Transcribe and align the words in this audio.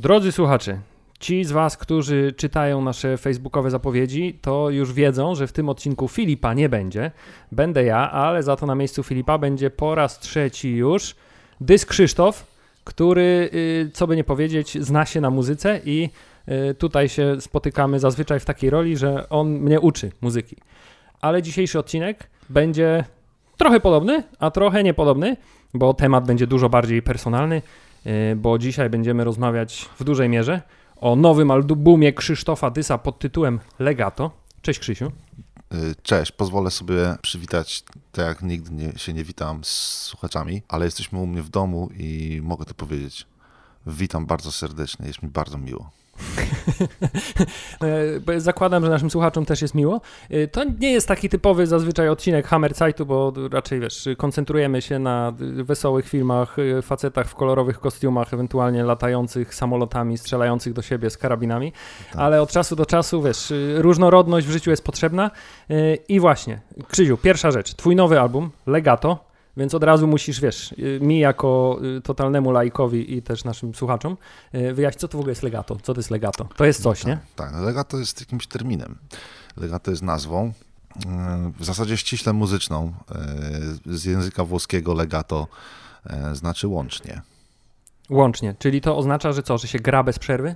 Drodzy 0.00 0.32
słuchacze, 0.32 0.78
ci 1.20 1.44
z 1.44 1.52
Was, 1.52 1.76
którzy 1.76 2.34
czytają 2.36 2.82
nasze 2.82 3.16
facebookowe 3.16 3.70
zapowiedzi, 3.70 4.38
to 4.42 4.70
już 4.70 4.92
wiedzą, 4.92 5.34
że 5.34 5.46
w 5.46 5.52
tym 5.52 5.68
odcinku 5.68 6.08
Filipa 6.08 6.54
nie 6.54 6.68
będzie. 6.68 7.10
Będę 7.52 7.84
ja, 7.84 8.10
ale 8.10 8.42
za 8.42 8.56
to 8.56 8.66
na 8.66 8.74
miejscu 8.74 9.02
Filipa 9.02 9.38
będzie 9.38 9.70
po 9.70 9.94
raz 9.94 10.18
trzeci 10.18 10.76
już 10.76 11.16
Dysk 11.60 11.88
Krzysztof, 11.88 12.46
który, 12.84 13.50
y, 13.54 13.90
co 13.94 14.06
by 14.06 14.16
nie 14.16 14.24
powiedzieć, 14.24 14.78
zna 14.84 15.06
się 15.06 15.20
na 15.20 15.30
muzyce 15.30 15.80
i 15.84 16.10
tutaj 16.78 17.08
się 17.08 17.40
spotykamy 17.40 18.00
zazwyczaj 18.00 18.40
w 18.40 18.44
takiej 18.44 18.70
roli, 18.70 18.96
że 18.96 19.28
on 19.28 19.48
mnie 19.48 19.80
uczy 19.80 20.12
muzyki. 20.20 20.56
Ale 21.20 21.42
dzisiejszy 21.42 21.78
odcinek 21.78 22.30
będzie 22.48 23.04
trochę 23.56 23.80
podobny, 23.80 24.22
a 24.38 24.50
trochę 24.50 24.82
niepodobny, 24.82 25.36
bo 25.74 25.94
temat 25.94 26.26
będzie 26.26 26.46
dużo 26.46 26.68
bardziej 26.68 27.02
personalny, 27.02 27.62
y, 28.06 28.36
bo 28.36 28.58
dzisiaj 28.58 28.90
będziemy 28.90 29.24
rozmawiać 29.24 29.88
w 30.00 30.04
dużej 30.04 30.28
mierze 30.28 30.62
o 30.96 31.16
nowym 31.16 31.50
albumie 31.50 32.12
Krzysztofa 32.12 32.70
Dysa 32.70 32.98
pod 32.98 33.18
tytułem 33.18 33.60
Legato. 33.78 34.30
Cześć 34.62 34.78
Krzysiu. 34.78 35.12
Y, 35.74 35.94
Cześć, 36.02 36.32
pozwolę 36.32 36.70
sobie 36.70 37.16
przywitać 37.22 37.84
tak 38.12 38.26
jak 38.26 38.42
nigdy 38.42 38.70
nie, 38.70 38.98
się 38.98 39.12
nie 39.12 39.24
witam 39.24 39.64
z 39.64 40.02
słuchaczami, 40.02 40.62
ale 40.68 40.84
jesteśmy 40.84 41.18
u 41.18 41.26
mnie 41.26 41.42
w 41.42 41.48
domu 41.48 41.88
i 41.96 42.40
mogę 42.42 42.64
to 42.64 42.74
powiedzieć. 42.74 43.26
Witam 43.86 44.26
bardzo 44.26 44.52
serdecznie, 44.52 45.06
jest 45.06 45.22
mi 45.22 45.28
bardzo 45.28 45.58
miło. 45.58 45.90
E, 48.28 48.40
Zakładam, 48.40 48.84
że 48.84 48.90
naszym 48.90 49.10
słuchaczom 49.10 49.44
też 49.44 49.62
jest 49.62 49.74
miło. 49.74 50.00
E, 50.30 50.48
To 50.48 50.64
nie 50.64 50.92
jest 50.92 51.08
taki 51.08 51.28
typowy 51.28 51.66
zazwyczaj 51.66 52.08
odcinek 52.08 52.46
Hammerzeitu, 52.46 53.06
bo 53.06 53.32
raczej 53.52 53.80
wiesz, 53.80 54.08
koncentrujemy 54.16 54.82
się 54.82 54.98
na 54.98 55.32
wesołych 55.38 56.08
filmach, 56.08 56.56
e, 56.58 56.82
facetach 56.82 57.28
w 57.28 57.34
kolorowych 57.34 57.80
kostiumach, 57.80 58.34
ewentualnie 58.34 58.84
latających 58.84 59.54
samolotami, 59.54 60.18
strzelających 60.18 60.72
do 60.72 60.82
siebie 60.82 61.10
z 61.10 61.18
karabinami, 61.18 61.72
ale 62.14 62.42
od 62.42 62.50
czasu 62.50 62.76
do 62.76 62.86
czasu, 62.86 63.22
wiesz, 63.22 63.52
różnorodność 63.74 64.46
w 64.46 64.50
życiu 64.50 64.70
jest 64.70 64.84
potrzebna. 64.84 65.30
I 66.08 66.20
właśnie, 66.20 66.60
Krzysiu, 66.88 67.16
pierwsza 67.16 67.50
rzecz, 67.50 67.74
twój 67.74 67.96
nowy 67.96 68.20
album, 68.20 68.50
Legato, 68.66 69.25
więc 69.56 69.74
od 69.74 69.84
razu 69.84 70.06
musisz, 70.06 70.40
wiesz, 70.40 70.72
y, 70.72 70.98
mi 71.02 71.18
jako 71.18 71.78
y, 71.98 72.00
totalnemu 72.00 72.50
laikowi 72.50 73.14
i 73.16 73.22
też 73.22 73.44
naszym 73.44 73.74
słuchaczom 73.74 74.16
y, 74.54 74.74
wyjaśnić, 74.74 75.00
co 75.00 75.08
to 75.08 75.18
w 75.18 75.20
ogóle 75.20 75.30
jest 75.32 75.42
legato. 75.42 75.76
Co 75.82 75.94
to 75.94 76.00
jest 76.00 76.10
legato? 76.10 76.48
To 76.56 76.64
jest 76.64 76.82
coś, 76.82 77.04
nie? 77.06 77.18
Tak, 77.36 77.52
no 77.52 77.62
legato 77.62 77.98
jest 77.98 78.20
jakimś 78.20 78.46
terminem. 78.46 78.96
Legato 79.56 79.90
jest 79.90 80.02
nazwą, 80.02 80.52
w 81.58 81.64
zasadzie 81.64 81.96
ściśle 81.96 82.32
muzyczną. 82.32 82.92
Z 83.86 84.04
języka 84.04 84.44
włoskiego 84.44 84.94
legato 84.94 85.46
znaczy 86.32 86.68
łącznie. 86.68 87.22
Łącznie. 88.10 88.54
Czyli 88.58 88.80
to 88.80 88.96
oznacza, 88.96 89.32
że 89.32 89.42
co, 89.42 89.58
że 89.58 89.68
się 89.68 89.78
gra 89.78 90.02
bez 90.02 90.18
przerwy? 90.18 90.54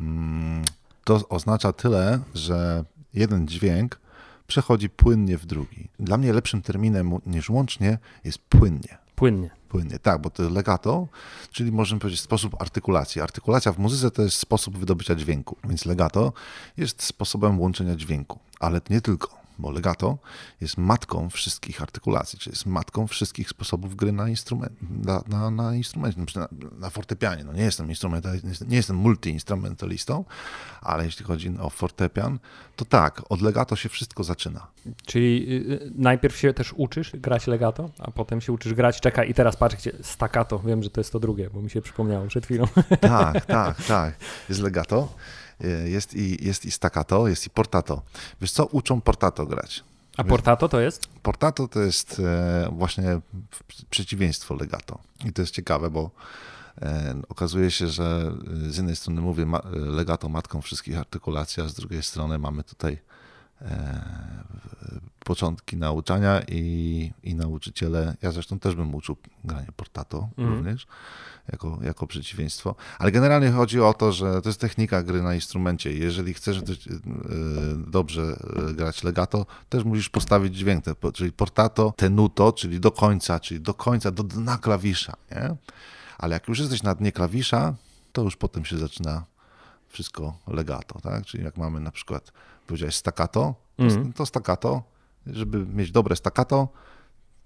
Mm, 0.00 0.64
To 1.04 1.28
oznacza 1.28 1.72
tyle, 1.72 2.18
że 2.34 2.84
jeden 3.14 3.48
dźwięk 3.48 3.98
przechodzi 4.46 4.90
płynnie 4.90 5.38
w 5.38 5.46
drugi. 5.46 5.88
Dla 6.00 6.16
mnie 6.16 6.32
lepszym 6.32 6.62
terminem 6.62 7.18
niż 7.26 7.50
łącznie 7.50 7.98
jest 8.24 8.38
płynnie. 8.38 8.98
Płynnie. 9.14 9.50
Płynnie, 9.68 9.98
tak, 9.98 10.20
bo 10.20 10.30
to 10.30 10.50
legato, 10.50 11.08
czyli 11.50 11.72
możemy 11.72 12.00
powiedzieć 12.00 12.20
sposób 12.20 12.62
artykulacji. 12.62 13.20
Artykulacja 13.20 13.72
w 13.72 13.78
muzyce 13.78 14.10
to 14.10 14.22
jest 14.22 14.36
sposób 14.36 14.78
wydobycia 14.78 15.14
dźwięku, 15.14 15.56
więc 15.64 15.86
legato 15.86 16.32
jest 16.76 17.02
sposobem 17.02 17.60
łączenia 17.60 17.96
dźwięku, 17.96 18.38
ale 18.60 18.80
nie 18.90 19.00
tylko, 19.00 19.41
bo 19.58 19.70
legato 19.70 20.18
jest 20.60 20.78
matką 20.78 21.30
wszystkich 21.30 21.82
artykulacji, 21.82 22.38
czyli 22.38 22.54
jest 22.54 22.66
matką 22.66 23.06
wszystkich 23.06 23.48
sposobów 23.48 23.96
gry 23.96 24.12
na, 24.12 24.28
instrument, 24.28 24.72
na, 25.04 25.22
na, 25.28 25.50
na 25.50 25.74
instrumencie, 25.74 26.20
na, 26.36 26.48
na, 26.78 26.90
fortepianie. 26.90 27.44
No 27.44 27.52
nie 27.52 27.62
jestem 27.62 27.88
instrumentalistą, 27.88 28.64
nie 28.68 28.76
jestem 28.76 28.96
multiinstrumentalistą, 28.96 30.24
ale 30.80 31.04
jeśli 31.04 31.24
chodzi 31.24 31.54
o 31.60 31.70
fortepian, 31.70 32.38
to 32.76 32.84
tak, 32.84 33.22
od 33.28 33.42
legato 33.42 33.76
się 33.76 33.88
wszystko 33.88 34.24
zaczyna. 34.24 34.66
Czyli 35.06 35.46
y, 35.52 35.72
y, 35.72 35.92
najpierw 35.94 36.36
się 36.36 36.54
też 36.54 36.72
uczysz 36.76 37.12
grać 37.16 37.46
legato, 37.46 37.90
a 37.98 38.10
potem 38.10 38.40
się 38.40 38.52
uczysz 38.52 38.74
grać, 38.74 39.00
czekaj 39.00 39.30
i 39.30 39.34
teraz 39.34 39.56
patrz, 39.56 39.76
gdzie 39.76 39.92
staccato, 40.02 40.58
wiem, 40.58 40.82
że 40.82 40.90
to 40.90 41.00
jest 41.00 41.12
to 41.12 41.20
drugie, 41.20 41.50
bo 41.50 41.62
mi 41.62 41.70
się 41.70 41.82
przypomniało 41.82 42.26
przed 42.26 42.44
chwilą. 42.44 42.66
Tak, 43.00 43.46
tak, 43.46 43.84
tak. 43.84 44.14
Jest 44.48 44.60
legato, 44.60 45.08
jest 45.84 46.14
i, 46.14 46.46
jest 46.46 46.64
i 46.64 46.70
staccato, 46.70 47.28
jest 47.28 47.46
i 47.46 47.50
portato. 47.50 48.02
Wiesz 48.40 48.52
co, 48.52 48.66
uczą 48.66 49.00
portato 49.00 49.46
grać. 49.46 49.84
A 50.16 50.24
portato 50.24 50.68
to 50.68 50.80
jest? 50.80 51.06
Portato 51.06 51.68
to 51.68 51.80
jest 51.80 52.20
e, 52.20 52.68
właśnie 52.72 53.20
przeciwieństwo 53.90 54.54
legato. 54.54 54.98
I 55.24 55.32
to 55.32 55.42
jest 55.42 55.54
ciekawe, 55.54 55.90
bo 55.90 56.10
e, 56.82 57.14
okazuje 57.28 57.70
się, 57.70 57.88
że 57.88 58.32
e, 58.66 58.70
z 58.70 58.76
jednej 58.76 58.96
strony 58.96 59.20
mówię 59.20 59.46
legato 59.74 60.28
matką 60.28 60.62
wszystkich 60.62 60.98
artykulacji, 60.98 61.62
a 61.62 61.68
z 61.68 61.74
drugiej 61.74 62.02
strony 62.02 62.38
mamy 62.38 62.64
tutaj 62.64 62.92
e, 62.92 63.11
początki 65.24 65.76
nauczania 65.76 66.40
i, 66.48 67.12
i 67.22 67.34
nauczyciele, 67.34 68.16
ja 68.22 68.32
zresztą 68.32 68.58
też 68.58 68.74
bym 68.74 68.94
uczył 68.94 69.16
granie 69.44 69.68
portato 69.76 70.28
Mhm. 70.38 70.58
również, 70.58 70.86
jako, 71.52 71.78
jako 71.82 72.06
przeciwieństwo. 72.06 72.74
Ale 72.98 73.12
generalnie 73.12 73.50
chodzi 73.50 73.80
o 73.80 73.94
to, 73.94 74.12
że 74.12 74.42
to 74.42 74.48
jest 74.48 74.60
technika 74.60 75.02
gry 75.02 75.22
na 75.22 75.34
instrumencie. 75.34 75.92
Jeżeli 75.92 76.34
chcesz 76.34 76.58
e, 76.58 76.62
dobrze 77.86 78.22
e, 78.22 78.74
grać 78.74 79.04
legato, 79.04 79.46
też 79.68 79.84
musisz 79.84 80.08
postawić 80.08 80.56
dźwięk, 80.56 80.84
czyli 81.14 81.32
portato, 81.32 81.92
tenuto, 81.96 82.52
czyli 82.52 82.80
do 82.80 82.90
końca, 82.90 83.40
czyli 83.40 83.60
do 83.60 83.74
końca, 83.74 84.10
do 84.10 84.22
dna 84.22 84.58
klawisza, 84.58 85.12
nie? 85.30 85.56
Ale 86.18 86.34
jak 86.34 86.48
już 86.48 86.58
jesteś 86.58 86.82
na 86.82 86.94
dnie 86.94 87.12
klawisza, 87.12 87.74
to 88.12 88.22
już 88.22 88.36
potem 88.36 88.64
się 88.64 88.78
zaczyna 88.78 89.24
wszystko 89.88 90.38
legato, 90.46 91.00
tak? 91.00 91.24
Czyli 91.24 91.44
jak 91.44 91.56
mamy 91.56 91.80
na 91.80 91.90
przykład, 91.90 92.32
powiedziałeś 92.72 92.96
staccato, 92.96 93.54
to, 93.76 93.82
Mhm. 93.84 94.12
to 94.12 94.26
staccato, 94.26 94.82
żeby 95.26 95.66
mieć 95.66 95.90
dobre 95.90 96.16
staccato, 96.16 96.68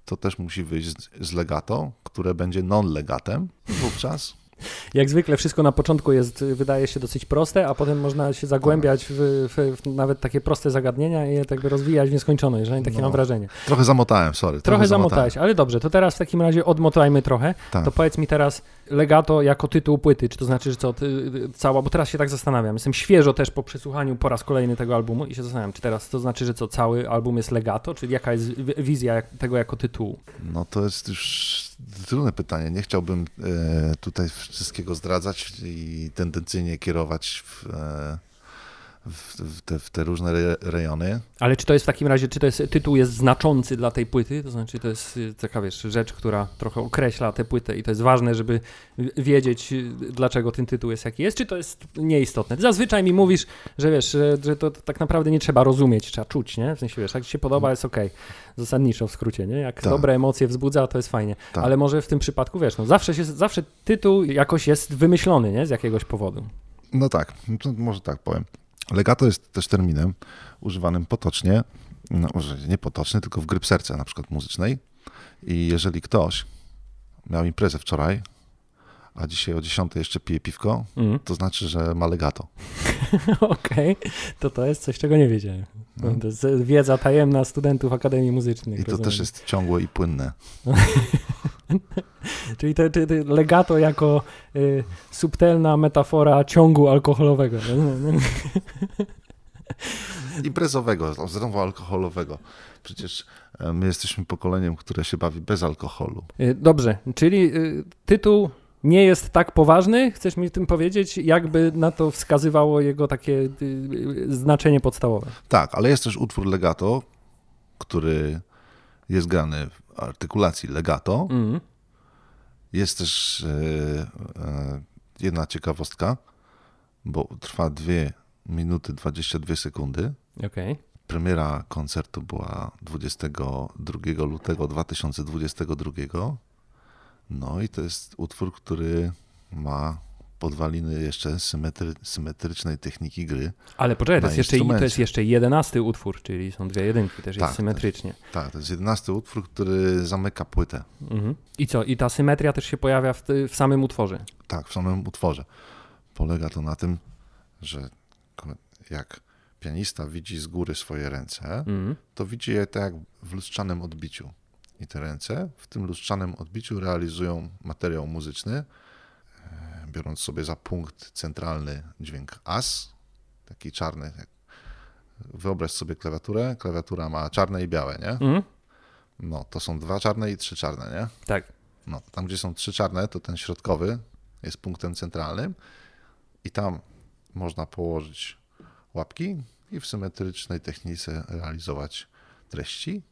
to 0.04 0.16
też 0.16 0.38
musi 0.38 0.64
wyjść 0.64 0.88
z, 0.88 1.28
z 1.28 1.32
legato, 1.32 1.92
które 2.04 2.34
będzie 2.34 2.62
non-legatem 2.62 3.46
wówczas. 3.68 4.34
Jak 4.94 5.10
zwykle 5.10 5.36
wszystko 5.36 5.62
na 5.62 5.72
początku 5.72 6.12
jest, 6.12 6.44
wydaje 6.44 6.86
się 6.86 7.00
dosyć 7.00 7.24
proste, 7.24 7.66
a 7.68 7.74
potem 7.74 8.00
można 8.00 8.32
się 8.32 8.46
zagłębiać 8.46 9.06
w, 9.10 9.14
w, 9.48 9.76
w 9.82 9.86
nawet 9.86 10.20
takie 10.20 10.40
proste 10.40 10.70
zagadnienia 10.70 11.26
i 11.26 11.34
je 11.34 11.44
tak 11.44 11.64
rozwijać 11.64 12.10
w 12.10 12.12
nieskończoność, 12.12 12.62
przynajmniej 12.62 12.84
takie 12.92 12.96
No. 12.96 13.02
mam 13.02 13.12
wrażenie. 13.12 13.48
Trochę 13.66 13.84
zamotałem, 13.84 14.34
sorry. 14.34 14.60
Trochę 14.62 14.86
zamotałeś, 14.86 15.36
ale 15.36 15.54
dobrze, 15.54 15.80
to 15.80 15.90
teraz 15.90 16.14
w 16.14 16.18
takim 16.18 16.42
razie 16.42 16.64
odmotajmy 16.64 17.22
trochę. 17.22 17.54
Tak. 17.70 17.84
To 17.84 17.92
powiedz 17.92 18.18
mi 18.18 18.26
teraz 18.26 18.62
legato 18.90 19.42
jako 19.42 19.68
tytuł 19.68 19.98
płyty, 19.98 20.28
czy 20.28 20.38
to 20.38 20.44
znaczy, 20.44 20.70
że 20.70 20.76
co, 20.76 20.92
ty, 20.92 21.30
cała, 21.54 21.82
bo 21.82 21.90
teraz 21.90 22.08
się 22.08 22.18
tak 22.18 22.28
zastanawiam, 22.30 22.74
jestem 22.76 22.94
świeżo 22.94 23.34
też 23.34 23.50
po 23.50 23.62
przesłuchaniu 23.62 24.16
po 24.16 24.28
raz 24.28 24.44
kolejny 24.44 24.76
tego 24.76 24.94
albumu 24.96 25.26
i 25.26 25.34
się 25.34 25.42
zastanawiam, 25.42 25.72
czy 25.72 25.82
teraz 25.82 26.08
to 26.08 26.18
znaczy, 26.18 26.44
że 26.46 26.54
co, 26.54 26.68
cały 26.68 27.10
album 27.10 27.36
jest 27.36 27.50
legato, 27.50 27.94
czyli 27.94 28.12
jaka 28.12 28.32
jest 28.32 28.48
wi- 28.54 28.74
wizja 28.82 29.22
tego 29.38 29.56
jako 29.56 29.76
tytułu? 29.76 30.18
No 30.52 30.64
to 30.64 30.84
jest 30.84 31.08
już 31.08 31.64
trudne 32.06 32.32
pytanie. 32.32 32.70
Nie 32.70 32.82
chciałbym 32.82 33.24
e, 33.44 33.94
tutaj 34.00 34.28
wszystkiego 34.28 34.94
zdradzać 34.94 35.52
i 35.64 36.10
tendencyjnie 36.14 36.78
kierować 36.78 37.42
w, 37.46 37.66
e, 37.74 38.18
w, 39.06 39.40
w, 39.40 39.60
te, 39.62 39.78
w 39.78 39.90
te 39.90 40.04
różne 40.04 40.30
re, 40.30 40.56
rejony. 40.62 41.20
Ale 41.40 41.56
czy 41.56 41.66
to 41.66 41.72
jest 41.72 41.84
w 41.84 41.86
takim 41.86 42.08
razie, 42.08 42.28
czy 42.28 42.40
to 42.40 42.46
jest, 42.46 42.62
tytuł 42.70 42.96
jest 42.96 43.12
znaczący 43.12 43.76
dla 43.76 43.90
tej 43.90 44.06
płyty? 44.06 44.42
To 44.42 44.50
znaczy, 44.50 44.78
to 44.78 44.88
jest 44.88 45.16
y, 45.16 45.34
taka, 45.34 45.60
wiesz, 45.60 45.80
rzecz, 45.80 46.12
która 46.12 46.48
trochę 46.58 46.80
określa 46.80 47.32
tę 47.32 47.44
płytę 47.44 47.76
i 47.78 47.82
to 47.82 47.90
jest 47.90 48.00
ważne, 48.00 48.34
żeby 48.34 48.60
wiedzieć, 49.16 49.72
y, 49.72 49.90
dlaczego 50.12 50.52
ten 50.52 50.66
tytuł 50.66 50.90
jest 50.90 51.04
jaki 51.04 51.22
jest, 51.22 51.36
czy 51.36 51.46
to 51.46 51.56
jest 51.56 51.84
nieistotne? 51.96 52.56
Ty 52.56 52.62
zazwyczaj 52.62 53.02
mi 53.02 53.12
mówisz, 53.12 53.46
że 53.78 53.90
wiesz, 53.90 54.10
że, 54.10 54.36
że 54.44 54.56
to 54.56 54.70
tak 54.70 55.00
naprawdę 55.00 55.30
nie 55.30 55.38
trzeba 55.40 55.64
rozumieć, 55.64 56.12
trzeba 56.12 56.24
czuć, 56.24 56.56
nie? 56.56 56.76
W 56.76 56.78
sensie, 56.78 57.02
wiesz, 57.02 57.14
jak 57.14 57.24
ci 57.24 57.30
się 57.30 57.38
podoba, 57.38 57.70
jest 57.70 57.84
okej. 57.84 58.10
Zasadniczo 58.56 59.06
w 59.06 59.10
skrócie, 59.10 59.46
nie? 59.46 59.56
Jak 59.56 59.82
Tak. 59.82 59.92
dobre 59.92 60.14
emocje 60.14 60.48
wzbudza, 60.48 60.86
to 60.86 60.98
jest 60.98 61.08
fajnie. 61.08 61.36
Tak. 61.52 61.64
Ale 61.64 61.76
może 61.76 62.02
w 62.02 62.06
tym 62.06 62.18
przypadku, 62.18 62.58
wiesz, 62.58 62.78
no 62.78 62.86
zawsze, 62.86 63.14
się, 63.14 63.24
zawsze 63.24 63.62
tytuł 63.84 64.24
jakoś 64.24 64.66
jest 64.66 64.94
wymyślony, 64.94 65.52
nie? 65.52 65.66
Z 65.66 65.70
jakiegoś 65.70 66.04
powodu. 66.04 66.44
No 66.92 67.08
tak, 67.08 67.32
no 67.48 67.72
może 67.78 68.00
tak 68.00 68.18
powiem. 68.18 68.44
Legato 68.90 69.26
jest 69.26 69.52
też 69.52 69.66
terminem 69.68 70.14
używanym 70.60 71.06
potocznie, 71.06 71.64
no 72.10 72.28
nie 72.68 72.78
potocznie, 72.78 73.20
tylko 73.20 73.40
w 73.40 73.46
gry 73.46 73.58
serca 73.62 73.96
na 73.96 74.04
przykład 74.04 74.30
muzycznej. 74.30 74.78
I 75.42 75.66
jeżeli 75.66 76.00
ktoś 76.00 76.46
miał 77.30 77.44
imprezę 77.44 77.78
wczoraj, 77.78 78.22
a 79.14 79.26
dzisiaj 79.26 79.54
o 79.54 79.60
10 79.60 79.92
jeszcze 79.96 80.20
pije 80.20 80.40
piwko, 80.40 80.84
Mm. 80.96 81.18
to 81.18 81.34
znaczy, 81.34 81.68
że 81.68 81.94
ma 81.94 82.06
legato. 82.06 82.46
Okej, 83.40 83.96
to 84.40 84.50
to 84.50 84.66
jest 84.66 84.82
coś, 84.82 84.98
czego 84.98 85.16
nie 85.16 85.28
wiedziałem. 85.28 85.64
No. 85.96 86.14
To 86.20 86.26
jest 86.26 86.62
wiedza 86.64 86.98
tajemna 86.98 87.44
studentów 87.44 87.92
Akademii 87.92 88.32
Muzycznej. 88.32 88.80
I 88.80 88.84
to 88.84 88.90
rozumiem. 88.90 89.10
też 89.10 89.18
jest 89.18 89.44
ciągłe 89.44 89.82
i 89.82 89.88
płynne. 89.88 90.32
Czyli 92.58 92.74
te, 92.74 92.90
te, 92.90 93.06
te 93.06 93.24
legato 93.24 93.78
jako 93.78 94.22
y, 94.56 94.84
subtelna 95.10 95.76
metafora 95.76 96.44
ciągu 96.44 96.88
alkoholowego. 96.88 97.58
Imprezowego, 100.44 101.14
znowu 101.28 101.60
alkoholowego. 101.60 102.38
Przecież 102.82 103.26
e, 103.58 103.72
my 103.72 103.86
jesteśmy 103.86 104.24
pokoleniem, 104.24 104.76
które 104.76 105.04
się 105.04 105.16
bawi 105.16 105.40
bez 105.40 105.62
alkoholu. 105.62 106.24
Y, 106.40 106.54
Dobrze, 106.54 106.98
czyli 107.14 107.56
y, 107.56 107.84
tytuł 108.06 108.50
nie 108.84 109.04
jest 109.04 109.30
tak 109.30 109.52
poważny, 109.52 110.10
chcesz 110.10 110.36
mi 110.36 110.50
tym 110.50 110.66
powiedzieć, 110.66 111.18
jakby 111.18 111.72
na 111.74 111.90
to 111.90 112.10
wskazywało 112.10 112.80
jego 112.80 113.08
takie 113.08 113.32
y, 113.62 114.26
znaczenie 114.28 114.80
podstawowe. 114.80 115.26
Tak, 115.48 115.74
ale 115.74 115.88
jest 115.88 116.04
też 116.04 116.16
utwór 116.16 116.46
legato, 116.46 117.02
który 117.78 118.40
jest 119.08 119.26
grany 119.26 119.68
artykulacji 119.96 120.68
legato. 120.68 121.28
Mhm. 121.30 121.60
Jest 122.72 122.98
też 122.98 123.44
e, 123.44 124.06
e, 124.42 124.82
jedna 125.20 125.46
ciekawostka, 125.46 126.16
bo 127.04 127.28
trwa 127.40 127.70
2 127.70 127.92
minuty 128.46 128.92
22 128.92 129.56
sekundy. 129.56 130.14
Okej. 130.46 130.76
Premiera 131.06 131.64
koncertu 131.68 132.22
była 132.22 132.70
22 132.82 134.24
lutego 134.24 134.68
2022. 134.68 136.36
No 137.30 137.60
i 137.60 137.68
to 137.68 137.82
jest 137.82 138.14
utwór, 138.16 138.52
który 138.52 139.12
ma 139.52 139.98
podwaliny 140.38 141.02
jeszcze 141.02 141.38
symetry, 141.40 141.92
symetrycznej 142.02 142.78
techniki 142.78 143.26
gry. 143.26 143.52
Ale 143.76 143.96
poczekaj, 143.96 144.20
to 144.20 144.26
jest, 144.26 144.38
jeszcze, 144.38 144.58
to 144.58 144.84
jest 144.84 144.98
jeszcze 144.98 145.24
jedenasty 145.24 145.82
utwór, 145.82 146.22
czyli 146.22 146.52
są 146.52 146.68
dwie 146.68 146.82
jedynki, 146.82 147.22
też 147.22 147.36
jest 147.36 147.46
Tak, 147.48 147.56
symetrycznie. 147.56 148.14
Tak, 148.32 148.50
to 148.50 148.58
jest 148.58 148.70
jedenasty 148.70 149.12
utwór, 149.12 149.44
który 149.48 150.06
zamyka 150.06 150.44
płytę. 150.44 150.82
Mhm. 151.10 151.34
I 151.58 151.66
co? 151.66 151.84
I 151.84 151.96
ta 151.96 152.08
symetria 152.08 152.52
też 152.52 152.64
się 152.64 152.76
pojawia 152.76 153.12
w, 153.12 153.22
w 153.48 153.56
samym 153.56 153.82
utworze. 153.84 154.24
Tak, 154.46 154.68
w 154.68 154.72
samym 154.72 155.06
utworze. 155.08 155.44
Polega 156.14 156.48
to 156.48 156.62
na 156.62 156.76
tym, 156.76 156.98
że 157.62 157.88
jak 158.90 159.20
pianista 159.60 160.06
widzi 160.06 160.38
z 160.38 160.46
góry 160.46 160.74
swoje 160.74 161.08
ręce, 161.10 161.44
Mhm. 161.58 161.96
to 162.14 162.26
widzi 162.26 162.52
je 162.52 162.66
tak 162.66 162.82
jak 162.82 162.94
w 163.22 163.34
lustrzanym 163.34 163.82
odbiciu. 163.82 164.30
I 164.80 164.86
te 164.86 165.00
ręce 165.00 165.48
w 165.56 165.66
tym 165.66 165.84
lustrzanym 165.86 166.34
odbiciu 166.34 166.80
realizują 166.80 167.48
materiał 167.64 168.06
muzyczny, 168.06 168.64
biorąc 169.96 170.20
sobie 170.20 170.44
za 170.44 170.56
punkt 170.56 171.10
centralny 171.10 171.82
dźwięk 172.00 172.40
as, 172.44 172.92
taki 173.46 173.72
czarny. 173.72 174.12
Wyobraź 175.20 175.72
sobie 175.72 175.96
klawiaturę. 175.96 176.56
Klawiatura 176.58 177.08
ma 177.08 177.30
czarne 177.30 177.62
i 177.62 177.68
białe, 177.68 177.98
nie? 178.00 178.08
Mhm. 178.08 178.42
No, 179.20 179.44
to 179.44 179.60
są 179.60 179.78
dwa 179.78 180.00
czarne 180.00 180.30
i 180.30 180.36
trzy 180.36 180.56
czarne, 180.56 181.00
nie? 181.00 181.26
Tak. 181.26 181.52
No, 181.86 182.02
tam 182.10 182.26
gdzie 182.26 182.38
są 182.38 182.54
trzy 182.54 182.72
czarne, 182.72 183.08
to 183.08 183.20
ten 183.20 183.36
środkowy 183.36 183.98
jest 184.42 184.56
punktem 184.56 184.94
centralnym 184.94 185.54
i 186.44 186.50
tam 186.50 186.80
można 187.34 187.66
położyć 187.66 188.38
łapki 188.94 189.42
i 189.70 189.80
w 189.80 189.86
symetrycznej 189.86 190.60
technice 190.60 191.24
realizować 191.28 192.08
treści. 192.48 193.02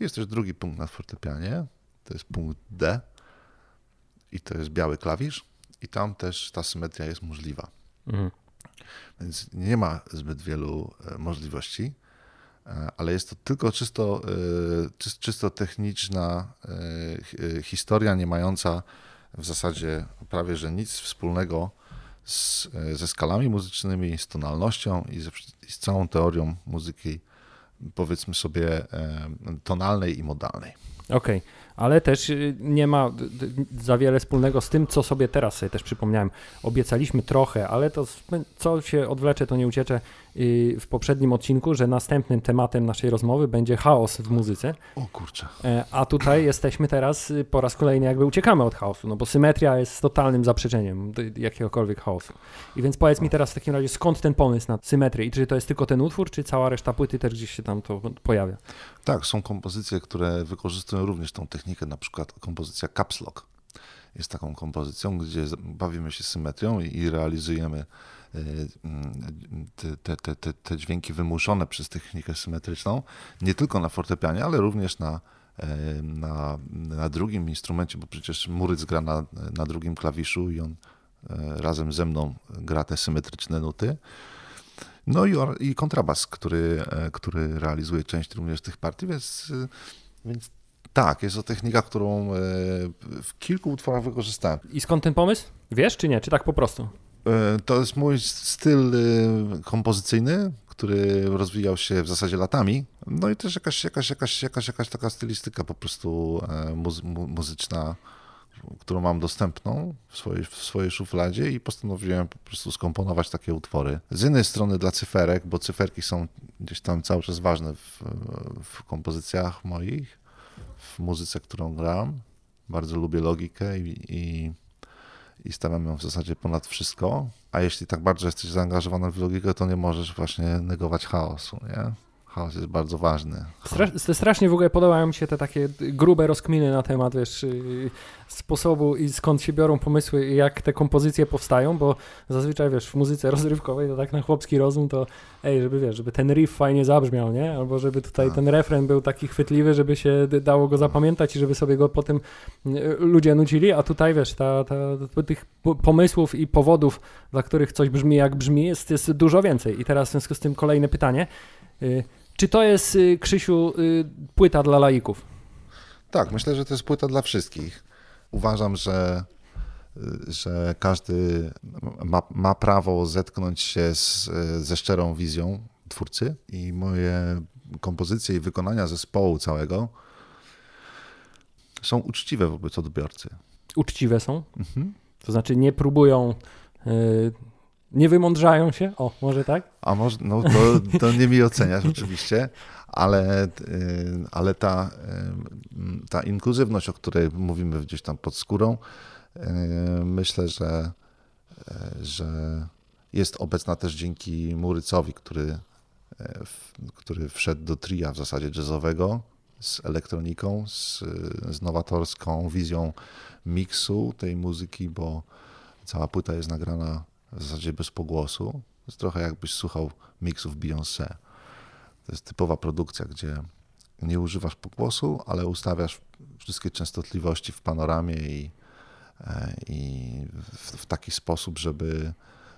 Jest 0.00 0.14
też 0.14 0.26
drugi 0.26 0.54
punkt 0.54 0.78
na 0.78 0.86
fortepianie, 0.86 1.66
to 2.04 2.14
jest 2.14 2.24
punkt 2.24 2.60
D 2.70 3.00
i 4.32 4.40
to 4.40 4.58
jest 4.58 4.70
biały 4.70 4.98
klawisz 4.98 5.53
i 5.82 5.88
tam 5.88 6.14
też 6.14 6.50
ta 6.50 6.62
symetria 6.62 7.06
jest 7.06 7.22
możliwa. 7.22 7.70
Mhm. 8.06 8.30
Więc 9.20 9.52
nie 9.52 9.76
ma 9.76 10.00
zbyt 10.12 10.42
wielu 10.42 10.94
e, 11.14 11.18
możliwości, 11.18 11.92
e, 12.66 12.88
ale 12.96 13.12
jest 13.12 13.30
to 13.30 13.36
tylko 13.44 13.72
czysto, 13.72 14.20
e, 14.24 14.28
czys- 14.98 15.18
czysto 15.18 15.50
techniczna 15.50 16.52
hi- 17.24 17.62
historia, 17.62 18.14
nie 18.14 18.26
mająca 18.26 18.82
w 19.38 19.44
zasadzie 19.46 20.06
prawie 20.28 20.56
że 20.56 20.72
nic 20.72 20.90
wspólnego 20.92 21.70
z, 22.24 22.68
ze 22.92 23.08
skalami 23.08 23.48
muzycznymi, 23.48 24.18
z 24.18 24.26
tonalnością 24.26 25.04
i, 25.10 25.20
wsz- 25.20 25.52
i 25.68 25.72
z 25.72 25.78
całą 25.78 26.08
teorią 26.08 26.56
muzyki, 26.66 27.20
powiedzmy 27.94 28.34
sobie, 28.34 28.86
tonalnej 29.64 30.18
i 30.18 30.22
modalnej. 30.22 30.72
Okej, 31.08 31.42
ale 31.76 32.00
też 32.00 32.30
y, 32.30 32.56
nie 32.60 32.86
ma 32.86 33.10
d- 33.10 33.24
d- 33.30 33.64
za 33.84 33.98
wiele 33.98 34.20
wspólnego 34.20 34.60
z 34.60 34.68
tym, 34.70 34.86
co 34.86 35.02
sobie 35.02 35.28
teraz 35.28 35.54
sobie 35.56 35.70
też 35.70 35.82
przypomniałem. 35.82 36.30
Obiecaliśmy 36.62 37.22
trochę, 37.22 37.68
ale 37.68 37.90
to 37.90 38.00
s- 38.02 38.22
co 38.56 38.80
się 38.80 39.08
odwlecze, 39.08 39.46
to 39.46 39.56
nie 39.56 39.66
uciecze 39.66 40.00
y, 40.36 40.76
w 40.80 40.86
poprzednim 40.86 41.32
odcinku, 41.32 41.74
że 41.74 41.86
następnym 41.86 42.40
tematem 42.40 42.86
naszej 42.86 43.10
rozmowy 43.10 43.48
będzie 43.48 43.76
chaos 43.76 44.16
w 44.16 44.30
muzyce. 44.30 44.74
O 44.96 45.06
kurczę. 45.12 45.46
E, 45.64 45.84
A 45.90 46.06
tutaj 46.06 46.44
jesteśmy 46.54 46.88
teraz 46.88 47.30
y, 47.30 47.44
po 47.44 47.60
raz 47.60 47.76
kolejny 47.76 48.06
jakby 48.06 48.24
uciekamy 48.24 48.62
od 48.64 48.74
chaosu, 48.74 49.08
no 49.08 49.16
bo 49.16 49.26
symetria 49.26 49.78
jest 49.78 50.00
totalnym 50.00 50.44
zaprzeczeniem 50.44 51.12
jakiegokolwiek 51.36 52.00
chaosu. 52.00 52.32
I 52.76 52.82
więc 52.82 52.96
powiedz 52.96 53.20
mi 53.20 53.30
teraz 53.30 53.50
w 53.50 53.54
takim 53.54 53.74
razie, 53.74 53.88
skąd 53.88 54.20
ten 54.20 54.34
pomysł 54.34 54.66
na 54.68 54.78
symetrię? 54.82 55.26
I 55.26 55.30
czy 55.30 55.46
to 55.46 55.54
jest 55.54 55.66
tylko 55.66 55.86
ten 55.86 56.00
utwór, 56.00 56.30
czy 56.30 56.44
cała 56.44 56.68
reszta 56.68 56.92
płyty 56.92 57.18
też 57.18 57.32
gdzieś 57.34 57.50
się 57.50 57.62
tam 57.62 57.82
to 57.82 58.00
pojawia? 58.22 58.56
Tak, 59.04 59.26
są 59.26 59.42
kompozycje, 59.42 60.00
które 60.00 60.44
wykorzystują 60.44 61.06
również 61.06 61.32
tą 61.32 61.46
technikę, 61.46 61.63
na 61.86 61.96
przykład 61.96 62.32
kompozycja 62.32 62.88
Caps 62.88 63.20
Lock 63.20 63.46
jest 64.16 64.30
taką 64.30 64.54
kompozycją, 64.54 65.18
gdzie 65.18 65.44
bawimy 65.58 66.12
się 66.12 66.24
symetrią 66.24 66.80
i, 66.80 67.10
realizujemy 67.10 67.84
y, 68.34 68.68
mm, 68.84 69.66
te, 69.76 70.16
te, 70.16 70.36
te, 70.36 70.52
te, 70.52 70.76
dźwięki 70.76 71.12
wymuszone 71.12 71.66
przez 71.66 71.88
technikę 71.88 72.34
symetryczną, 72.34 73.02
nie 73.42 73.54
tylko 73.54 73.80
na 73.80 73.88
fortepianie, 73.88 74.44
ale 74.44 74.58
również 74.58 74.98
na, 74.98 75.20
e, 75.56 75.66
na, 76.02 76.58
na 76.70 77.08
drugim 77.08 77.48
instrumencie, 77.48 77.98
bo 77.98 78.06
przecież 78.06 78.48
Muryc 78.48 78.84
gra 78.84 79.00
na, 79.00 79.24
na 79.56 79.66
drugim 79.66 79.94
klawiszu 79.94 80.50
i 80.50 80.60
on 80.60 80.76
e, 81.30 81.62
razem 81.62 81.92
ze 81.92 82.04
mną 82.04 82.34
gra 82.50 82.84
te 82.84 82.96
symetryczne 82.96 83.60
nuty. 83.60 83.96
No 85.06 85.26
i, 85.26 85.34
i 85.60 85.74
kontrabas, 85.74 86.26
który, 86.26 86.84
e, 86.90 87.10
który 87.10 87.58
realizuje 87.58 88.04
część 88.04 88.34
również 88.34 88.60
tych 88.60 88.76
partii, 88.76 89.06
więc, 89.06 89.52
e, 89.64 89.68
więc 90.24 90.50
tak, 90.94 91.22
jest 91.22 91.36
to 91.36 91.42
technika, 91.42 91.82
którą 91.82 92.32
e, 92.34 92.36
w 93.22 93.38
kilku 93.38 93.70
utworach 93.70 94.02
wykorzystałem. 94.02 94.58
I 94.72 94.80
skąd 94.80 95.04
ten 95.04 95.14
pomysł? 95.14 95.44
Wiesz 95.70 95.96
czy 95.96 96.08
nie? 96.08 96.20
Czy 96.20 96.30
tak 96.30 96.44
po 96.44 96.52
prostu? 96.52 96.88
E, 97.26 97.56
To 97.64 97.80
jest 97.80 97.96
mój 97.96 98.20
styl 98.20 98.92
e, 98.94 99.62
kompozycyjny, 99.62 100.52
który 100.66 101.24
rozwijał 101.24 101.76
się 101.76 102.02
w 102.02 102.08
zasadzie 102.08 102.36
latami. 102.36 102.84
No 103.06 103.28
i 103.30 103.36
też 103.36 103.54
jakaś, 103.54 103.84
jakaś, 103.84 104.10
jakaś, 104.10 104.42
jakaś, 104.42 104.66
jakaś 104.68 104.88
taka 104.88 105.10
stylistyka 105.10 105.64
po 105.64 105.74
prostu 105.74 106.40
muzy- 106.76 107.02
mu- 107.04 107.26
muzyczna, 107.28 107.94
którą 108.80 109.00
mam 109.00 109.20
dostępną 109.20 109.94
w 110.08 110.16
swojej, 110.18 110.44
w 110.44 110.54
swojej 110.54 110.90
szufladzie 110.90 111.50
i 111.50 111.60
postanowiłem 111.60 112.28
po 112.28 112.38
prostu 112.38 112.72
skomponować 112.72 113.30
takie 113.30 113.54
utwory. 113.54 114.00
Z 114.10 114.22
jednej 114.22 114.44
strony 114.44 114.78
dla 114.78 114.90
cyferek, 114.92 115.46
bo 115.46 115.58
cyferki 115.58 116.02
są 116.02 116.26
gdzieś 116.60 116.80
tam 116.80 117.02
cały 117.02 117.22
czas 117.22 117.38
ważne 117.38 117.74
w, 117.74 118.02
w 118.64 118.82
kompozycjach 118.82 119.64
moich, 119.64 120.18
muzyce, 120.98 121.40
którą 121.40 121.74
gram. 121.74 122.20
Bardzo 122.68 122.96
lubię 122.96 123.20
logikę 123.20 123.78
i, 123.78 124.04
i 124.08 124.52
i 125.44 125.52
stawiam 125.52 125.86
ją 125.86 125.96
w 125.96 126.02
zasadzie 126.02 126.36
ponad 126.36 126.66
wszystko. 126.66 127.28
A 127.52 127.60
jeśli 127.60 127.86
tak 127.86 128.00
bardzo 128.00 128.26
jesteś 128.26 128.50
zaangażowany 128.50 129.10
w 129.10 129.18
logikę, 129.18 129.54
to 129.54 129.66
nie 129.66 129.76
możesz 129.76 130.14
właśnie 130.14 130.44
negować 130.44 131.06
chaosu, 131.06 131.60
nie? 131.62 131.92
Chaos 132.34 132.54
jest 132.54 132.66
bardzo 132.66 132.98
ważny. 132.98 133.44
Stra- 133.66 134.14
strasznie 134.14 134.48
w 134.48 134.52
ogóle 134.52 134.70
podobają 134.70 135.06
mi 135.06 135.14
się 135.14 135.26
te 135.26 135.38
takie 135.38 135.68
grube 135.80 136.26
rozkminy 136.26 136.70
na 136.70 136.82
temat, 136.82 137.16
wiesz, 137.16 137.42
yy, 137.42 137.90
sposobu 138.28 138.96
i 138.96 139.08
skąd 139.08 139.42
się 139.42 139.52
biorą 139.52 139.78
pomysły 139.78 140.26
i 140.26 140.36
jak 140.36 140.62
te 140.62 140.72
kompozycje 140.72 141.26
powstają, 141.26 141.78
bo 141.78 141.96
zazwyczaj, 142.28 142.70
wiesz, 142.70 142.88
w 142.88 142.94
muzyce 142.94 143.30
rozrywkowej 143.30 143.88
to 143.88 143.96
tak 143.96 144.12
na 144.12 144.22
chłopski 144.22 144.58
rozum 144.58 144.88
to, 144.88 145.06
ej, 145.44 145.62
żeby, 145.62 145.80
wiesz, 145.80 145.96
żeby 145.96 146.12
ten 146.12 146.32
riff 146.32 146.56
fajnie 146.56 146.84
zabrzmiał, 146.84 147.32
nie? 147.32 147.56
Albo 147.56 147.78
żeby 147.78 148.02
tutaj 148.02 148.26
Tak. 148.26 148.34
ten 148.34 148.48
refren 148.48 148.86
był 148.86 149.00
taki 149.00 149.28
chwytliwy, 149.28 149.74
żeby 149.74 149.96
się 149.96 150.28
dało 150.40 150.68
go 150.68 150.78
zapamiętać 150.78 151.36
i 151.36 151.38
żeby 151.38 151.54
sobie 151.54 151.76
go 151.76 151.88
potem 151.88 152.20
yy, 152.64 152.96
ludzie 153.00 153.34
nucili, 153.34 153.72
a 153.72 153.82
tutaj, 153.82 154.14
wiesz, 154.14 154.34
ta, 154.34 154.64
ta, 154.64 155.22
tych 155.26 155.44
po- 155.62 155.74
pomysłów 155.74 156.34
i 156.34 156.46
powodów, 156.46 157.00
dla 157.32 157.42
których 157.42 157.72
coś 157.72 157.88
brzmi 157.90 158.16
jak 158.16 158.34
brzmi, 158.36 158.66
jest, 158.66 158.90
jest 158.90 159.12
dużo 159.12 159.42
więcej. 159.42 159.80
I 159.80 159.84
teraz 159.84 160.08
w 160.08 160.12
związku 160.12 160.34
z 160.34 160.38
tym 160.40 160.54
kolejne 160.54 160.88
pytanie. 160.88 161.26
Czy 162.36 162.48
to 162.48 162.62
jest, 162.62 162.94
y, 162.94 163.18
Krzysiu, 163.18 163.72
y, 163.78 164.04
płyta 164.34 164.62
dla 164.62 164.78
laików? 164.78 165.24
Tak, 166.10 166.32
myślę, 166.32 166.54
że 166.54 166.64
to 166.64 166.74
jest 166.74 166.84
płyta 166.84 167.06
dla 167.06 167.22
wszystkich. 167.22 167.84
Uważam, 168.30 168.76
że, 168.76 169.24
że 170.28 170.74
każdy 170.78 171.50
ma, 172.04 172.22
ma 172.30 172.54
prawo 172.54 173.06
zetknąć 173.06 173.60
się 173.60 173.94
z, 173.94 174.30
ze 174.58 174.76
szczerą 174.76 175.14
wizją 175.14 175.60
twórcy 175.88 176.36
i 176.48 176.72
moje 176.72 177.40
kompozycje 177.80 178.36
i 178.36 178.40
wykonania 178.40 178.86
zespołu 178.86 179.38
całego 179.38 179.88
są 181.82 181.98
uczciwe 181.98 182.48
wobec 182.48 182.78
odbiorcy. 182.78 183.28
Uczciwe 183.76 184.20
są? 184.20 184.42
Mhm. 184.56 184.94
To 185.18 185.32
znaczy 185.32 185.56
nie 185.56 185.72
próbują, 185.72 186.34
y, 186.86 187.32
nie 187.94 188.08
wymądrzają 188.08 188.72
się? 188.72 188.92
O, 188.96 189.10
może 189.22 189.44
tak? 189.44 189.62
A 189.80 189.94
może, 189.94 190.18
no 190.20 190.42
to, 190.42 190.98
to 190.98 191.12
nie 191.12 191.28
mi 191.28 191.42
oceniasz 191.42 191.86
oczywiście, 191.86 192.48
ale, 192.88 193.44
y, 193.44 193.48
ale 194.32 194.54
ta, 194.54 194.90
y, 196.04 196.08
ta 196.10 196.22
inkluzywność, 196.22 196.88
o 196.88 196.92
której 196.92 197.28
mówimy 197.32 197.80
gdzieś 197.80 198.02
tam 198.02 198.18
pod 198.18 198.36
skórą, 198.36 198.76
y, 199.36 199.40
myślę, 200.04 200.48
że, 200.48 200.90
że 202.02 202.26
jest 203.12 203.36
obecna 203.38 203.76
też 203.76 203.94
dzięki 203.94 204.56
Murycowi, 204.56 205.12
który 205.12 205.58
który 206.94 207.28
wszedł 207.28 207.64
do 207.64 207.76
tria 207.76 208.12
w 208.12 208.16
zasadzie 208.16 208.50
jazzowego 208.56 209.20
z 209.60 209.84
elektroniką, 209.84 210.64
z, 210.66 210.98
z 211.50 211.62
nowatorską 211.62 212.48
wizją 212.48 212.92
miksu 213.46 214.14
tej 214.16 214.36
muzyki, 214.36 214.88
bo 214.88 215.22
cała 215.84 216.08
płyta 216.08 216.34
jest 216.34 216.48
nagrana 216.48 217.04
w 217.34 217.42
zasadzie 217.42 217.72
bez 217.72 217.90
pogłosu. 217.90 218.52
To 218.52 218.86
jest 218.86 218.98
trochę 218.98 219.20
jakbyś 219.20 219.54
słuchał 219.54 219.90
miksów 220.22 220.56
Beyoncé. 220.56 221.06
To 222.06 222.12
jest 222.12 222.24
typowa 222.24 222.56
produkcja, 222.56 223.04
gdzie 223.04 223.42
nie 224.02 224.20
używasz 224.20 224.56
pogłosu, 224.56 225.20
ale 225.26 225.46
ustawiasz 225.46 226.00
wszystkie 226.38 226.70
częstotliwości 226.70 227.52
w 227.52 227.60
panoramie 227.60 228.14
i, 228.14 228.50
e, 229.20 229.54
i 229.66 230.10
w, 230.52 230.76
w 230.76 230.86
taki 230.86 231.10
sposób, 231.10 231.58
żeby, 231.58 232.12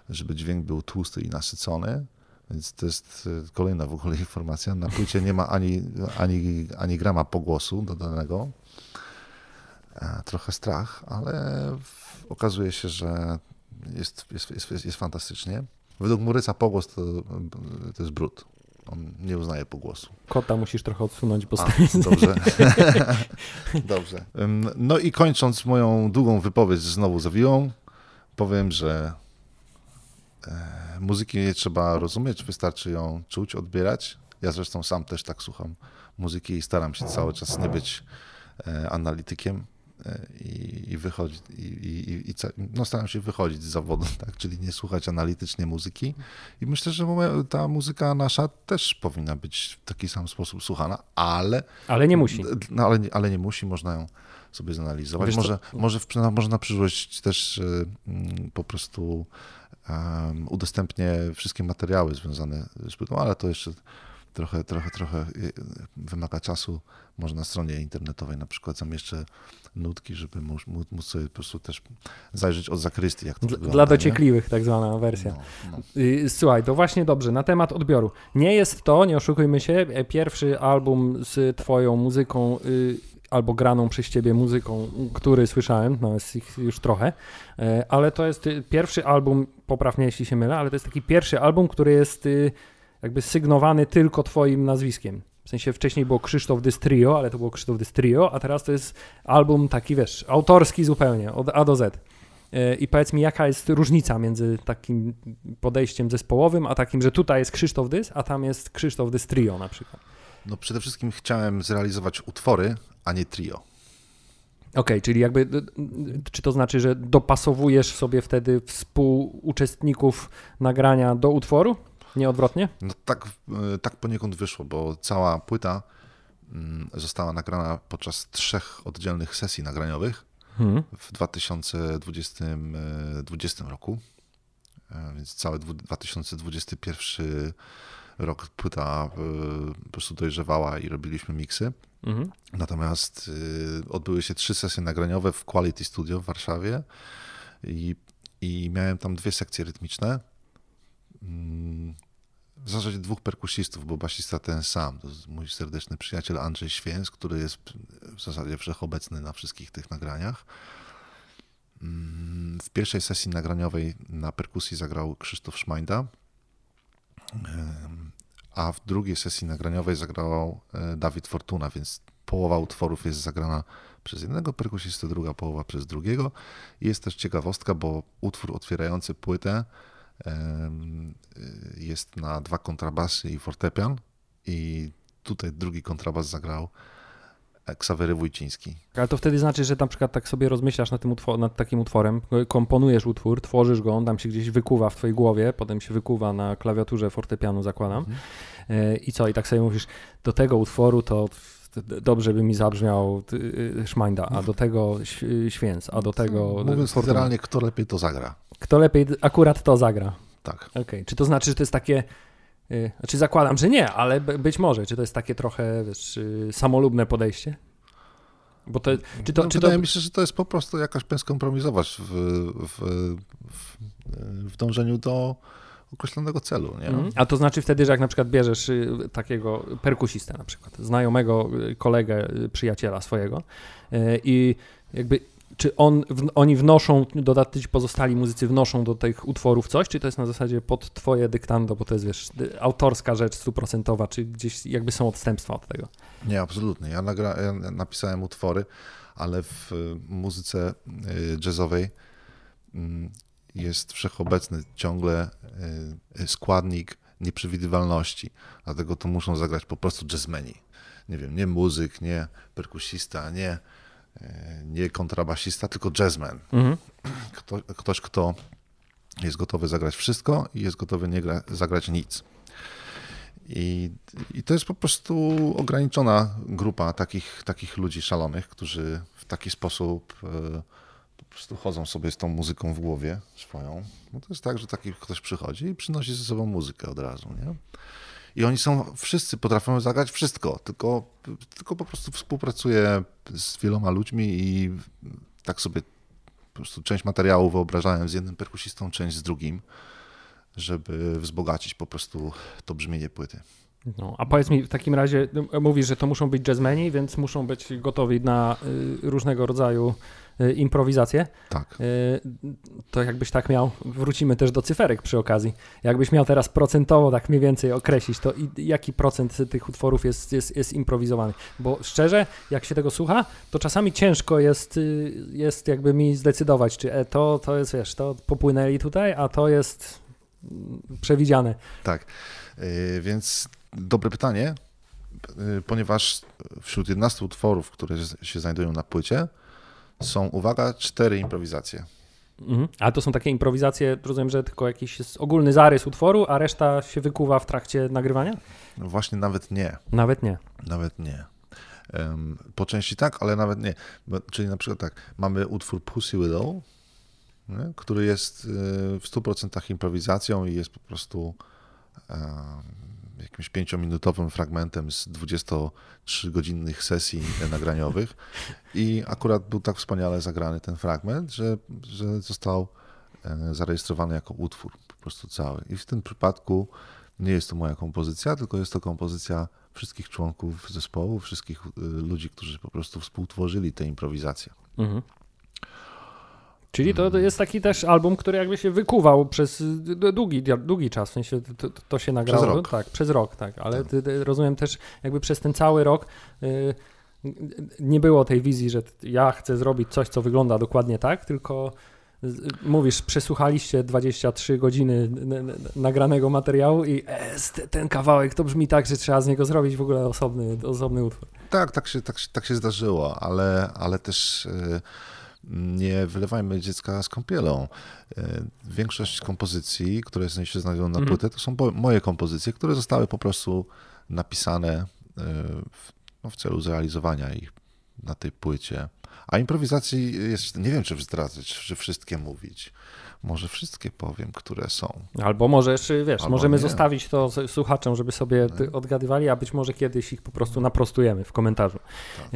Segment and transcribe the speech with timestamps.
[0.08, 2.06] żeby dźwięk był tłusty i nasycony.
[2.50, 4.74] Więc to jest e, kolejna w ogóle informacja.
[4.74, 5.82] Na płycie nie ma ani,
[6.18, 8.50] ani, ani grama pogłosu dodanego.
[9.94, 11.70] E, trochę strach, ale
[12.28, 13.38] okazuje się, że
[13.96, 15.62] jest, jest, jest, jest fantastycznie.
[16.00, 17.02] Według Muryca pogłos to,
[17.96, 18.44] to jest brud.
[18.86, 20.12] On nie uznaje pogłosu.
[20.28, 22.34] Kota musisz trochę odsunąć, bo A, Dobrze.
[23.94, 24.24] dobrze.
[24.76, 27.70] No i kończąc moją długą wypowiedź znowu zawiłą,
[28.36, 29.12] powiem, że
[30.46, 34.18] e, muzyki nie trzeba rozumieć, wystarczy ją czuć, odbierać.
[34.42, 35.74] Ja zresztą sam też tak słucham
[36.18, 38.04] muzyki i staram się cały czas nie być
[38.66, 39.66] e, analitykiem
[40.40, 42.34] i, i wychodzić, i, i, i,
[42.74, 44.36] no staram się wychodzić z zawodu, tak?
[44.36, 46.14] czyli nie słuchać analitycznie muzyki.
[46.60, 47.06] I myślę, że
[47.48, 51.62] ta muzyka nasza też powinna być w taki sam sposób słuchana, ale.
[51.88, 52.44] Ale nie musi.
[52.70, 54.06] No, ale, ale nie musi, można ją
[54.52, 55.36] sobie zanalizować.
[55.36, 57.60] może, może, w, może na przyszłość też
[58.06, 59.26] um, po prostu
[59.88, 63.72] um, udostępnię wszystkie materiały związane z płytą, ale to jeszcze
[64.36, 65.52] trochę, trochę, trochę y,
[65.96, 66.80] wymaga czasu.
[67.18, 69.24] Może na stronie internetowej na przykład zamieszczę
[69.76, 71.82] nutki, żeby móc, móc sobie po prostu też
[72.32, 73.72] zajrzeć od zakrystii, jak to Dla, wygląda.
[73.72, 74.50] Dla dociekliwych nie?
[74.50, 75.34] tak zwana wersja.
[75.34, 76.02] No, no.
[76.02, 78.10] Y, słuchaj, to właśnie dobrze, na temat odbioru.
[78.34, 82.96] Nie jest to, nie oszukujmy się, e, pierwszy album z twoją muzyką y,
[83.30, 87.12] albo graną przez ciebie muzyką, który słyszałem, no jest ich już trochę,
[87.58, 91.40] e, ale to jest pierwszy album, poprawnie jeśli się mylę, ale to jest taki pierwszy
[91.40, 92.28] album, który jest
[93.06, 95.22] jakby sygnowany tylko twoim nazwiskiem.
[95.44, 98.94] W sensie wcześniej było Krzysztof Dystrio, ale to było Krzysztof Dystrio, a teraz to jest
[99.24, 101.98] album taki, wiesz, autorski zupełnie, od A do Z.
[102.52, 105.14] E, I powiedz mi, jaka jest różnica między takim
[105.60, 109.68] podejściem zespołowym, a takim, że tutaj jest Krzysztof Dys, a tam jest Krzysztof Dystrio na
[109.68, 110.02] przykład?
[110.46, 113.54] No przede wszystkim chciałem zrealizować utwory, a nie trio.
[113.54, 115.48] Okej, okay, czyli jakby,
[116.32, 121.76] czy to znaczy, że dopasowujesz sobie wtedy współuczestników nagrania do utworu?
[122.16, 122.68] Nie odwrotnie?
[122.82, 123.28] No tak,
[123.74, 125.82] e, tak poniekąd wyszło, bo cała płyta
[126.52, 130.24] mm, została nagrana podczas trzech oddzielnych sesji nagraniowych
[130.58, 130.82] hmm.
[130.98, 132.44] w 2020
[133.64, 133.98] e, roku.
[134.90, 137.52] E, więc cały 2021
[138.18, 139.10] rok płyta
[139.84, 141.72] po prostu dojrzewała i robiliśmy miksy.
[142.02, 142.32] Mhm.
[142.52, 143.30] Natomiast
[143.90, 146.82] odbyły się trzy sesje nagraniowe w Quality Studio w Warszawie
[147.64, 147.96] i,
[148.40, 150.20] i miałem tam dwie sekcje rytmiczne.
[152.56, 157.38] W zasadzie dwóch perkusistów, bo basista ten sam, to mój serdeczny przyjaciel Andrzej Święc, który
[157.38, 157.58] jest
[158.16, 160.44] w zasadzie wszechobecny na wszystkich tych nagraniach.
[161.82, 166.04] Mm, w pierwszej sesji nagraniowej na perkusji zagrał Krzysztof Szmajda,
[168.54, 173.64] a w drugiej sesji nagraniowej zagrał e, Dawid Fortuna, więc połowa utworów jest zagrana
[174.04, 176.32] przez jednego perkusistę, druga połowa przez drugiego.
[176.80, 179.64] Jest też ciekawostka, bo utwór otwierający płytę
[181.76, 183.96] jest na dwa kontrabasy i fortepian
[184.46, 184.90] i
[185.22, 186.68] tutaj drugi kontrabas zagrał
[187.78, 188.76] Ksawery Wójciński.
[188.94, 191.80] Ale to wtedy znaczy, że na przykład tak sobie rozmyślasz nad, tym utwor- nad takim
[191.80, 195.94] utworem, komponujesz utwór, tworzysz go, on tam się gdzieś wykuwa w twojej głowie, potem się
[195.94, 197.98] wykuwa na klawiaturze fortepianu, zakładam.
[197.98, 198.18] Mhm.
[198.68, 199.28] E, I co?
[199.28, 199.86] I tak sobie mówisz,
[200.24, 201.28] do tego utworu to
[201.82, 204.98] dobrze by mi zabrzmiał y, Szmańda, a do tego
[205.48, 206.64] Święc, a do tego...
[206.66, 207.12] Mówiąc Fortuna.
[207.12, 208.34] literalnie, kto lepiej to zagra.
[208.58, 210.12] Kto lepiej akurat to zagra.
[210.42, 210.70] Tak.
[210.74, 211.04] Okay.
[211.04, 212.04] Czy to znaczy, że to jest takie.
[212.70, 214.86] Yy, znaczy, zakładam, że nie, ale być może.
[214.86, 216.18] Czy to jest takie trochę wiesz,
[216.52, 217.56] samolubne podejście?
[218.66, 218.90] Bo to,
[219.24, 219.80] czy to, no, czy wydaje to...
[219.80, 222.12] mi się, że to jest po prostu jakaś kompromisować w,
[222.68, 222.80] w,
[223.50, 223.76] w,
[224.52, 225.36] w dążeniu do
[225.92, 226.76] określonego celu.
[226.80, 226.88] Nie?
[226.88, 227.10] Mm.
[227.14, 231.50] A to znaczy wtedy, że jak na przykład bierzesz y, takiego perkusistę na przykład, znajomego
[231.70, 233.42] y, kolegę, y, przyjaciela swojego
[234.24, 234.56] i
[234.94, 235.20] jakby
[235.56, 240.08] czy on, w, oni wnoszą, dodatkowo pozostali muzycy wnoszą do tych utworów coś, czy to
[240.08, 244.66] jest na zasadzie pod twoje dyktando, bo to jest, wiesz, autorska rzecz stuprocentowa, czy gdzieś
[244.66, 245.88] jakby są odstępstwa od tego?
[246.26, 246.88] Nie, absolutnie.
[246.88, 248.64] Ja, nagra, ja napisałem utwory,
[249.14, 249.72] ale w
[250.08, 250.74] muzyce
[251.46, 251.88] jazzowej
[252.74, 253.10] mm,
[253.56, 255.30] jest wszechobecny ciągle
[256.20, 258.30] y, składnik nieprzewidywalności,
[258.64, 260.54] dlatego to muszą zagrać po prostu jazzmeni.
[261.08, 263.58] Nie wiem, nie muzyk, nie perkusista, nie
[264.22, 266.38] E, nie kontrabasista, tylko jazzman.
[266.52, 266.76] Mhm.
[267.32, 268.34] Kto, ktoś, kto
[269.22, 272.24] jest gotowy zagrać wszystko i jest gotowy nie gra, zagrać nic.
[273.48, 273.90] I,
[274.34, 280.14] I to jest po prostu ograniczona grupa takich, takich ludzi szalonych, którzy w taki sposób
[280.22, 280.62] e,
[281.16, 283.82] po prostu chodzą sobie z tą muzyką w głowie swoją.
[284.12, 287.28] No to jest tak, że taki ktoś przychodzi i przynosi ze sobą muzykę od razu,
[287.28, 287.54] nie?
[288.36, 291.06] I oni są, wszyscy potrafią zagrać wszystko, tylko,
[291.54, 293.02] tylko po prostu współpracuje
[293.34, 294.70] z wieloma ludźmi i
[295.44, 295.82] tak sobie
[296.52, 299.62] po prostu część materiału wyobrażałem z jednym perkusistą, część z drugim
[300.56, 302.32] żeby wzbogacić po prostu
[302.64, 303.40] to brzmienie płyty.
[303.98, 307.16] No, a powiedz mi, w takim razie no, mówisz, że to muszą być jazzmeni, więc
[307.16, 308.56] muszą być gotowi na
[309.02, 309.94] y, różnego rodzaju
[310.40, 311.26] y, improwizacje.
[311.48, 311.76] Tak.
[311.80, 312.20] Y,
[312.90, 315.54] to jakbyś tak miał, wrócimy też do cyferek przy okazji.
[315.82, 320.56] Jakbyś miał teraz procentowo tak mniej więcej określić, to jaki procent tych utworów jest, jest,
[320.56, 321.32] jest improwizowany?
[321.58, 324.80] Bo szczerze, jak się tego słucha, to czasami ciężko jest,
[325.32, 329.48] jest jakby mi zdecydować, czy e, to, to jest, wiesz, to popłynęli tutaj, a to
[329.48, 330.06] jest
[331.00, 331.54] przewidziane.
[331.82, 332.06] Tak,
[332.58, 334.54] y, więc dobre pytanie,
[335.58, 336.20] y, ponieważ
[336.62, 339.28] wśród 11 utworów, które się znajdują na płycie,
[340.02, 341.84] są, uwaga, cztery improwizacje.
[342.40, 342.68] Mhm.
[342.80, 346.82] Ale to są takie improwizacje, rozumiem, że tylko jakiś jest ogólny zarys utworu, a reszta
[346.82, 348.32] się wykuwa w trakcie nagrywania?
[348.78, 349.76] No właśnie nawet nie.
[349.92, 350.38] Nawet nie.
[350.66, 351.24] Nawet nie.
[352.54, 353.74] Po części tak, ale nawet nie.
[354.30, 356.56] Czyli na przykład tak, mamy utwór Pussy Widow,
[357.48, 357.72] nie?
[357.76, 358.48] który jest y,
[359.00, 361.34] w 100% improwizacją i jest po prostu
[363.18, 368.16] jakimś pięciominutowym fragmentem z 23-godzinnych sesji nagraniowych.
[368.74, 372.68] I akurat był tak wspaniale zagrany ten fragment, że, że został
[373.24, 375.64] e, zarejestrowany jako utwór po prostu cały.
[375.68, 376.68] I w tym przypadku
[377.20, 382.30] nie jest to moja kompozycja, tylko jest to kompozycja wszystkich członków zespołu, wszystkich y, ludzi,
[382.30, 384.52] którzy po prostu współtworzyli tę improwizację.
[384.78, 385.02] Mhm.
[386.70, 389.62] Czyli to jest taki też album, który jakby się wykuwał przez
[390.12, 392.42] długi, długi czas, w sensie to, to się nagrało.
[392.42, 392.68] Przez rok.
[392.68, 394.04] Tak, przez rok, tak, ale tak.
[394.24, 396.06] rozumiem też jakby przez ten cały rok
[396.42, 396.74] y,
[397.80, 401.72] nie było tej wizji, że ja chcę zrobić coś, co wygląda dokładnie tak, tylko
[402.62, 405.10] mówisz, przesłuchaliście 23 godziny
[405.76, 409.82] nagranego materiału i e, ten kawałek to brzmi tak, że trzeba z niego zrobić w
[409.82, 411.28] ogóle osobny, osobny utwór.
[411.50, 414.48] Tak, tak się, tak, tak się zdarzyło, ale, ale też...
[414.72, 414.80] Yy
[415.50, 417.68] nie wylewajmy dziecka z kąpielą.
[418.18, 421.08] E, większość kompozycji, które się znajdują na mhm.
[421.08, 423.66] płytę, to są moje kompozycje, które zostały po prostu
[424.10, 424.86] napisane e,
[425.72, 425.92] w,
[426.24, 427.52] no, w celu zrealizowania ich
[428.02, 428.88] na tej płycie.
[429.28, 432.72] A improwizacji jest, nie wiem, czy zdradzać, czy wszystkie mówić.
[433.22, 435.00] Może wszystkie powiem, które są.
[435.22, 436.62] Albo możesz, wiesz, Albo możemy nie.
[436.62, 441.32] zostawić to słuchaczom, żeby sobie odgadywali, a być może kiedyś ich po prostu naprostujemy w
[441.32, 441.78] komentarzu.
[442.16, 442.28] Tak.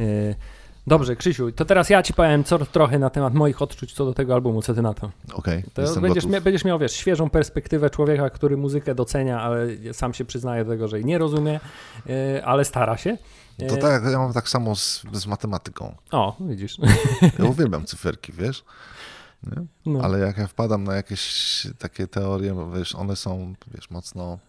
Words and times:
E, 0.87 0.89
Dobrze, 0.89 1.15
Krzysiu, 1.15 1.51
to 1.51 1.65
teraz 1.65 1.89
ja 1.89 2.03
ci 2.03 2.13
powiem 2.13 2.43
co, 2.43 2.65
trochę 2.65 2.99
na 2.99 3.09
temat 3.09 3.33
moich 3.33 3.61
odczuć 3.61 3.93
co 3.93 4.05
do 4.05 4.13
tego 4.13 4.33
albumu, 4.33 4.61
co 4.61 4.73
ty 4.73 4.81
na 4.81 4.93
to. 4.93 5.11
Okej, 5.33 5.63
okay, 5.73 6.01
będziesz, 6.01 6.25
mia, 6.25 6.41
będziesz 6.41 6.65
miał, 6.65 6.79
wiesz, 6.79 6.91
świeżą 6.93 7.29
perspektywę 7.29 7.89
człowieka, 7.89 8.29
który 8.29 8.57
muzykę 8.57 8.95
docenia, 8.95 9.41
ale 9.41 9.67
sam 9.93 10.13
się 10.13 10.25
przyznaje 10.25 10.65
do 10.65 10.71
tego, 10.71 10.87
że 10.87 10.97
jej 10.97 11.05
nie 11.05 11.17
rozumie, 11.17 11.59
yy, 12.05 12.45
ale 12.45 12.65
stara 12.65 12.97
się. 12.97 13.17
To 13.69 13.77
tak, 13.77 14.03
ja 14.11 14.17
mam 14.19 14.33
tak 14.33 14.49
samo 14.49 14.75
z, 14.75 15.03
z 15.11 15.27
matematyką. 15.27 15.95
O, 16.11 16.37
widzisz. 16.39 16.77
Ja 17.39 17.45
uwielbiam 17.45 17.85
cyferki, 17.85 18.33
wiesz? 18.33 18.63
No. 19.85 19.99
Ale 20.03 20.19
jak 20.19 20.37
ja 20.37 20.47
wpadam 20.47 20.83
na 20.83 20.95
jakieś 20.95 21.67
takie 21.77 22.07
teorie, 22.07 22.55
wiesz, 22.75 22.95
one 22.95 23.15
są, 23.15 23.53
wiesz, 23.73 23.89
mocno 23.89 24.39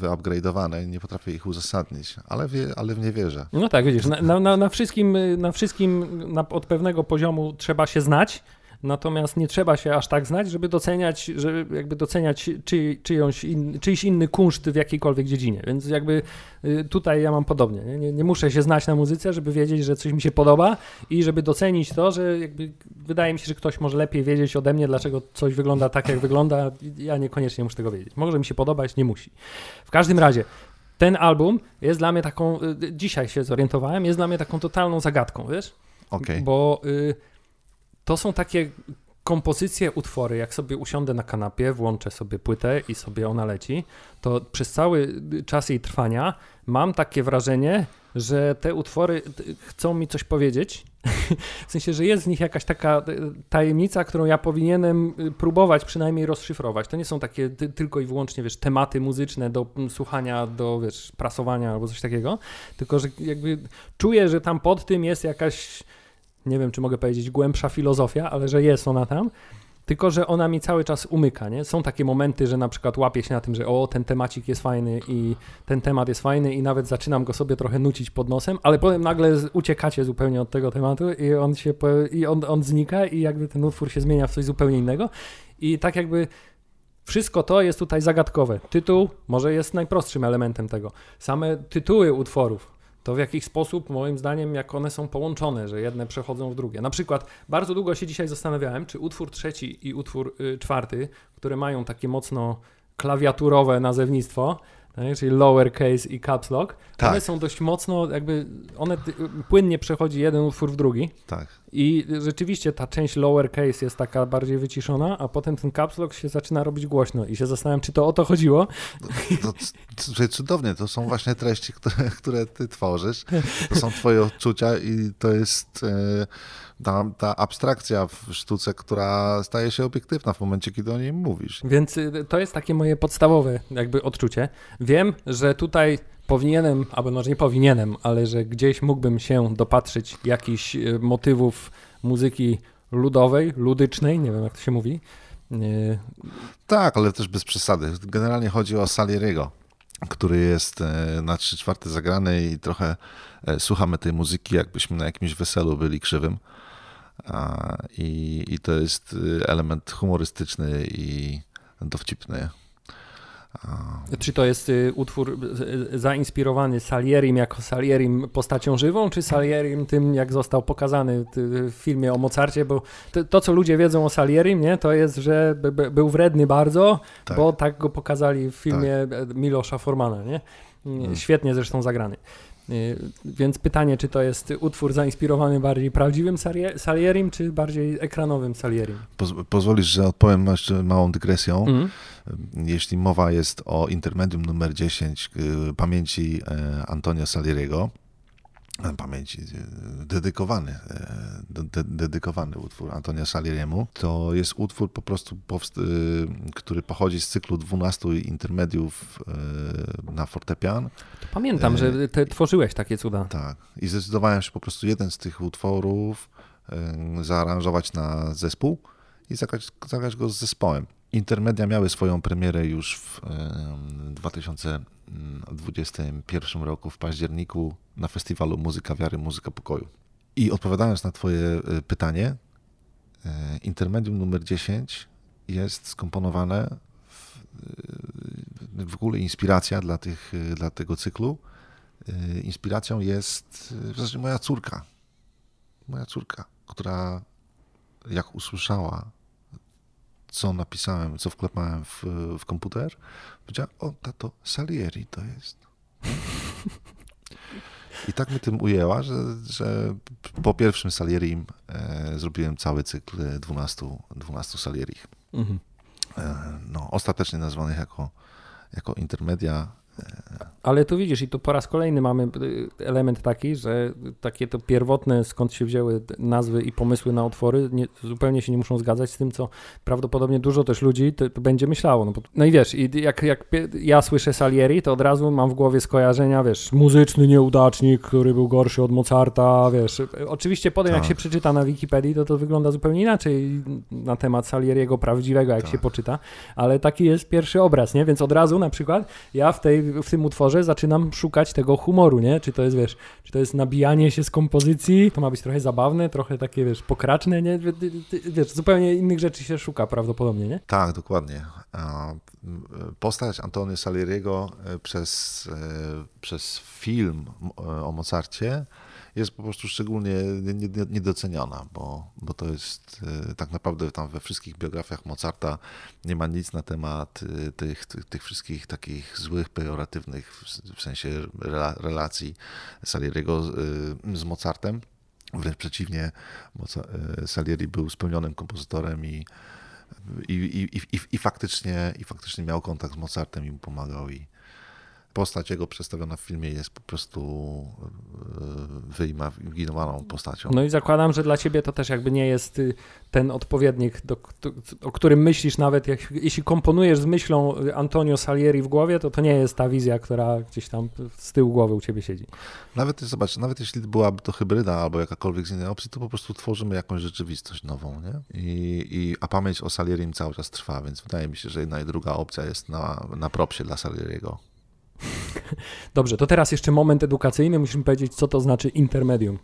wyupgrade'owane 0.00 0.84
i 0.84 0.88
nie 0.88 1.00
potrafię 1.00 1.32
ich 1.32 1.46
uzasadnić, 1.46 2.16
ale, 2.28 2.48
wie, 2.48 2.66
ale 2.76 2.94
w 2.94 2.98
nie 2.98 3.12
wierzę. 3.12 3.46
No 3.52 3.68
tak, 3.68 3.84
widzisz, 3.84 4.06
na, 4.06 4.40
na, 4.40 4.56
na 4.56 4.68
wszystkim, 4.68 5.16
na 5.38 5.52
wszystkim 5.52 6.22
na, 6.32 6.48
od 6.48 6.66
pewnego 6.66 7.04
poziomu 7.04 7.52
trzeba 7.52 7.86
się 7.86 8.00
znać, 8.00 8.42
Natomiast 8.82 9.36
nie 9.36 9.48
trzeba 9.48 9.76
się 9.76 9.94
aż 9.94 10.08
tak 10.08 10.26
znać, 10.26 10.50
żeby 10.50 10.68
doceniać, 10.68 11.24
żeby 11.24 11.76
jakby 11.76 11.96
doceniać 11.96 12.50
czy, 12.64 12.96
czyjąś 13.02 13.44
in, 13.44 13.80
czyjś 13.80 14.04
inny 14.04 14.28
kunszt 14.28 14.70
w 14.70 14.74
jakiejkolwiek 14.74 15.26
dziedzinie. 15.26 15.62
Więc 15.66 15.88
jakby 15.88 16.22
y, 16.64 16.84
tutaj 16.84 17.22
ja 17.22 17.30
mam 17.30 17.44
podobnie. 17.44 17.80
Nie? 17.80 17.98
Nie, 17.98 18.12
nie, 18.12 18.24
muszę 18.24 18.50
się 18.50 18.62
znać 18.62 18.86
na 18.86 18.94
muzyce, 18.94 19.32
żeby 19.32 19.52
wiedzieć, 19.52 19.84
że 19.84 19.96
coś 19.96 20.12
mi 20.12 20.22
się 20.22 20.30
podoba 20.30 20.76
i 21.10 21.22
żeby 21.22 21.42
docenić 21.42 21.88
to, 21.88 22.10
że 22.10 22.38
jakby 22.38 22.72
wydaje 22.96 23.32
mi 23.32 23.38
się, 23.38 23.46
że 23.46 23.54
ktoś 23.54 23.80
może 23.80 23.98
lepiej 23.98 24.22
wiedzieć 24.22 24.56
ode 24.56 24.74
mnie, 24.74 24.86
dlaczego 24.86 25.22
coś 25.34 25.54
wygląda 25.54 25.88
tak, 25.88 26.08
jak 26.08 26.18
wygląda. 26.18 26.70
Ja 26.96 27.16
niekoniecznie 27.16 27.64
muszę 27.64 27.76
tego 27.76 27.90
wiedzieć. 27.90 28.16
Może 28.16 28.38
mi 28.38 28.44
się 28.44 28.54
podobać, 28.54 28.96
nie 28.96 29.04
musi. 29.04 29.30
W 29.84 29.90
każdym 29.90 30.18
razie 30.18 30.44
ten 30.98 31.16
album 31.20 31.60
jest 31.80 32.00
dla 32.00 32.12
mnie 32.12 32.22
taką, 32.22 32.60
y, 32.62 32.92
dzisiaj 32.92 33.28
się 33.28 33.44
zorientowałem, 33.44 34.04
jest 34.04 34.18
dla 34.18 34.28
mnie 34.28 34.38
taką 34.38 34.60
totalną 34.60 35.00
zagadką, 35.00 35.46
wiesz? 35.46 35.74
Okay. 36.10 36.42
Bo 36.42 36.80
y, 36.84 37.14
to 38.04 38.16
są 38.16 38.32
takie 38.32 38.70
kompozycje, 39.24 39.92
utwory, 39.92 40.36
jak 40.36 40.54
sobie 40.54 40.76
usiądę 40.76 41.14
na 41.14 41.22
kanapie, 41.22 41.72
włączę 41.72 42.10
sobie 42.10 42.38
płytę 42.38 42.82
i 42.88 42.94
sobie 42.94 43.28
ona 43.28 43.44
leci, 43.44 43.84
to 44.20 44.40
przez 44.40 44.72
cały 44.72 45.22
czas 45.46 45.68
jej 45.68 45.80
trwania 45.80 46.34
mam 46.66 46.94
takie 46.94 47.22
wrażenie, 47.22 47.86
że 48.14 48.54
te 48.54 48.74
utwory 48.74 49.22
chcą 49.66 49.94
mi 49.94 50.08
coś 50.08 50.24
powiedzieć. 50.24 50.84
w 51.68 51.72
sensie, 51.72 51.92
że 51.92 52.04
jest 52.04 52.24
w 52.24 52.26
nich 52.26 52.40
jakaś 52.40 52.64
taka 52.64 52.98
e, 52.98 53.02
tajemnica, 53.48 54.04
którą 54.04 54.24
ja 54.24 54.38
powinienem 54.38 55.14
y, 55.18 55.32
próbować 55.32 55.84
przynajmniej 55.84 56.26
rozszyfrować. 56.26 56.88
To 56.88 56.96
nie 56.96 57.04
są 57.04 57.20
takie 57.20 57.50
tylko 57.50 58.00
i 58.00 58.06
wyłącznie, 58.06 58.44
wiesz, 58.44 58.56
tematy 58.56 59.00
muzyczne 59.00 59.50
do 59.50 59.66
słuchania, 59.88 60.46
do, 60.46 60.80
wiesz, 60.80 61.12
prasowania 61.16 61.72
albo 61.72 61.88
coś 61.88 62.00
takiego, 62.00 62.38
tylko, 62.76 62.98
że 62.98 63.08
jakby 63.18 63.58
czuję, 63.98 64.28
że 64.28 64.40
tam 64.40 64.60
pod 64.60 64.86
tym 64.86 65.04
jest 65.04 65.24
jakaś 65.24 65.82
nie 66.46 66.58
wiem, 66.58 66.70
czy 66.70 66.80
mogę 66.80 66.98
powiedzieć 66.98 67.30
głębsza 67.30 67.68
filozofia, 67.68 68.30
ale 68.30 68.48
że 68.48 68.62
jest 68.62 68.88
ona 68.88 69.06
tam, 69.06 69.30
tylko 69.86 70.10
że 70.10 70.26
ona 70.26 70.48
mi 70.48 70.60
cały 70.60 70.84
czas 70.84 71.06
umyka, 71.06 71.48
nie? 71.48 71.64
Są 71.64 71.82
takie 71.82 72.04
momenty, 72.04 72.46
że 72.46 72.56
na 72.56 72.68
przykład 72.68 72.98
łapię 72.98 73.22
się 73.22 73.34
na 73.34 73.40
tym, 73.40 73.54
że 73.54 73.66
o, 73.66 73.86
ten 73.86 74.04
temacik 74.04 74.48
jest 74.48 74.62
fajny 74.62 75.00
i 75.08 75.36
ten 75.66 75.80
temat 75.80 76.08
jest 76.08 76.20
fajny 76.20 76.54
i 76.54 76.62
nawet 76.62 76.86
zaczynam 76.86 77.24
go 77.24 77.32
sobie 77.32 77.56
trochę 77.56 77.78
nucić 77.78 78.10
pod 78.10 78.28
nosem, 78.28 78.58
ale 78.62 78.78
potem 78.78 79.02
nagle 79.02 79.36
uciekacie 79.52 80.04
zupełnie 80.04 80.40
od 80.40 80.50
tego 80.50 80.70
tematu 80.70 81.12
i 81.12 81.34
on 81.34 81.54
się, 81.54 81.74
i 82.12 82.26
on, 82.26 82.40
on 82.48 82.62
znika 82.62 83.06
i 83.06 83.20
jakby 83.20 83.48
ten 83.48 83.64
utwór 83.64 83.90
się 83.90 84.00
zmienia 84.00 84.26
w 84.26 84.30
coś 84.30 84.44
zupełnie 84.44 84.78
innego 84.78 85.10
i 85.58 85.78
tak 85.78 85.96
jakby 85.96 86.28
wszystko 87.04 87.42
to 87.42 87.62
jest 87.62 87.78
tutaj 87.78 88.00
zagadkowe. 88.00 88.60
Tytuł 88.70 89.08
może 89.28 89.52
jest 89.52 89.74
najprostszym 89.74 90.24
elementem 90.24 90.68
tego. 90.68 90.92
Same 91.18 91.56
tytuły 91.56 92.12
utworów 92.12 92.79
to 93.10 93.14
w 93.14 93.18
jakiś 93.18 93.44
sposób, 93.44 93.90
moim 93.90 94.18
zdaniem, 94.18 94.54
jak 94.54 94.74
one 94.74 94.90
są 94.90 95.08
połączone, 95.08 95.68
że 95.68 95.80
jedne 95.80 96.06
przechodzą 96.06 96.50
w 96.50 96.54
drugie. 96.54 96.80
Na 96.80 96.90
przykład, 96.90 97.26
bardzo 97.48 97.74
długo 97.74 97.94
się 97.94 98.06
dzisiaj 98.06 98.28
zastanawiałem, 98.28 98.86
czy 98.86 98.98
utwór 98.98 99.30
trzeci 99.30 99.88
i 99.88 99.94
utwór 99.94 100.34
y, 100.40 100.58
czwarty, 100.58 101.08
które 101.36 101.56
mają 101.56 101.84
takie 101.84 102.08
mocno 102.08 102.60
klawiaturowe 102.96 103.80
nazewnictwo, 103.80 104.60
czyli 105.18 105.30
lowercase 105.36 106.08
i 106.08 106.20
caps 106.20 106.50
lock, 106.50 106.76
Tak. 106.96 107.10
one 107.10 107.20
są 107.20 107.38
dość 107.38 107.60
mocno, 107.60 108.10
jakby 108.10 108.46
one 108.78 108.96
płynnie 109.48 109.78
przechodzi 109.78 110.20
jeden 110.20 110.40
utwór 110.42 110.70
w 110.72 110.76
drugi 110.76 111.10
Tak. 111.26 111.46
i 111.72 112.06
rzeczywiście 112.20 112.72
ta 112.72 112.86
część 112.86 113.16
lowercase 113.16 113.84
jest 113.86 113.96
taka 113.96 114.26
bardziej 114.26 114.58
wyciszona, 114.58 115.18
a 115.18 115.28
potem 115.28 115.56
ten 115.56 115.72
caps 115.72 115.98
lock 115.98 116.14
się 116.14 116.28
zaczyna 116.28 116.64
robić 116.64 116.86
głośno 116.86 117.26
i 117.26 117.36
się 117.36 117.46
zastanawiam, 117.46 117.80
czy 117.80 117.92
to 117.92 118.06
o 118.06 118.12
to 118.12 118.24
chodziło. 118.24 118.66
To, 119.42 119.52
c- 119.52 120.14
c- 120.14 120.28
cudownie, 120.28 120.74
to 120.74 120.88
są 120.88 121.08
właśnie 121.08 121.34
treści, 121.34 121.72
które, 121.72 121.94
które 122.18 122.46
ty 122.46 122.68
tworzysz. 122.68 123.24
To 123.68 123.74
są 123.74 123.90
twoje 123.90 124.22
odczucia 124.22 124.78
i 124.78 125.10
to 125.18 125.32
jest 125.32 125.80
e, 125.82 126.26
ta, 126.82 127.04
ta 127.18 127.36
abstrakcja 127.36 128.06
w 128.06 128.26
sztuce, 128.32 128.74
która 128.74 129.42
staje 129.42 129.70
się 129.70 129.84
obiektywna 129.84 130.32
w 130.32 130.40
momencie, 130.40 130.70
kiedy 130.72 130.92
o 130.92 130.98
niej 130.98 131.12
mówisz. 131.12 131.60
Więc 131.64 131.96
y, 131.96 132.26
to 132.28 132.38
jest 132.38 132.52
takie 132.52 132.74
moje 132.74 132.96
podstawowe 132.96 133.60
jakby 133.70 134.02
odczucie. 134.02 134.48
Wiem, 134.80 135.14
że 135.26 135.54
tutaj 135.54 135.98
powinienem, 136.26 136.86
albo 136.92 137.10
może 137.10 137.30
nie 137.30 137.36
powinienem, 137.36 137.96
ale 138.02 138.26
że 138.26 138.44
gdzieś 138.44 138.82
mógłbym 138.82 139.18
się 139.18 139.54
dopatrzyć 139.54 140.16
jakichś 140.24 140.76
y, 140.76 140.98
motywów 140.98 141.70
muzyki 142.02 142.58
ludowej, 142.92 143.52
ludycznej, 143.56 144.18
nie 144.18 144.32
wiem 144.32 144.44
jak 144.44 144.52
to 144.52 144.60
się 144.60 144.70
mówi. 144.70 145.00
Y, 145.52 145.98
Tak, 146.66 146.96
ale 146.96 147.12
też 147.12 147.28
bez 147.28 147.44
przesady. 147.44 147.92
Generalnie 148.02 148.48
chodzi 148.48 148.76
o 148.76 148.86
Salieriego, 148.86 149.50
który 150.08 150.38
jest 150.38 150.80
e, 150.80 151.20
na 151.22 151.36
trzy 151.36 151.56
czwarte 151.56 151.90
zagrany 151.90 152.44
i 152.44 152.58
trochę 152.58 152.96
e, 153.46 153.60
słuchamy 153.60 153.98
tej 153.98 154.12
muzyki, 154.12 154.54
jakbyśmy 154.54 154.96
na 154.96 155.04
jakimś 155.04 155.34
weselu 155.34 155.76
byli 155.76 156.00
krzywym. 156.00 156.38
I, 157.98 158.44
I 158.48 158.58
to 158.58 158.72
jest 158.72 159.16
e, 159.42 159.48
element 159.48 159.90
humorystyczny 159.90 160.84
i 160.84 161.40
dowcipny. 161.80 162.48
Czy 164.18 164.32
to 164.32 164.44
jest 164.44 164.68
y, 164.68 164.92
utwór 164.94 165.38
y, 165.92 165.98
zainspirowany 165.98 166.80
Salierim 166.80 167.36
jako 167.36 167.62
Salierim 167.62 168.28
postacią 168.32 168.76
żywą, 168.76 169.10
czy 169.10 169.22
Salierim 169.22 169.86
tym, 169.86 170.14
jak 170.14 170.32
został 170.32 170.62
pokazany 170.62 171.24
w 171.36 171.70
filmie 171.74 172.12
o 172.12 172.18
Mozarcie? 172.18 172.64
Bo 172.64 172.82
to, 173.12 173.24
to 173.24 173.40
co 173.40 173.52
ludzie 173.52 173.76
wiedzą 173.76 174.04
o 174.04 174.10
Salierim, 174.10 174.60
nie, 174.60 174.78
to 174.78 174.92
jest, 174.92 175.16
że 175.16 175.54
by, 175.58 175.72
by, 175.72 175.90
był 175.90 176.08
wredny 176.08 176.46
bardzo, 176.46 177.00
Tak. 177.24 177.36
bo 177.36 177.52
tak 177.52 177.78
go 177.78 177.90
pokazali 177.90 178.50
w 178.50 178.54
filmie 178.54 178.94
e, 178.94 179.08
Milosza 179.34 179.78
Formana, 179.78 180.22
nie? 180.22 180.40
Mm. 180.86 181.16
Świetnie 181.16 181.54
zresztą 181.54 181.82
zagrany. 181.82 182.16
Y, 182.70 182.98
Więc 183.24 183.58
pytanie, 183.58 183.96
czy 183.96 184.08
to 184.08 184.22
jest 184.22 184.52
utwór 184.60 184.92
zainspirowany 184.92 185.60
bardziej 185.60 185.90
prawdziwym 185.90 186.36
Salie- 186.36 186.78
Salierim, 186.78 187.30
czy 187.30 187.52
bardziej 187.52 187.96
ekranowym 188.00 188.54
Salierim? 188.54 188.96
Poz, 189.16 189.34
pozwolisz, 189.48 189.86
że 189.86 190.06
odpowiem 190.06 190.46
jeszcze 190.46 190.82
małą 190.82 191.12
dygresją. 191.12 191.58
Mhm. 191.66 191.88
Jeśli 192.54 192.96
mowa 192.96 193.32
jest 193.32 193.62
o 193.64 193.86
intermedium 193.88 194.44
numer 194.44 194.74
10 194.74 195.30
y, 195.70 195.74
pamięci 195.74 196.40
e, 196.46 196.84
Antonia 196.86 197.26
Salieriego, 197.26 197.90
pamięci 198.96 199.42
e, 199.42 200.04
dedykowany, 200.04 200.70
e, 200.70 201.42
de, 201.50 201.62
de, 201.64 201.84
dedykowany 201.84 202.58
utwór 202.58 202.94
Antonia 202.94 203.26
Salieriemu, 203.26 203.86
to 203.92 204.34
jest 204.34 204.52
utwór 204.56 204.92
po 204.92 205.02
prostu, 205.02 205.36
y, 205.36 206.50
który 206.54 206.82
pochodzi 206.82 207.20
z 207.20 207.28
cyklu 207.28 207.58
12 207.58 208.08
intermediów 208.08 209.18
e, 210.08 210.12
na 210.12 210.26
fortepian. 210.26 210.90
To 211.20 211.26
pamiętam, 211.32 211.74
E, 211.74 211.78
że 211.78 212.08
ty 212.08 212.26
tworzyłeś 212.26 212.74
takie 212.74 212.98
cuda. 212.98 213.24
Tak. 213.24 213.56
I 213.76 213.88
zdecydowałem 213.88 214.42
się 214.42 214.50
po 214.50 214.60
prostu 214.60 214.86
jeden 214.86 215.10
z 215.10 215.18
tych 215.18 215.40
utworów 215.40 216.30
e, 216.68 217.24
zaaranżować 217.24 217.92
na 217.92 218.34
zespół 218.34 218.78
i 219.30 219.36
zagrać, 219.36 219.68
zagrać 219.86 220.16
go 220.16 220.28
z 220.28 220.38
zespołem. 220.38 220.86
Intermedia 221.12 221.66
miały 221.66 221.88
swoją 221.88 222.22
premierę 222.22 222.66
już 222.66 222.98
w 222.98 223.20
em, 223.24 224.14
2021 224.14 226.62
roku 226.62 226.90
w 226.90 226.98
październiku 226.98 227.74
na 227.96 228.08
festiwalu 228.08 228.58
Muzyka 228.58 228.94
Wiary, 228.94 229.18
Muzyka 229.18 229.50
Pokoju. 229.50 229.88
I 230.36 230.50
odpowiadając 230.50 231.04
na 231.04 231.12
Twoje 231.12 231.38
e, 231.38 231.82
pytanie, 231.82 232.34
e, 233.24 233.58
intermedium 233.62 234.18
numer 234.18 234.44
10 234.44 235.08
jest 235.48 235.88
skomponowane 235.88 236.76
w, 237.08 237.38
e, 238.80 238.84
w 238.84 238.94
ogóle 238.94 239.18
inspiracja 239.18 239.80
dla, 239.80 239.98
tych, 239.98 240.32
dla 240.54 240.70
tego 240.70 240.96
cyklu. 240.96 241.38
Inspiracją 242.42 243.00
jest 243.00 243.74
w 243.92 243.96
zasadzie 243.96 244.18
moja 244.18 244.38
córka. 244.38 244.84
Moja 245.88 246.06
córka, 246.06 246.44
która 246.66 247.22
jak 248.10 248.34
usłyszała, 248.34 249.10
co 250.30 250.52
napisałem, 250.52 251.18
co 251.18 251.30
wklepałem 251.30 251.84
w, 251.84 252.04
w 252.38 252.44
komputer, 252.44 252.96
powiedziała, 253.46 253.68
o 253.78 253.92
tato, 254.02 254.30
Salieri 254.44 255.06
to 255.06 255.20
jest. 255.24 255.56
I 258.08 258.12
tak 258.12 258.30
mnie 258.30 258.40
tym 258.40 258.62
ujęła, 258.62 259.02
że, 259.02 259.14
że 259.44 259.94
po 260.42 260.54
pierwszym 260.54 260.90
Salierim 260.90 261.46
e, 261.68 262.18
zrobiłem 262.18 262.56
cały 262.56 262.82
cykl 262.82 263.40
12, 263.40 263.98
12 264.16 264.58
Salierich. 264.58 265.06
Mhm. 265.32 265.58
E, 266.18 266.58
no, 266.68 266.90
ostatecznie 266.90 267.38
nazwanych 267.38 267.78
jako, 267.78 268.10
jako 268.72 268.94
intermedia. 268.94 269.68
Ale 270.62 270.84
tu 270.84 270.96
widzisz, 270.96 271.22
i 271.22 271.28
tu 271.28 271.38
po 271.38 271.52
raz 271.52 271.68
kolejny 271.68 272.00
mamy 272.00 272.22
y, 272.22 272.68
element 272.84 273.22
taki, 273.22 273.56
że 273.56 273.92
takie 274.20 274.46
to 274.46 274.58
pierwotne, 274.58 275.24
skąd 275.24 275.52
się 275.52 275.64
wzięły 275.64 276.00
nazwy 276.18 276.62
i 276.62 276.72
pomysły 276.72 277.12
na 277.12 277.24
utwory, 277.24 277.68
nie, 277.72 277.86
zupełnie 278.04 278.42
się 278.42 278.52
nie 278.52 278.58
muszą 278.58 278.78
zgadzać 278.78 279.10
z 279.10 279.16
tym, 279.16 279.30
co 279.32 279.48
prawdopodobnie 279.84 280.40
dużo 280.40 280.64
też 280.64 280.82
ludzi 280.82 281.12
to, 281.12 281.30
to 281.30 281.40
będzie 281.40 281.66
myślało. 281.66 282.04
No, 282.04 282.12
bo, 282.12 282.22
no 282.34 282.44
i 282.44 282.50
wiesz, 282.50 282.74
i 282.74 282.90
jak, 283.02 283.22
jak 283.22 283.44
ja 283.80 284.02
słyszę 284.02 284.32
Salieri, 284.32 284.82
to 284.82 284.92
od 284.92 285.00
razu 285.00 285.30
mam 285.30 285.50
w 285.50 285.54
głowie 285.54 285.80
skojarzenia, 285.80 286.44
wiesz, 286.44 286.72
muzyczny 286.72 287.28
nieudacznik, 287.28 288.00
który 288.00 288.34
był 288.34 288.48
gorszy 288.48 288.82
od 288.82 288.90
Mozarta, 288.90 289.70
wiesz. 289.70 290.02
Oczywiście 290.26 290.70
potem 290.70 290.92
jak 290.92 291.02
Tak. 291.02 291.08
się 291.08 291.14
przeczyta 291.14 291.52
na 291.52 291.64
Wikipedii, 291.64 292.14
to 292.14 292.24
to 292.24 292.38
wygląda 292.38 292.70
zupełnie 292.70 293.02
inaczej 293.02 293.62
na 293.90 294.16
temat 294.16 294.46
Salieriego 294.46 294.98
prawdziwego, 294.98 295.52
jak 295.52 295.62
Tak. 295.62 295.70
się 295.72 295.78
poczyta, 295.78 296.18
ale 296.56 296.78
taki 296.78 297.04
jest 297.04 297.28
pierwszy 297.28 297.62
obraz, 297.62 297.94
nie? 297.94 298.04
Więc 298.04 298.22
od 298.22 298.32
razu 298.32 298.58
na 298.58 298.70
przykład 298.70 299.08
ja 299.34 299.52
w, 299.52 299.60
tej, 299.60 299.79
w 299.82 300.10
tym 300.10 300.24
utworze 300.24 300.64
zaczynam 300.64 301.12
szukać 301.12 301.52
tego 301.52 301.76
humoru, 301.76 302.18
nie? 302.18 302.40
Czy 302.40 302.52
to 302.52 302.62
jest, 302.62 302.76
wiesz, 302.76 302.96
czy 303.24 303.32
to 303.32 303.38
jest 303.38 303.54
nabijanie 303.54 304.10
się 304.10 304.24
z 304.24 304.30
kompozycji, 304.30 305.10
to 305.10 305.20
ma 305.20 305.30
być 305.30 305.40
trochę 305.40 305.60
zabawne, 305.60 306.08
trochę 306.08 306.38
takie, 306.38 306.64
wiesz, 306.64 306.82
pokraczne, 306.82 307.42
nie? 307.42 307.58
Wiesz, 308.24 308.52
zupełnie 308.52 308.94
innych 308.94 309.18
rzeczy 309.18 309.44
się 309.44 309.58
szuka 309.58 309.86
prawdopodobnie, 309.86 310.48
nie? 310.48 310.60
Tak, 310.66 310.92
dokładnie. 310.92 311.44
Postać 313.00 313.40
Antony 313.40 313.76
Salieriego 313.76 314.50
e, 314.64 314.78
przez, 314.78 315.48
e, 315.52 316.04
przez 316.20 316.58
film 316.58 317.24
e, 317.58 317.62
o 317.62 317.92
Mozarcie 317.92 318.66
jest 319.16 319.30
po 319.30 319.42
prostu 319.42 319.68
szczególnie 319.68 320.14
nie- 320.42 320.68
nie- 320.68 320.86
niedoceniona, 320.90 321.66
bo, 321.72 322.10
bo 322.16 322.34
to 322.34 322.46
jest 322.46 323.00
e, 323.30 323.34
tak 323.34 323.50
naprawdę 323.50 323.92
tam 323.92 324.08
we 324.08 324.20
wszystkich 324.20 324.58
biografiach 324.58 325.06
Mozarta 325.06 325.58
nie 326.04 326.16
ma 326.16 326.26
nic 326.26 326.52
na 326.52 326.62
temat 326.62 327.20
e, 327.48 327.52
tych, 327.52 327.86
tych, 327.86 328.04
tych 328.04 328.24
wszystkich 328.24 328.66
takich 328.66 329.18
złych, 329.18 329.48
pejoratywnych 329.48 330.44
w 330.76 330.82
sensie 330.82 331.08
rela, 331.40 331.74
relacji 331.74 332.34
Salieriego 332.84 333.42
z, 333.42 333.48
e, 333.48 334.16
z 334.16 334.24
Mozartem. 334.24 334.80
Wręcz 335.34 335.56
przeciwnie, 335.56 336.12
Salieri 337.26 337.68
był 337.68 337.90
spełnionym 337.90 338.34
kompozytorem 338.34 339.06
i, 339.06 339.24
i, 340.28 340.34
i, 340.34 340.76
i, 340.96 341.00
i, 341.12 341.18
faktycznie, 341.18 341.94
I 341.98 342.04
faktycznie 342.04 342.44
miał 342.44 342.60
kontakt 342.60 342.94
z 342.94 342.96
Mozartem 342.96 343.46
i 343.46 343.50
mu 343.50 343.58
pomagał. 343.58 344.10
I 344.10 344.26
postać 345.12 345.50
jego 345.50 345.66
przedstawiona 345.66 346.16
w 346.16 346.20
filmie 346.20 346.50
jest 346.50 346.70
po 346.70 346.80
prostu 346.80 347.20
e, 348.40 348.94
wyimaginowaną 348.98 350.04
postacią. 350.04 350.50
No 350.52 350.62
i 350.62 350.70
zakładam, 350.70 351.12
że 351.12 351.22
dla 351.22 351.36
ciebie 351.36 351.62
to 351.62 351.72
też 351.72 351.88
jakby 351.88 352.10
nie 352.10 352.26
jest 352.26 352.58
y, 352.58 352.74
ten 353.10 353.30
odpowiednik, 353.30 354.06
do, 354.06 354.16
o 354.82 354.92
którym 354.92 355.22
myślisz 355.22 355.58
nawet, 355.58 355.86
jak, 355.86 356.10
jeśli 356.10 356.42
komponujesz 356.42 356.98
z 356.98 357.04
myślą 357.04 357.58
y, 357.58 357.74
Antonio 357.74 358.16
Salieri 358.16 358.62
w 358.62 358.68
głowie, 358.68 358.98
to 358.98 359.10
to 359.10 359.20
nie 359.20 359.34
jest 359.34 359.56
ta 359.56 359.68
wizja, 359.68 359.98
która 359.98 360.40
gdzieś 360.40 360.68
tam 360.68 360.88
z 361.16 361.32
tyłu 361.32 361.52
głowy 361.52 361.74
u 361.74 361.80
ciebie 361.80 362.02
siedzi. 362.02 362.26
Nawet, 362.76 363.00
zobacz, 363.00 363.36
nawet 363.36 363.60
jeśli 363.60 363.80
byłaby 363.80 364.22
to 364.22 364.32
hybryda 364.32 364.74
albo 364.74 365.00
jakakolwiek 365.00 365.46
z 365.46 365.50
innej 365.50 365.66
opcji, 365.66 365.90
to 365.90 366.00
po 366.00 366.08
prostu 366.08 366.34
tworzymy 366.34 366.74
jakąś 366.74 367.02
rzeczywistość 367.02 367.62
nową. 367.62 368.00
Nie? 368.00 368.40
I, 368.40 368.86
i, 368.90 369.16
a 369.20 369.28
pamięć 369.28 369.62
o 369.62 369.70
Salierim 369.70 370.12
cały 370.12 370.34
czas 370.34 370.50
trwa, 370.50 370.82
więc 370.82 371.00
wydaje 371.00 371.28
mi 371.28 371.36
się, 371.36 371.48
że 371.48 371.60
jedna 371.60 371.80
i 371.80 371.84
druga 371.84 372.12
opcja 372.12 372.44
jest 372.44 372.68
na, 372.68 373.06
na 373.16 373.30
propsie 373.30 373.64
dla 373.64 373.76
Salieriego. 373.76 374.49
Dobrze, 375.94 376.16
to 376.16 376.26
teraz 376.26 376.52
jeszcze 376.52 376.72
moment 376.72 377.02
edukacyjny, 377.02 377.58
musimy 377.58 377.84
powiedzieć, 377.84 378.14
co 378.14 378.28
to 378.28 378.40
znaczy 378.40 378.68
intermedium. 378.68 379.38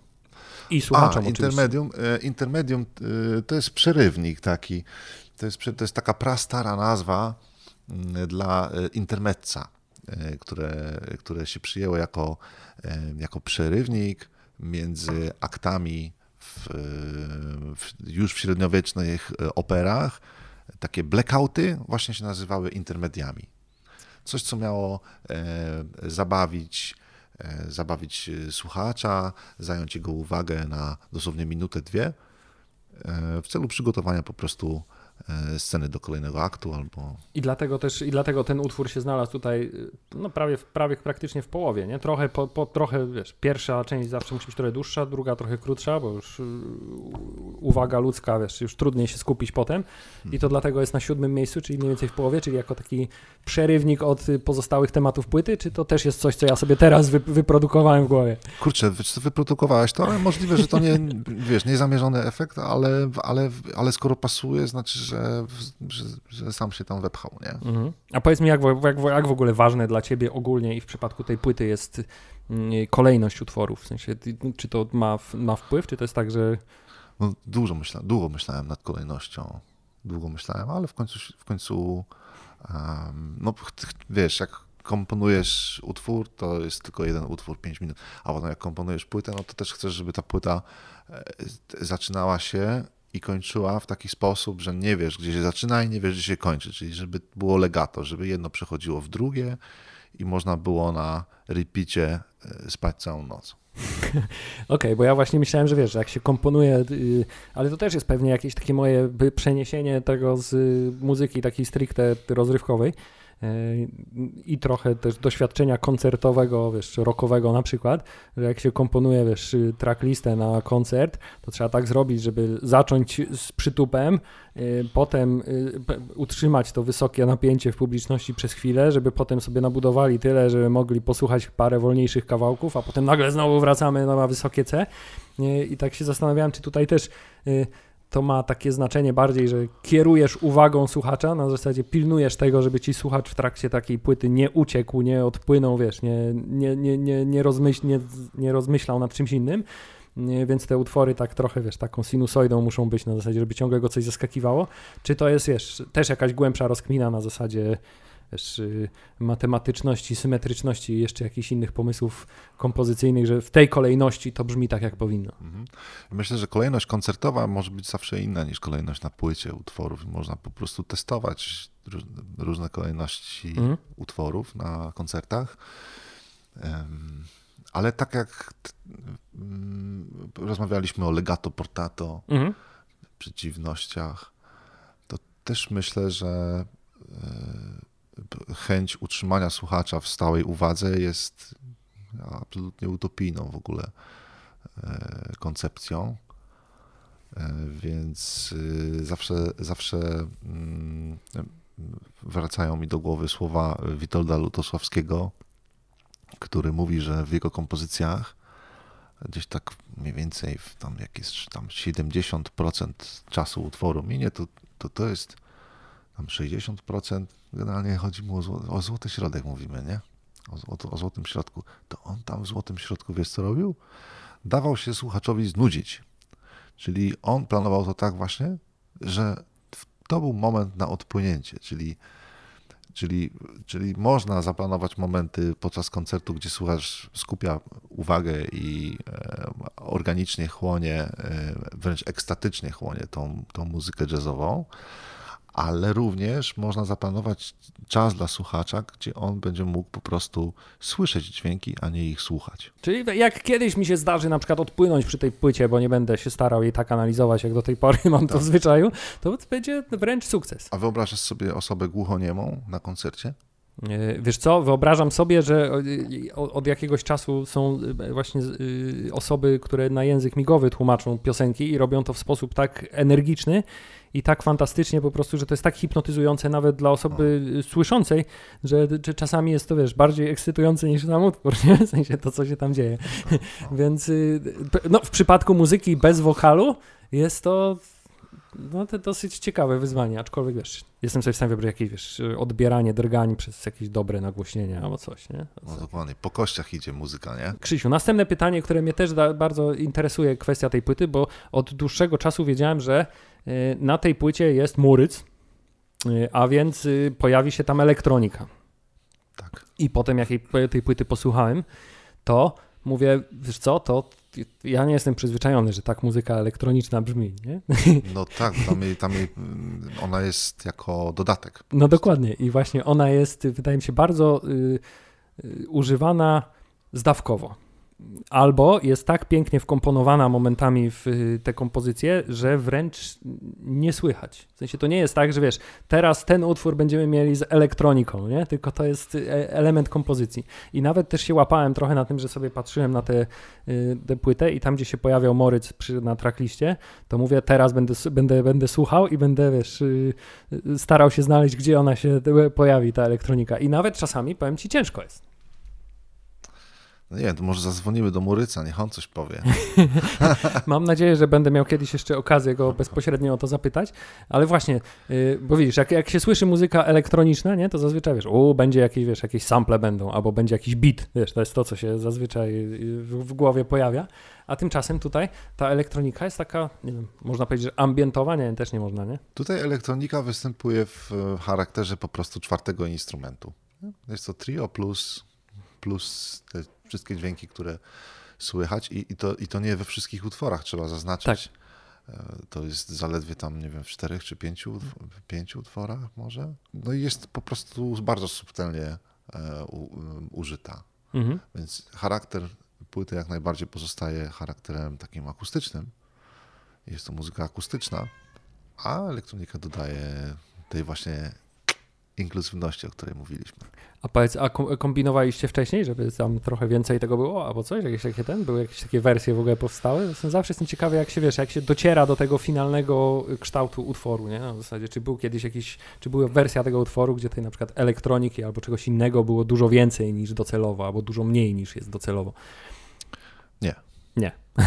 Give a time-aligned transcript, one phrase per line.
[0.71, 1.45] I A, słuchaczom oczywiście.
[1.45, 2.87] intermedium, e, intermedium
[3.39, 4.85] e, to jest przerywnik taki.
[5.37, 7.35] To jest, to jest taka prastara nazwa
[7.91, 9.69] mm, dla e, intermezza,
[10.09, 12.37] e, które, które się przyjęło jako,
[13.17, 14.29] jako przerywnik
[14.61, 16.69] między aktami w,
[17.77, 20.21] w, już w średniowiecznych operach.
[20.79, 23.49] Takie blackouty właśnie się nazywały intermediami.
[24.27, 26.95] Coś, co miało e, zabawić,
[27.39, 32.13] e, zabawić słuchacza, zająć jego uwagę na dosłownie minutę, dwie,
[33.05, 34.96] e, w celu przygotowania po prostu E,
[35.59, 37.17] sceny do kolejnego aktu albo...
[37.35, 39.73] I dlatego też, i dlatego ten utwór się znalazł tutaj
[40.15, 41.99] no prawie, prawie praktycznie w połowie, nie?
[41.99, 46.01] Trochę, po, po, trochę, wiesz, pierwsza część zawsze musi być trochę dłuższa, druga trochę krótsza,
[46.01, 46.43] bo już y,
[47.61, 49.85] uwaga ludzka, wiesz, już trudniej się skupić potem
[50.33, 53.09] i to dlatego jest na siódmym miejscu, czyli mniej więcej w połowie, czyli jako taki
[53.45, 57.21] przerywnik od pozostałych tematów płyty, czy to też jest coś, co ja sobie teraz wy,
[57.21, 58.37] wyprodukowałem w głowie?
[58.61, 60.99] Kurczę, wyprodukowałeś to, ale możliwe, że to nie,
[61.29, 65.47] wiesz, niezamierzony efekt, ale, ale, ale skoro pasuje, znaczy, że,
[65.89, 67.71] że, że sam się tam wepchał, nie?
[67.71, 67.93] Mhm.
[68.13, 71.25] A powiedz mi, jak, jak, jak w ogóle ważne dla ciebie ogólnie i w przypadku
[71.25, 72.03] tej płyty jest
[72.51, 73.83] mm, kolejność utworów?
[73.83, 74.17] W sensie,
[74.57, 76.57] czy to ma, ma wpływ, czy to jest tak, że...
[77.21, 79.61] No, dużo myśla, długo myślałem nad kolejnością,
[80.05, 82.05] długo myślałem, ale w końcu, w końcu
[82.75, 83.55] um, no
[84.11, 89.05] wiesz, jak komponujesz utwór, to jest tylko jeden utwór, 5 minut, a potem jak komponujesz
[89.05, 90.63] płytę, no to też chcesz, żeby ta płyta
[91.11, 91.25] e,
[91.81, 92.85] zaczynała się
[93.17, 96.23] i kończyła w taki sposób, że nie wiesz, gdzie się zaczyna i nie wiesz, gdzie
[96.23, 99.57] się kończy, czyli żeby było legato, żeby jedno przechodziło w drugie
[100.19, 103.57] i można było na repeacie e, spać całą noc.
[103.77, 104.23] Okej,
[104.69, 107.25] okay, bo ja właśnie myślałem, że wiesz, że jak się komponuje, y,
[107.55, 110.55] ale to też jest pewnie jakieś takie moje przeniesienie tego z
[111.03, 112.93] muzyki takiej stricte rozrywkowej,
[114.47, 118.05] i trochę też doświadczenia koncertowego, wiesz, rockowego na przykład,
[118.37, 123.53] że jak się komponuje, wiesz, tracklistę na koncert, to trzeba tak zrobić, żeby zacząć z
[123.53, 124.21] przytupem,
[124.57, 125.81] y, potem y,
[126.15, 131.01] utrzymać to wysokie napięcie w publiczności przez chwilę, żeby potem sobie nabudowali tyle, żeby mogli
[131.01, 134.87] posłuchać parę wolniejszych kawałków, a potem nagle znowu wracamy na wysokie C.
[135.71, 137.09] I tak się zastanawiałem, czy tutaj też
[137.47, 137.67] y,
[138.11, 142.95] to ma takie znaczenie bardziej, że kierujesz uwagą słuchacza, na zasadzie pilnujesz tego, żeby ci
[142.95, 147.43] słuchacz w trakcie takiej płyty nie uciekł, nie odpłynął, wiesz, nie, nie, nie, nie, nie,
[147.43, 148.01] rozmyśl, nie,
[148.35, 149.65] nie rozmyślał nad czymś innym,
[150.47, 153.89] więc te utwory tak trochę, wiesz, taką sinusoidą muszą być na zasadzie, żeby ciągle go
[153.89, 154.67] coś zaskakiwało.
[155.03, 157.79] Czy to jest, wiesz, też jakaś głębsza rozkmina na zasadzie
[158.33, 164.45] wiesz, y, matematyczności, symetryczności i jeszcze jakichś innych pomysłów kompozycyjnych, że w tej kolejności to
[164.45, 165.33] brzmi tak, jak powinno.
[165.41, 165.65] Mhm.
[166.11, 170.05] Myślę, że kolejność koncertowa może być zawsze inna niż kolejność na płycie utworów.
[170.05, 171.71] Można po prostu testować
[172.39, 173.77] różne kolejności mhm.
[173.97, 175.57] utworów na koncertach.
[177.73, 178.55] Ale tak jak
[179.35, 182.55] mm, rozmawialiśmy o legato portato, mhm.
[183.19, 184.33] przeciwnościach,
[185.07, 186.65] to też myślę, że
[187.13, 187.86] e,
[188.55, 191.55] chęć utrzymania słuchacza w stałej uwadze jest
[192.31, 193.91] absolutnie utopijną w ogóle
[194.83, 196.17] e, koncepcją.
[197.37, 201.19] E, więc y, zawsze, zawsze mm,
[202.23, 205.31] wracają mi do głowy słowa Witolda Lutosławskiego,
[206.39, 208.37] który mówi, że w jego kompozycjach
[209.29, 212.93] gdzieś tak mniej więcej w tam jakieś tam 70%
[213.31, 214.47] czasu utworu minie, to,
[214.79, 215.37] to, to jest
[216.17, 217.27] tam 60%,
[217.57, 220.01] generalnie chodzi mu o, zło, o złoty środek, mówimy, nie?
[220.51, 221.63] O, o, o, złotym środku.
[221.89, 223.75] To on tam w złotym środku, wiesz co robił?
[224.45, 226.03] Dawał się słuchaczowi znudzić.
[226.77, 228.57] Czyli on planował to tak właśnie,
[229.01, 229.45] że
[230.09, 231.97] to był moment na odpłynięcie, czyli,
[232.93, 233.31] czyli,
[233.67, 241.55] czyli można zaplanować momenty podczas koncertu, gdzie słuchacz skupia uwagę i e, organicznie chłonie, e,
[241.73, 244.65] wręcz ekstatycznie chłonie tą, tą muzykę jazzową
[245.57, 247.55] ale również można zaplanować
[247.89, 252.73] czas dla słuchacza, gdzie on będzie mógł po prostu słyszeć dźwięki, a nie ich słuchać.
[252.81, 256.19] Czyli jak kiedyś mi się zdarzy na przykład odpłynąć przy tej płycie, bo nie będę
[256.19, 258.33] się starał jej tak analizować, jak do tej pory mam tak.
[258.33, 260.69] to w zwyczaju, to będzie wręcz sukces.
[260.71, 263.35] A wyobrażasz sobie osobę głuchoniemą na koncercie?
[263.83, 265.71] E, wiesz co, wyobrażam sobie, że
[266.35, 271.79] od jakiegoś czasu są e, właśnie e, osoby, które na język migowy tłumaczą piosenki i
[271.79, 273.63] robią to w sposób tak energiczny,
[274.17, 277.63] i tak fantastycznie po prostu, że to jest tak hipnotyzujące nawet dla osoby no.
[277.63, 278.25] słyszącej,
[278.65, 281.87] że, że, czasami jest to, wiesz, bardziej ekscytujące niż sam utwór, nie?
[281.87, 282.99] w sensie to, co się tam dzieje.
[283.31, 283.39] No.
[283.79, 284.41] Więc y,
[284.91, 286.77] no, w przypadku muzyki bez wokalu
[287.13, 287.77] jest to
[288.59, 292.95] no to dosyć ciekawe wyzwanie, aczkolwiek wiesz, jestem sobie w stanie wyobrazić jakieś, wiesz, odbieranie
[292.95, 295.47] drgań przez jakieś dobre nagłośnienie albo coś, nie?
[295.63, 297.55] No dokładnie, po kościach idzie muzyka, nie?
[297.61, 302.45] Krzysiu, następne pytanie, które mnie też bardzo interesuje kwestia tej płyty, bo od dłuższego czasu
[302.45, 303.07] wiedziałem, że
[303.81, 305.25] na tej płycie jest muryc,
[306.07, 308.47] y, a więc y, pojawi się tam elektronika.
[309.37, 309.67] Tak.
[309.79, 310.29] I potem jak
[310.71, 311.65] tej płyty posłuchałem,
[312.25, 312.55] to
[312.85, 314.11] mówię, wiesz co, to
[314.65, 317.61] ja nie jestem przyzwyczajony, że tak muzyka elektroniczna brzmi, nie?
[318.15, 319.29] No tak, tam, jej, tam jej,
[320.03, 321.65] ona jest jako dodatek.
[321.73, 324.79] No dokładnie i właśnie ona jest, wydaje mi się, bardzo y,
[325.45, 326.43] y, używana
[326.93, 327.66] zdawkowo
[328.31, 333.19] albo jest tak pięknie wkomponowana momentami w y, te kompozycje, że wręcz
[333.61, 334.49] nie słychać.
[334.55, 338.29] W sensie to nie jest tak, że wiesz, teraz ten utwór będziemy mieli z elektroniką,
[338.29, 338.47] nie?
[338.47, 340.47] Tylko to jest y, element kompozycji.
[340.73, 343.27] I nawet też się łapałem trochę na tym, że sobie patrzyłem na tę
[344.07, 346.77] te, płytę i tam, gdzie się pojawiał Moryc przy, na trackliście,
[347.09, 350.15] to mówię, teraz będę, będę, będę słuchał i będę, wiesz, y,
[350.77, 352.21] starał się znaleźć, gdzie ona się
[352.55, 353.59] pojawi, ta elektronika.
[353.59, 355.26] I nawet czasami, powiem ci, ciężko jest.
[357.11, 359.43] No nie, to może zadzwonimy do Muryca, niech on coś powie.
[360.67, 363.93] Mam nadzieję, że będę miał kiedyś jeszcze okazję go bezpośrednio o to zapytać,
[364.29, 368.27] ale właśnie, yy, bo widzisz, jak, jak się słyszy muzyka elektroniczna, nie, to zazwyczaj wiesz,
[368.27, 371.65] u, będzie jakieś, wiesz, jakieś sample będą, albo będzie jakiś beat, wiesz, to jest to,
[371.65, 372.67] co się zazwyczaj
[373.03, 374.09] w, w głowie pojawia,
[374.47, 378.73] a tymczasem tutaj ta elektronika jest taka, nie wiem, można powiedzieć, że ambientowa, nie, też
[378.73, 379.19] nie można, nie?
[379.35, 383.53] Tutaj elektronika występuje w charakterze po prostu czwartego instrumentu.
[384.09, 385.25] Jest to trio plus,
[385.81, 386.43] plus
[386.89, 387.79] wszystkie dźwięki, które
[388.39, 391.49] słychać i, i, to, i to nie we wszystkich utworach trzeba zaznaczyć.
[391.49, 391.59] Tak.
[392.09, 394.81] E, to jest zaledwie tam, nie wiem, w czterech czy pięciu,
[395.29, 396.55] pięciu utworach może.
[396.75, 398.99] No i jest po prostu bardzo subtelnie
[399.33, 400.83] e, u, użyta.
[401.15, 401.41] Mhm.
[401.55, 402.49] Więc charakter
[402.91, 405.91] płyty jak najbardziej pozostaje charakterem takim akustycznym.
[406.87, 408.09] Jest to muzyka akustyczna,
[408.77, 410.35] a elektronika dodaje
[410.69, 411.33] tej właśnie
[412.17, 413.59] inkluzywności, o której mówiliśmy.
[414.07, 417.85] A powiedz, a kombinowaliście wcześniej, żeby tam trochę więcej tego było, albo coś?
[417.85, 418.45] Jakieś takie ten?
[418.45, 420.15] Były jakieś takie wersje w ogóle powstały?
[420.25, 424.41] Zawsze jestem ciekawy, jak się wiesz, jak się dociera do tego finalnego kształtu utworu, nie?
[424.53, 427.73] w zasadzie, czy był kiedyś jakiś, czy była wersja tego utworu, gdzie tej na przykład
[427.75, 432.33] elektroniki albo czegoś innego było dużo więcej niż docelowo, albo dużo mniej niż jest docelowo?
[433.63, 433.75] Nie.
[434.17, 434.33] Nie.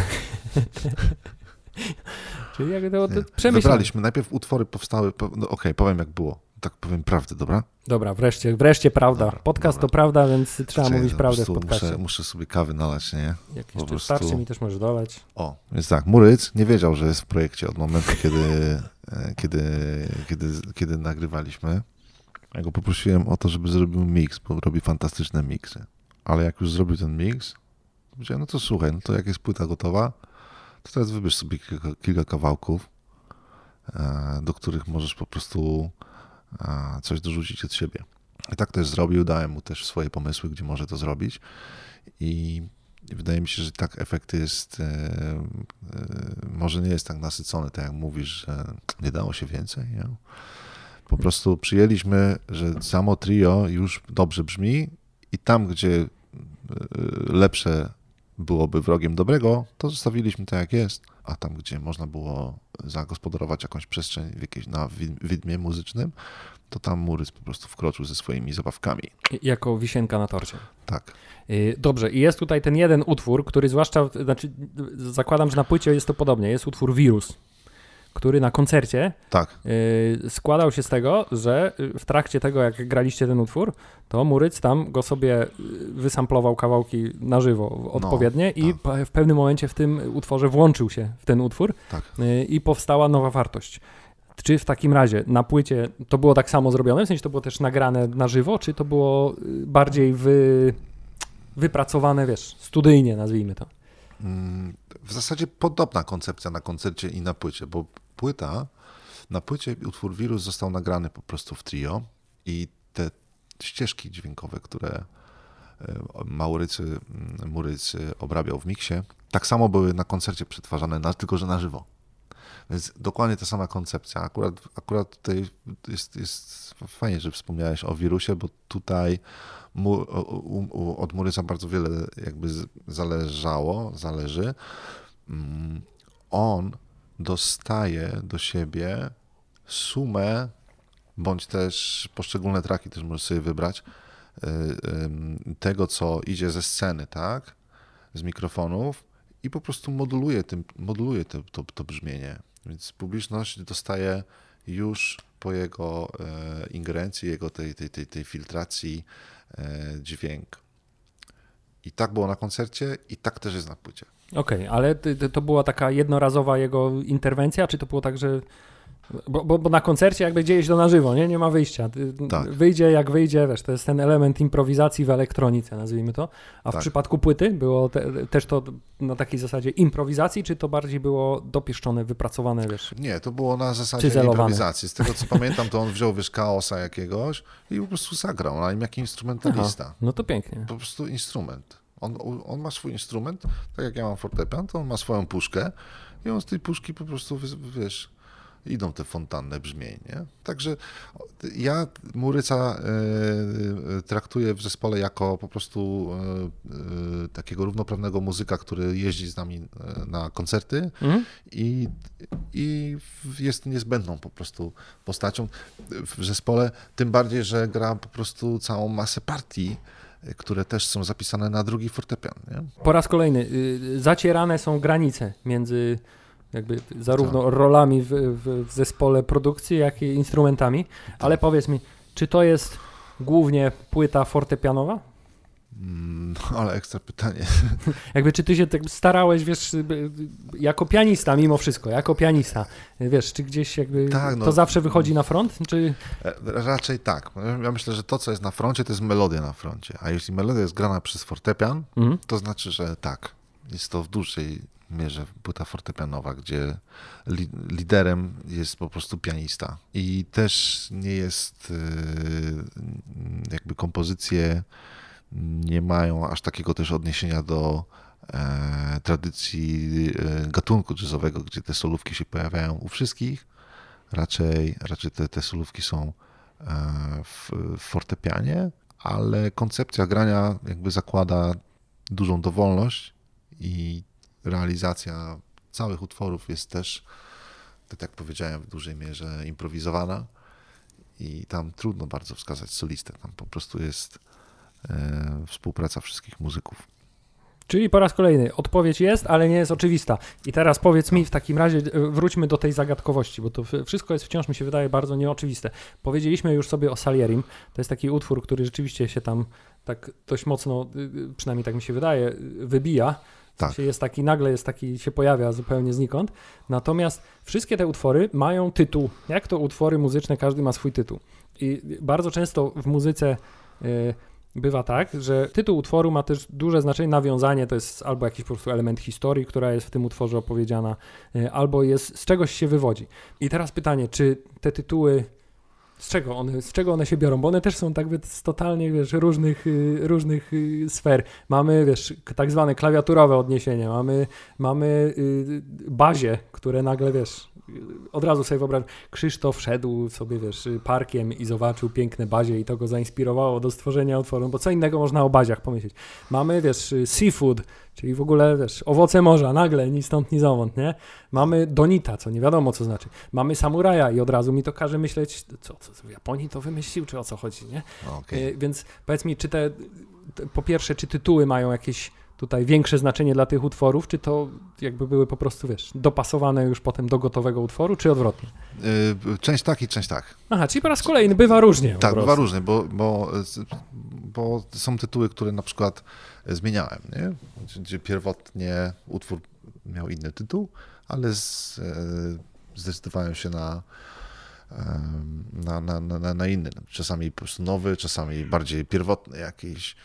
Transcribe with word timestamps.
Czyli 2.56 2.72
jak 2.72 2.92
to, 2.92 3.08
to 3.08 3.52
Wybraliśmy. 3.52 4.02
Najpierw 4.02 4.34
utwory 4.34 4.66
powstały, 4.66 5.14
no 5.22 5.28
okej, 5.28 5.48
okay, 5.50 5.74
powiem 5.74 5.98
jak 5.98 6.10
było 6.10 6.49
tak 6.60 6.74
powiem 6.74 7.04
prawdę, 7.04 7.36
dobra? 7.36 7.64
Dobra, 7.88 8.14
wreszcie, 8.14 8.58
wreszcie 8.58 8.92
prawda. 8.92 9.26
Dobra, 9.26 9.40
Podcast 9.40 9.78
dobra. 9.78 9.88
to 9.88 9.92
prawda, 9.92 10.28
więc 10.28 10.62
trzeba 10.68 10.90
mówić 10.90 11.14
prawdę 11.14 11.46
w 11.46 11.48
podcaście. 11.48 11.86
Muszę, 11.86 11.98
muszę, 11.98 12.24
sobie 12.24 12.46
kawy 12.46 12.74
nalać, 12.74 13.14
nie? 13.14 13.36
Jak 13.56 13.76
jeszcze 13.76 13.88
prostu... 13.88 14.00
starczy 14.00 14.36
mi 14.36 14.46
też 14.46 14.62
możesz 14.62 14.80
dolać. 14.80 15.20
O, 15.36 15.56
więc 15.72 15.88
tak, 15.88 16.06
Muryc 16.06 16.56
nie 16.56 16.66
wiedział, 16.66 16.96
że 16.96 17.06
jest 17.06 17.22
w 17.22 17.26
projekcie 17.26 17.68
od 17.68 17.78
momentu, 17.78 18.12
kiedy, 18.22 18.40
e, 19.12 19.34
kiedy, 19.36 19.62
kiedy, 20.30 20.46
kiedy 20.74 20.98
nagrywaliśmy. 20.98 21.82
Ja 22.54 22.62
go 22.62 22.72
poprosiłem 22.72 23.28
o 23.28 23.38
to, 23.38 23.50
żeby 23.50 23.72
zrobił 23.72 24.06
mix, 24.06 24.40
bo 24.40 24.60
robi 24.60 24.82
fantastyczne 24.82 25.44
miksy. 25.44 25.86
Ale 26.26 26.44
jak 26.44 26.62
już 26.62 26.72
zrobił 26.72 26.98
ten 26.98 27.18
mix, 27.18 27.54
powiedziałem, 28.12 28.40
no 28.40 28.46
to 28.46 28.60
słuchaj, 28.60 28.94
no 28.94 29.00
to 29.04 29.14
jak 29.14 29.28
jest 29.28 29.40
płyta 29.40 29.68
gotowa, 29.68 30.12
to 30.84 30.92
teraz 30.94 31.12
wybierz 31.12 31.36
sobie 31.36 31.60
kilka, 31.60 31.90
kilka 32.02 32.26
kawałków, 32.26 32.90
e, 33.96 34.40
do 34.44 34.54
których 34.54 34.88
możesz 34.88 35.16
po 35.16 35.26
prostu 35.26 35.90
coś 37.02 37.22
dorzucić 37.22 37.66
od 37.66 37.74
siebie. 37.74 38.04
I 38.54 38.56
tak 38.56 38.72
też 38.72 38.88
zrobił, 38.88 39.24
dałem 39.24 39.52
mu 39.52 39.62
też 39.62 39.86
swoje 39.86 40.10
pomysły, 40.10 40.50
gdzie 40.50 40.64
może 40.64 40.88
to 40.88 40.98
zrobić. 40.98 41.40
I 42.20 42.62
wydaje 43.16 43.42
mi 43.42 43.48
się, 43.48 43.64
że 43.64 43.72
tak 43.72 44.02
efekt 44.02 44.34
jest, 44.34 44.80
e, 44.80 44.84
e, 44.84 45.42
może 46.54 46.82
nie 46.82 46.90
jest 46.90 47.08
tak 47.08 47.18
nasycony, 47.18 47.72
tak 47.72 47.86
jak 47.86 47.94
mówisz, 47.94 48.46
że 48.48 48.74
nie 49.02 49.12
dało 49.12 49.34
się 49.34 49.46
więcej. 49.46 49.88
Nie? 49.88 50.06
Po 51.08 51.18
prostu 51.18 51.58
przyjęliśmy, 51.58 52.36
że 52.50 52.82
samo 52.82 53.16
trio 53.16 53.68
już 53.68 54.02
dobrze 54.10 54.44
brzmi 54.44 54.90
i 55.32 55.38
tam, 55.38 55.68
gdzie 55.68 56.02
e, 56.02 56.08
lepsze 57.34 57.90
byłoby 58.40 58.82
wrogiem 58.82 59.16
dobrego, 59.16 59.66
to 59.78 59.90
zostawiliśmy 59.90 60.46
tak 60.46 60.60
jak 60.60 60.74
jest, 60.74 61.04
a 61.24 61.36
tam, 61.36 61.54
gdzie 61.54 61.80
można 61.80 62.08
było 62.08 62.60
zagospodarować 62.84 63.64
jakąś 63.64 63.86
przestrzeń 63.86 64.32
w 64.36 64.42
jakieś, 64.42 64.68
na 64.68 64.90
widmie 65.22 65.58
muzycznym, 65.58 66.12
to 66.70 66.80
tam 66.80 67.00
Murys 67.00 67.32
po 67.32 67.42
prostu 67.42 67.68
wkroczył 67.68 68.06
ze 68.06 68.16
swoimi 68.16 68.54
zabawkami. 68.54 69.04
Jako 69.42 69.78
wisienka 69.78 70.20
na 70.20 70.28
torcie. 70.28 70.58
Tak. 70.86 71.14
Y, 71.50 71.76
dobrze, 71.78 72.12
i 72.12 72.20
jest 72.20 72.40
tutaj 72.40 72.62
ten 72.62 72.76
jeden 72.76 73.04
utwór, 73.06 73.46
który 73.46 73.70
zwłaszcza, 73.70 74.10
znaczy 74.24 74.52
zakładam, 74.96 75.50
że 75.50 75.56
na 75.56 75.64
płycie 75.64 75.94
jest 75.94 76.08
to 76.08 76.14
podobnie, 76.14 76.50
jest 76.50 76.68
utwór 76.68 76.96
Wirus 76.96 77.34
który 78.20 78.42
na 78.42 78.52
koncercie 78.52 79.12
tak. 79.30 79.60
y, 79.66 80.30
składał 80.30 80.72
się 80.72 80.84
z 80.84 80.90
tego, 80.90 81.26
że 81.32 81.72
w 82.00 82.06
trakcie 82.06 82.40
tego, 82.40 82.64
jak 82.64 82.88
graliście 82.88 83.28
ten 83.28 83.40
utwór, 83.40 83.74
to 84.10 84.24
Muryc 84.24 84.62
tam 84.62 84.92
go 84.92 85.02
sobie 85.02 85.44
y, 85.44 85.48
wysamplował 85.94 86.56
kawałki 86.56 87.12
na 87.22 87.42
żywo 87.42 87.90
odpowiednie 87.94 88.54
no, 88.58 88.64
i 88.64 88.74
tak. 88.74 89.06
w 89.06 89.12
pewnym 89.12 89.38
momencie 89.38 89.68
w 89.68 89.74
tym 89.74 90.02
utworze 90.14 90.50
włączył 90.50 90.90
się 90.90 91.10
w 91.18 91.26
ten 91.26 91.42
utwór 91.42 91.74
tak. 91.92 92.04
y, 92.20 92.44
i 92.44 92.62
powstała 92.62 93.08
nowa 93.08 93.30
wartość. 93.30 93.80
Czy 94.44 94.58
w 94.58 94.66
takim 94.66 94.94
razie 94.94 95.24
na 95.28 95.44
płycie 95.44 95.90
to 96.10 96.18
było 96.18 96.34
tak 96.34 96.50
samo 96.50 96.72
zrobione, 96.72 97.06
w 97.06 97.08
sensie 97.08 97.24
to 97.24 97.30
było 97.30 97.42
też 97.42 97.60
nagrane 97.60 98.08
na 98.08 98.28
żywo, 98.28 98.60
czy 98.60 98.74
to 98.74 98.86
było 98.86 99.34
y, 99.34 99.66
bardziej 99.66 100.14
wy, 100.14 100.74
wypracowane, 101.58 102.28
wiesz, 102.28 102.56
studyjnie 102.60 103.16
nazwijmy 103.16 103.56
to? 103.56 103.66
Mm, 104.22 104.78
w 105.04 105.14
zasadzie 105.14 105.48
podobna 105.48 106.04
koncepcja 106.04 106.52
na 106.52 106.62
koncercie 106.62 107.08
i 107.08 107.22
na 107.22 107.34
płycie, 107.34 107.68
bo 107.68 107.86
płyta, 108.16 108.68
na 109.30 109.42
płycie 109.42 109.76
utwór 109.86 110.16
Wirus 110.16 110.44
został 110.44 110.70
nagrany 110.70 111.10
po 111.10 111.22
prostu 111.22 111.56
w 111.56 111.64
trio 111.64 112.02
i 112.46 112.68
te 112.94 113.12
ścieżki 113.64 114.12
dźwiękowe, 114.12 114.60
które 114.60 114.90
e, 115.82 116.00
Maurycy, 116.26 116.84
mm, 116.84 117.50
Murycy 117.50 118.14
obrabiał 118.20 118.60
w 118.60 118.66
miksie, 118.66 118.94
tak 119.32 119.48
samo 119.48 119.70
były 119.70 119.94
na 119.94 120.04
koncercie 120.04 120.46
przetwarzane, 120.46 121.14
tylko 121.14 121.38
że 121.38 121.46
na 121.46 121.60
żywo. 121.60 121.86
Więc 122.70 122.94
dokładnie 123.00 123.38
ta 123.38 123.46
sama 123.46 123.68
koncepcja. 123.68 124.22
Akurat, 124.22 124.54
akurat 124.76 125.18
tutaj 125.18 125.46
jest, 125.88 126.16
jest 126.16 126.74
fajnie, 126.88 127.20
że 127.20 127.32
wspomniałeś 127.32 127.84
o 127.84 127.96
wirusie, 127.96 128.36
bo 128.36 128.50
tutaj 128.68 129.20
mu, 129.74 129.92
u, 129.92 130.68
u, 130.72 131.02
od 131.02 131.14
Muryca 131.14 131.44
bardzo 131.44 131.70
wiele 131.70 131.90
jakby 132.26 132.48
zależało, 132.88 133.92
zależy. 133.96 134.54
Mm, 135.30 135.82
on 136.30 136.72
dostaje 137.20 138.22
do 138.24 138.38
siebie 138.38 139.10
sumę, 139.66 140.50
bądź 141.18 141.48
też 141.48 142.10
poszczególne 142.16 142.62
traki 142.62 142.90
też 142.90 143.04
możesz 143.04 143.24
sobie 143.24 143.42
wybrać, 143.42 143.84
y, 144.44 144.50
tego, 145.60 145.88
co 145.88 146.22
idzie 146.28 146.52
ze 146.52 146.62
sceny, 146.62 147.08
tak? 147.08 147.56
Z 148.14 148.24
mikrofonów 148.24 149.04
i 149.44 149.50
po 149.50 149.62
prostu 149.62 149.92
moduluje, 149.92 150.44
tym, 150.44 150.64
moduluje 150.76 151.26
to, 151.26 151.44
to, 151.52 151.64
to 151.64 151.84
brzmienie. 151.84 152.40
Więc 152.66 152.92
publiczność 152.92 153.62
dostaje 153.62 154.24
już 154.68 155.18
po 155.40 155.54
jego 155.54 156.10
e, 156.20 156.68
ingerencji, 156.68 157.30
jego 157.30 157.50
tej, 157.50 157.76
tej, 157.76 157.90
tej, 157.90 158.08
tej 158.08 158.24
filtracji 158.24 159.06
e, 159.58 159.64
dźwięk. 160.02 160.60
I 161.86 161.92
tak 161.92 162.14
było 162.14 162.28
na 162.28 162.36
koncercie 162.36 162.98
i 163.10 163.18
tak 163.18 163.40
też 163.40 163.54
jest 163.54 163.70
na 163.70 163.76
płycie. 163.76 164.06
Okej, 164.36 164.68
okay, 164.68 164.70
ale 164.70 164.96
to 165.34 165.42
była 165.42 165.64
taka 165.64 165.92
jednorazowa 165.92 166.58
jego 166.58 167.02
interwencja, 167.02 167.68
czy 167.68 167.78
to 167.78 167.86
było 167.86 168.02
tak, 168.02 168.18
że 168.18 168.42
Bo, 169.28 169.46
bo, 169.46 169.60
bo, 169.60 169.70
na 169.70 169.82
koncercie 169.82 170.24
jakby 170.24 170.44
dzieje 170.44 170.64
się 170.64 170.70
to 170.70 170.78
na 170.78 170.90
żywo, 170.90 171.16
nie? 171.16 171.28
Nie 171.28 171.40
ma 171.40 171.50
wyjścia. 171.50 171.90
Tak. 172.30 172.50
Wyjdzie 172.52 172.92
jak 172.92 173.12
wyjdzie, 173.12 173.48
wiesz, 173.48 173.62
to 173.62 173.72
jest 173.72 173.86
ten 173.86 174.00
element 174.00 174.40
improwizacji 174.40 175.06
w 175.06 175.10
elektronice, 175.10 175.78
nazwijmy 175.78 176.14
to. 176.14 176.30
A 176.64 176.70
w 176.70 176.74
tak. 176.74 176.82
przypadku 176.82 177.18
płyty 177.18 177.52
było 177.52 177.90
te, 177.90 178.28
też 178.28 178.46
to 178.46 178.64
na 179.00 179.16
takiej 179.16 179.40
zasadzie 179.40 179.70
improwizacji, 179.70 180.44
czy 180.44 180.56
to 180.56 180.70
bardziej 180.70 181.00
było 181.00 181.42
dopieszczone, 181.42 182.06
wypracowane, 182.06 182.68
wiesz? 182.68 182.96
Nie, 183.00 183.20
to 183.20 183.32
było 183.32 183.58
na 183.58 183.74
zasadzie 183.74 184.22
improwizacji. 184.24 184.90
Z 184.90 184.94
tego 184.94 185.14
co 185.14 185.26
pamiętam, 185.26 185.70
to 185.70 185.80
on 185.80 185.92
wziął, 185.92 186.14
wiesz, 186.14 186.30
kaosa 186.30 186.80
jakiegoś 186.80 187.44
i 187.72 187.80
po 187.80 187.88
prostu 187.88 188.16
zagrał, 188.16 188.60
na 188.60 188.72
nim 188.72 188.82
jak 188.82 188.98
instrumentalista. 188.98 189.84
Aha, 189.84 189.96
no 190.02 190.14
to 190.14 190.24
pięknie. 190.24 190.66
Po 190.68 190.76
prostu 190.76 191.08
instrument. 191.08 191.78
On, 192.02 192.18
on 192.46 192.60
ma 192.60 192.72
swój 192.72 192.92
instrument, 192.92 193.44
tak 193.76 193.86
jak 193.86 193.96
ja 193.96 194.04
mam 194.04 194.18
fortepian, 194.18 194.68
to 194.68 194.80
on 194.80 194.88
ma 194.88 194.98
swoją 194.98 195.28
puszkę 195.28 195.72
i 196.26 196.30
on 196.30 196.42
z 196.42 196.46
tej 196.46 196.60
puszki 196.60 196.94
po 196.94 197.06
prostu, 197.06 197.40
wiesz, 197.76 198.10
idą 198.66 198.94
te 198.94 199.04
fontanny 199.04 199.60
brzmień. 199.60 200.00
Nie? 200.10 200.26
Także 200.44 200.78
ja 201.56 201.88
Muryca 202.14 202.80
y, 204.00 204.02
traktuję 204.02 204.54
w 204.54 204.62
zespole 204.62 205.00
jako 205.00 205.38
po 205.38 205.48
prostu 205.48 206.12
y, 206.66 207.26
y, 207.26 207.30
takiego 207.30 207.66
równoprawnego 207.66 208.22
muzyka, 208.22 208.58
który 208.58 208.98
jeździ 208.98 209.28
z 209.28 209.38
nami 209.38 209.68
na 210.08 210.30
koncerty 210.30 210.92
mhm. 211.02 211.26
i, 211.52 211.88
i 212.54 212.98
jest 213.40 213.66
niezbędną 213.66 214.18
po 214.18 214.30
prostu 214.30 214.74
postacią 215.06 215.48
w 215.90 216.26
zespole, 216.26 216.72
tym 216.96 217.12
bardziej, 217.12 217.44
że 217.44 217.68
gra 217.68 217.96
po 217.96 218.10
prostu 218.10 218.60
całą 218.60 218.88
masę 218.88 219.22
partii 219.22 219.78
które 220.38 220.66
też 220.66 220.86
są 220.86 221.04
zapisane 221.04 221.50
na 221.50 221.64
drugi 221.64 221.90
fortepian. 221.90 222.34
Nie? 222.52 222.64
Po 222.84 222.92
raz 222.92 223.08
kolejny, 223.08 223.50
zacierane 223.98 224.58
są 224.58 224.80
granice 224.80 225.34
między 225.46 226.00
jakby 226.54 226.80
zarówno 227.00 227.44
tak. 227.44 227.54
rolami 227.54 228.02
w, 228.02 228.10
w, 228.10 228.66
w, 228.68 228.72
zespole 228.72 229.24
produkcji, 229.24 229.78
jak 229.78 230.02
i 230.02 230.06
instrumentami. 230.06 230.86
Tak. 230.86 231.16
Ale 231.20 231.38
powiedz 231.38 231.68
mi, 231.68 231.80
czy 232.16 232.28
to 232.28 232.44
jest 232.44 232.78
głównie 233.20 233.72
płyta 233.92 234.26
fortepianowa? 234.26 235.00
Mm, 235.82 236.34
no, 236.52 236.60
ale 236.60 236.74
ekstra 236.74 237.00
pytanie. 237.00 237.46
Jakby, 238.16 238.32
czy 238.32 238.44
ty 238.44 238.56
się 238.56 238.68
tak 238.68 238.82
starałeś, 238.88 239.44
wiesz, 239.44 239.76
jako 240.60 240.86
pianista 240.86 241.36
mimo 241.36 241.58
wszystko, 241.58 241.90
jako 241.90 242.16
pianista, 242.16 242.66
wiesz, 243.00 243.34
czy 243.34 243.44
gdzieś 243.44 243.78
jakby 243.78 244.10
tak, 244.10 244.36
no, 244.36 244.46
to 244.46 244.52
zawsze 244.52 244.82
wychodzi 244.82 245.14
na 245.14 245.24
front, 245.24 245.58
czy... 245.68 245.94
E, 246.26 246.34
raczej 246.46 247.00
tak. 247.00 247.32
Ja 247.64 247.72
myślę, 247.72 247.94
że 247.94 248.04
to, 248.04 248.18
co 248.18 248.32
jest 248.32 248.44
na 248.44 248.52
froncie, 248.52 248.84
to 248.84 248.94
jest 248.94 249.02
melodia 249.02 249.42
na 249.42 249.54
froncie, 249.54 249.98
a 250.02 250.10
jeśli 250.10 250.34
melodia 250.34 250.62
jest 250.62 250.74
grana 250.74 251.02
przez 251.02 251.24
fortepian, 251.24 251.84
mhm. 251.98 252.18
to 252.28 252.38
znaczy, 252.38 252.72
że 252.72 252.96
tak, 252.96 253.32
jest 253.72 253.92
to 253.92 254.04
w 254.04 254.08
dłuższej 254.08 254.62
mierze 254.90 255.26
płyta 255.44 255.66
fortepianowa, 255.66 256.34
gdzie 256.34 256.78
li, 257.28 257.50
liderem 257.70 258.34
jest 258.48 258.76
po 258.76 258.90
prostu 258.90 259.18
pianista. 259.18 259.78
I 259.94 260.26
też 260.32 260.88
nie 260.92 261.12
jest 261.12 261.72
y, 261.72 261.76
jakby 263.52 263.76
kompozycje 263.76 264.64
nie 265.32 265.82
mają 265.82 266.30
aż 266.30 266.42
takiego 266.42 266.74
też 266.74 266.92
odniesienia 266.92 267.44
do 267.44 267.86
e, 268.34 269.00
tradycji 269.04 269.90
e, 270.20 270.48
gatunku 270.48 270.96
jazzowego, 271.02 271.40
gdzie 271.40 271.62
te 271.62 271.74
solówki 271.74 272.16
się 272.16 272.26
pojawiają 272.26 272.74
u 272.74 272.88
wszystkich. 272.88 273.48
Raczej, 274.12 274.76
raczej 274.82 275.12
te, 275.12 275.28
te 275.28 275.42
solówki 275.42 275.82
są 275.82 276.14
e, 276.62 276.66
w, 277.24 277.52
w 277.78 277.82
fortepianie, 277.82 278.72
ale 279.00 279.52
koncepcja 279.52 280.08
grania 280.08 280.60
jakby 280.68 280.92
zakłada 280.92 281.54
dużą 282.12 282.42
dowolność 282.42 283.14
i 283.60 284.04
realizacja 284.44 285.40
całych 285.72 286.02
utworów 286.02 286.50
jest 286.50 286.70
też, 286.70 287.04
tak 287.88 288.02
jak 288.02 288.12
powiedziałem, 288.12 288.62
w 288.62 288.68
dużej 288.68 288.96
mierze 288.96 289.44
improwizowana 289.48 290.26
i 291.20 291.46
tam 291.46 291.72
trudno 291.72 292.08
bardzo 292.08 292.36
wskazać 292.36 292.70
solistę. 292.70 293.14
Tam 293.22 293.32
po 293.36 293.46
prostu 293.46 293.84
jest 293.84 294.20
e, 294.90 295.46
współpraca 295.48 296.02
wszystkich 296.02 296.40
muzyków. 296.40 296.88
Czyli 297.68 297.90
po 297.90 298.00
raz 298.00 298.14
kolejny 298.14 298.56
odpowiedź 298.56 299.02
jest, 299.02 299.28
ale 299.28 299.50
nie 299.50 299.56
jest 299.56 299.72
oczywista. 299.72 300.18
I 300.46 300.52
teraz 300.52 300.80
powiedz 300.80 301.12
mi 301.12 301.26
w 301.26 301.30
takim 301.30 301.58
razie, 301.58 301.78
e, 301.78 302.10
wróćmy 302.10 302.48
do 302.48 302.58
tej 302.58 302.72
zagadkowości, 302.72 303.42
bo 303.42 303.50
to 303.50 303.64
wszystko 303.86 304.14
jest 304.14 304.26
wciąż 304.26 304.48
mi 304.48 304.56
się 304.56 304.66
wydaje 304.66 304.90
bardzo 304.90 305.16
nieoczywiste. 305.16 305.70
Powiedzieliśmy 306.04 306.54
już 306.54 306.68
sobie 306.68 306.92
o 306.92 306.96
Salierim. 306.96 307.44
To 307.44 307.82
jest 307.82 307.90
taki 307.90 308.10
utwór, 308.10 308.44
który 308.44 308.66
rzeczywiście 308.66 309.08
się 309.08 309.22
tam 309.22 309.46
tak 309.86 310.12
dość 310.28 310.46
mocno, 310.46 310.88
y, 310.96 311.00
y, 311.00 311.34
przynajmniej 311.38 311.64
tak 311.64 311.76
mi 311.76 311.82
się 311.82 311.94
wydaje, 311.94 312.34
wybija 312.60 313.16
tak. 313.60 313.78
Jest 313.78 314.02
taki, 314.02 314.24
nagle 314.24 314.52
jest 314.52 314.66
taki, 314.66 315.00
się 315.00 315.12
pojawia 315.12 315.52
zupełnie 315.52 315.94
znikąd. 315.94 316.32
Natomiast 316.70 317.22
wszystkie 317.44 317.78
te 317.78 317.88
utwory 317.88 318.30
mają 318.34 318.72
tytuł. 318.72 319.10
Jak 319.30 319.48
to 319.48 319.58
utwory 319.58 319.98
muzyczne, 319.98 320.38
każdy 320.38 320.62
ma 320.62 320.72
swój 320.72 320.92
tytuł. 320.92 321.20
I 321.62 321.82
bardzo 322.02 322.32
często 322.32 322.72
w 322.76 322.86
muzyce 322.88 323.38
y, 323.82 324.14
bywa 324.56 324.84
tak, 324.84 325.10
że 325.14 325.50
tytuł 325.50 325.78
utworu 325.78 326.12
ma 326.12 326.24
też 326.24 326.48
duże 326.50 326.82
znaczenie, 326.82 327.08
nawiązanie 327.08 327.68
to 327.68 327.76
jest 327.76 328.04
albo 328.04 328.26
jakiś 328.26 328.42
po 328.46 328.48
prostu 328.48 328.72
element 328.72 329.00
historii, 329.00 329.46
która 329.46 329.74
jest 329.74 329.88
w 329.88 329.90
tym 329.90 330.06
utworze 330.06 330.38
opowiedziana, 330.38 330.96
y, 331.36 331.52
albo 331.52 331.84
jest 331.84 332.20
z 332.20 332.26
czegoś 332.26 332.52
się 332.52 332.68
wywodzi. 332.68 333.08
I 333.40 333.50
teraz 333.50 333.72
pytanie, 333.72 334.08
czy 334.08 334.38
te 334.62 334.72
tytuły 334.72 335.24
z 336.00 336.10
czego, 336.10 336.38
one, 336.38 336.62
z 336.62 336.72
czego 336.72 336.94
one 336.94 337.06
się 337.06 337.18
biorą? 337.18 337.38
Bo 337.38 337.48
one 337.48 337.62
też 337.62 337.78
są 337.78 337.94
tak 337.94 338.08
z 338.26 338.44
totalnie, 338.44 338.92
wiesz, 338.92 339.14
różnych, 339.14 339.68
y, 339.68 340.00
różnych 340.02 340.54
y, 340.54 340.86
sfer. 340.90 341.24
Mamy, 341.50 341.86
wiesz, 341.86 342.14
tak 342.36 342.52
zwane 342.52 342.76
klawiaturowe 342.76 343.38
odniesienia, 343.38 343.90
mamy, 343.90 344.28
mamy 344.58 345.14
y, 345.18 345.62
bazie, 345.88 346.38
które 346.52 346.84
nagle, 346.84 347.12
wiesz, 347.12 347.50
od 348.12 348.24
razu 348.24 348.44
sobie 348.44 348.60
wyobrażam, 348.60 348.88
Krzysztof 349.12 349.62
szedł 349.62 350.10
sobie, 350.10 350.40
wiesz, 350.40 350.70
parkiem 350.84 351.34
i 351.34 351.46
zobaczył 351.46 351.90
piękne 351.90 352.26
bazie 352.28 352.60
i 352.60 352.66
to 352.66 352.78
go 352.78 352.88
zainspirowało 352.88 353.60
do 353.60 353.72
stworzenia 353.72 354.20
utworu, 354.20 354.50
bo 354.50 354.60
co 354.60 354.72
innego 354.72 355.00
można 355.00 355.24
o 355.24 355.30
baziach 355.30 355.62
pomyśleć. 355.62 355.94
Mamy, 356.32 356.62
wiesz, 356.62 356.96
seafood, 357.06 357.62
czyli 357.96 358.14
w 358.14 358.22
ogóle, 358.22 358.58
wiesz, 358.58 358.84
owoce 358.86 359.22
morza, 359.22 359.54
nagle, 359.54 359.90
ni 359.90 360.04
stąd, 360.04 360.32
ni 360.32 360.40
zowąd, 360.40 360.78
nie? 360.78 360.96
Mamy 361.32 361.68
donita, 361.68 362.18
co 362.18 362.30
nie 362.30 362.42
wiadomo, 362.42 362.72
co 362.72 362.84
znaczy. 362.84 363.10
Mamy 363.32 363.56
samuraja 363.56 364.12
i 364.12 364.20
od 364.20 364.30
razu 364.30 364.54
mi 364.54 364.64
to 364.64 364.74
każe 364.74 364.98
myśleć, 364.98 365.46
co, 365.62 365.76
co 365.80 365.92
w 366.08 366.12
Japonii 366.12 366.50
to 366.50 366.62
wymyślił, 366.62 367.06
czy 367.06 367.20
o 367.20 367.24
co 367.24 367.38
chodzi, 367.38 367.66
nie? 367.66 367.82
Okay. 368.20 368.56
Więc 368.58 368.86
powiedz 369.06 369.26
mi, 369.26 369.38
czy 369.38 369.50
te, 369.50 369.70
po 370.54 370.62
pierwsze, 370.62 370.96
czy 370.96 371.08
tytuły 371.08 371.46
mają 371.46 371.72
jakieś 371.72 372.12
tutaj 372.40 372.66
większe 372.66 372.98
znaczenie 372.98 373.34
dla 373.34 373.46
tych 373.46 373.64
utworów, 373.64 374.08
czy 374.08 374.20
to 374.20 374.50
jakby 374.82 375.08
były 375.08 375.28
po 375.28 375.38
prostu, 375.38 375.68
wiesz, 375.68 375.92
dopasowane 375.96 376.64
już 376.64 376.82
potem 376.82 377.10
do 377.10 377.20
gotowego 377.20 377.62
utworu, 377.62 377.96
czy 377.96 378.12
odwrotnie? 378.12 378.50
Yy, 379.26 379.38
część 379.38 379.64
tak 379.64 379.82
i 379.82 379.88
część 379.88 380.08
tak. 380.08 380.36
Aha, 380.50 380.68
czyli 380.68 380.82
po 380.82 380.90
raz 380.90 381.04
kolejny 381.04 381.36
bywa 381.36 381.60
różnie. 381.60 381.96
Tak, 381.96 382.16
bywa 382.16 382.36
różnie, 382.36 382.62
bo, 382.62 382.84
bo, 382.84 383.32
bo 384.34 384.64
są 384.72 384.98
tytuły, 384.98 385.30
które 385.30 385.52
na 385.52 385.62
przykład 385.62 386.04
zmieniałem, 386.46 387.02
nie? 387.16 387.32
Gdzie 387.82 388.00
pierwotnie 388.00 388.94
utwór 389.08 389.40
miał 389.86 390.10
inny 390.10 390.32
tytuł, 390.32 390.70
ale 391.08 391.34
z, 391.36 391.80
e, 391.80 392.80
zdecydowałem 392.80 393.36
się 393.36 393.50
na, 393.50 393.84
na, 395.54 395.82
na, 395.82 396.00
na, 396.00 396.34
na 396.34 396.48
inny. 396.48 396.70
Czasami 396.90 397.32
po 397.32 397.38
prostu 397.38 397.64
nowy, 397.64 397.98
czasami 397.98 398.46
bardziej 398.46 398.86
pierwotny 398.86 399.40
jakiś. 399.40 399.96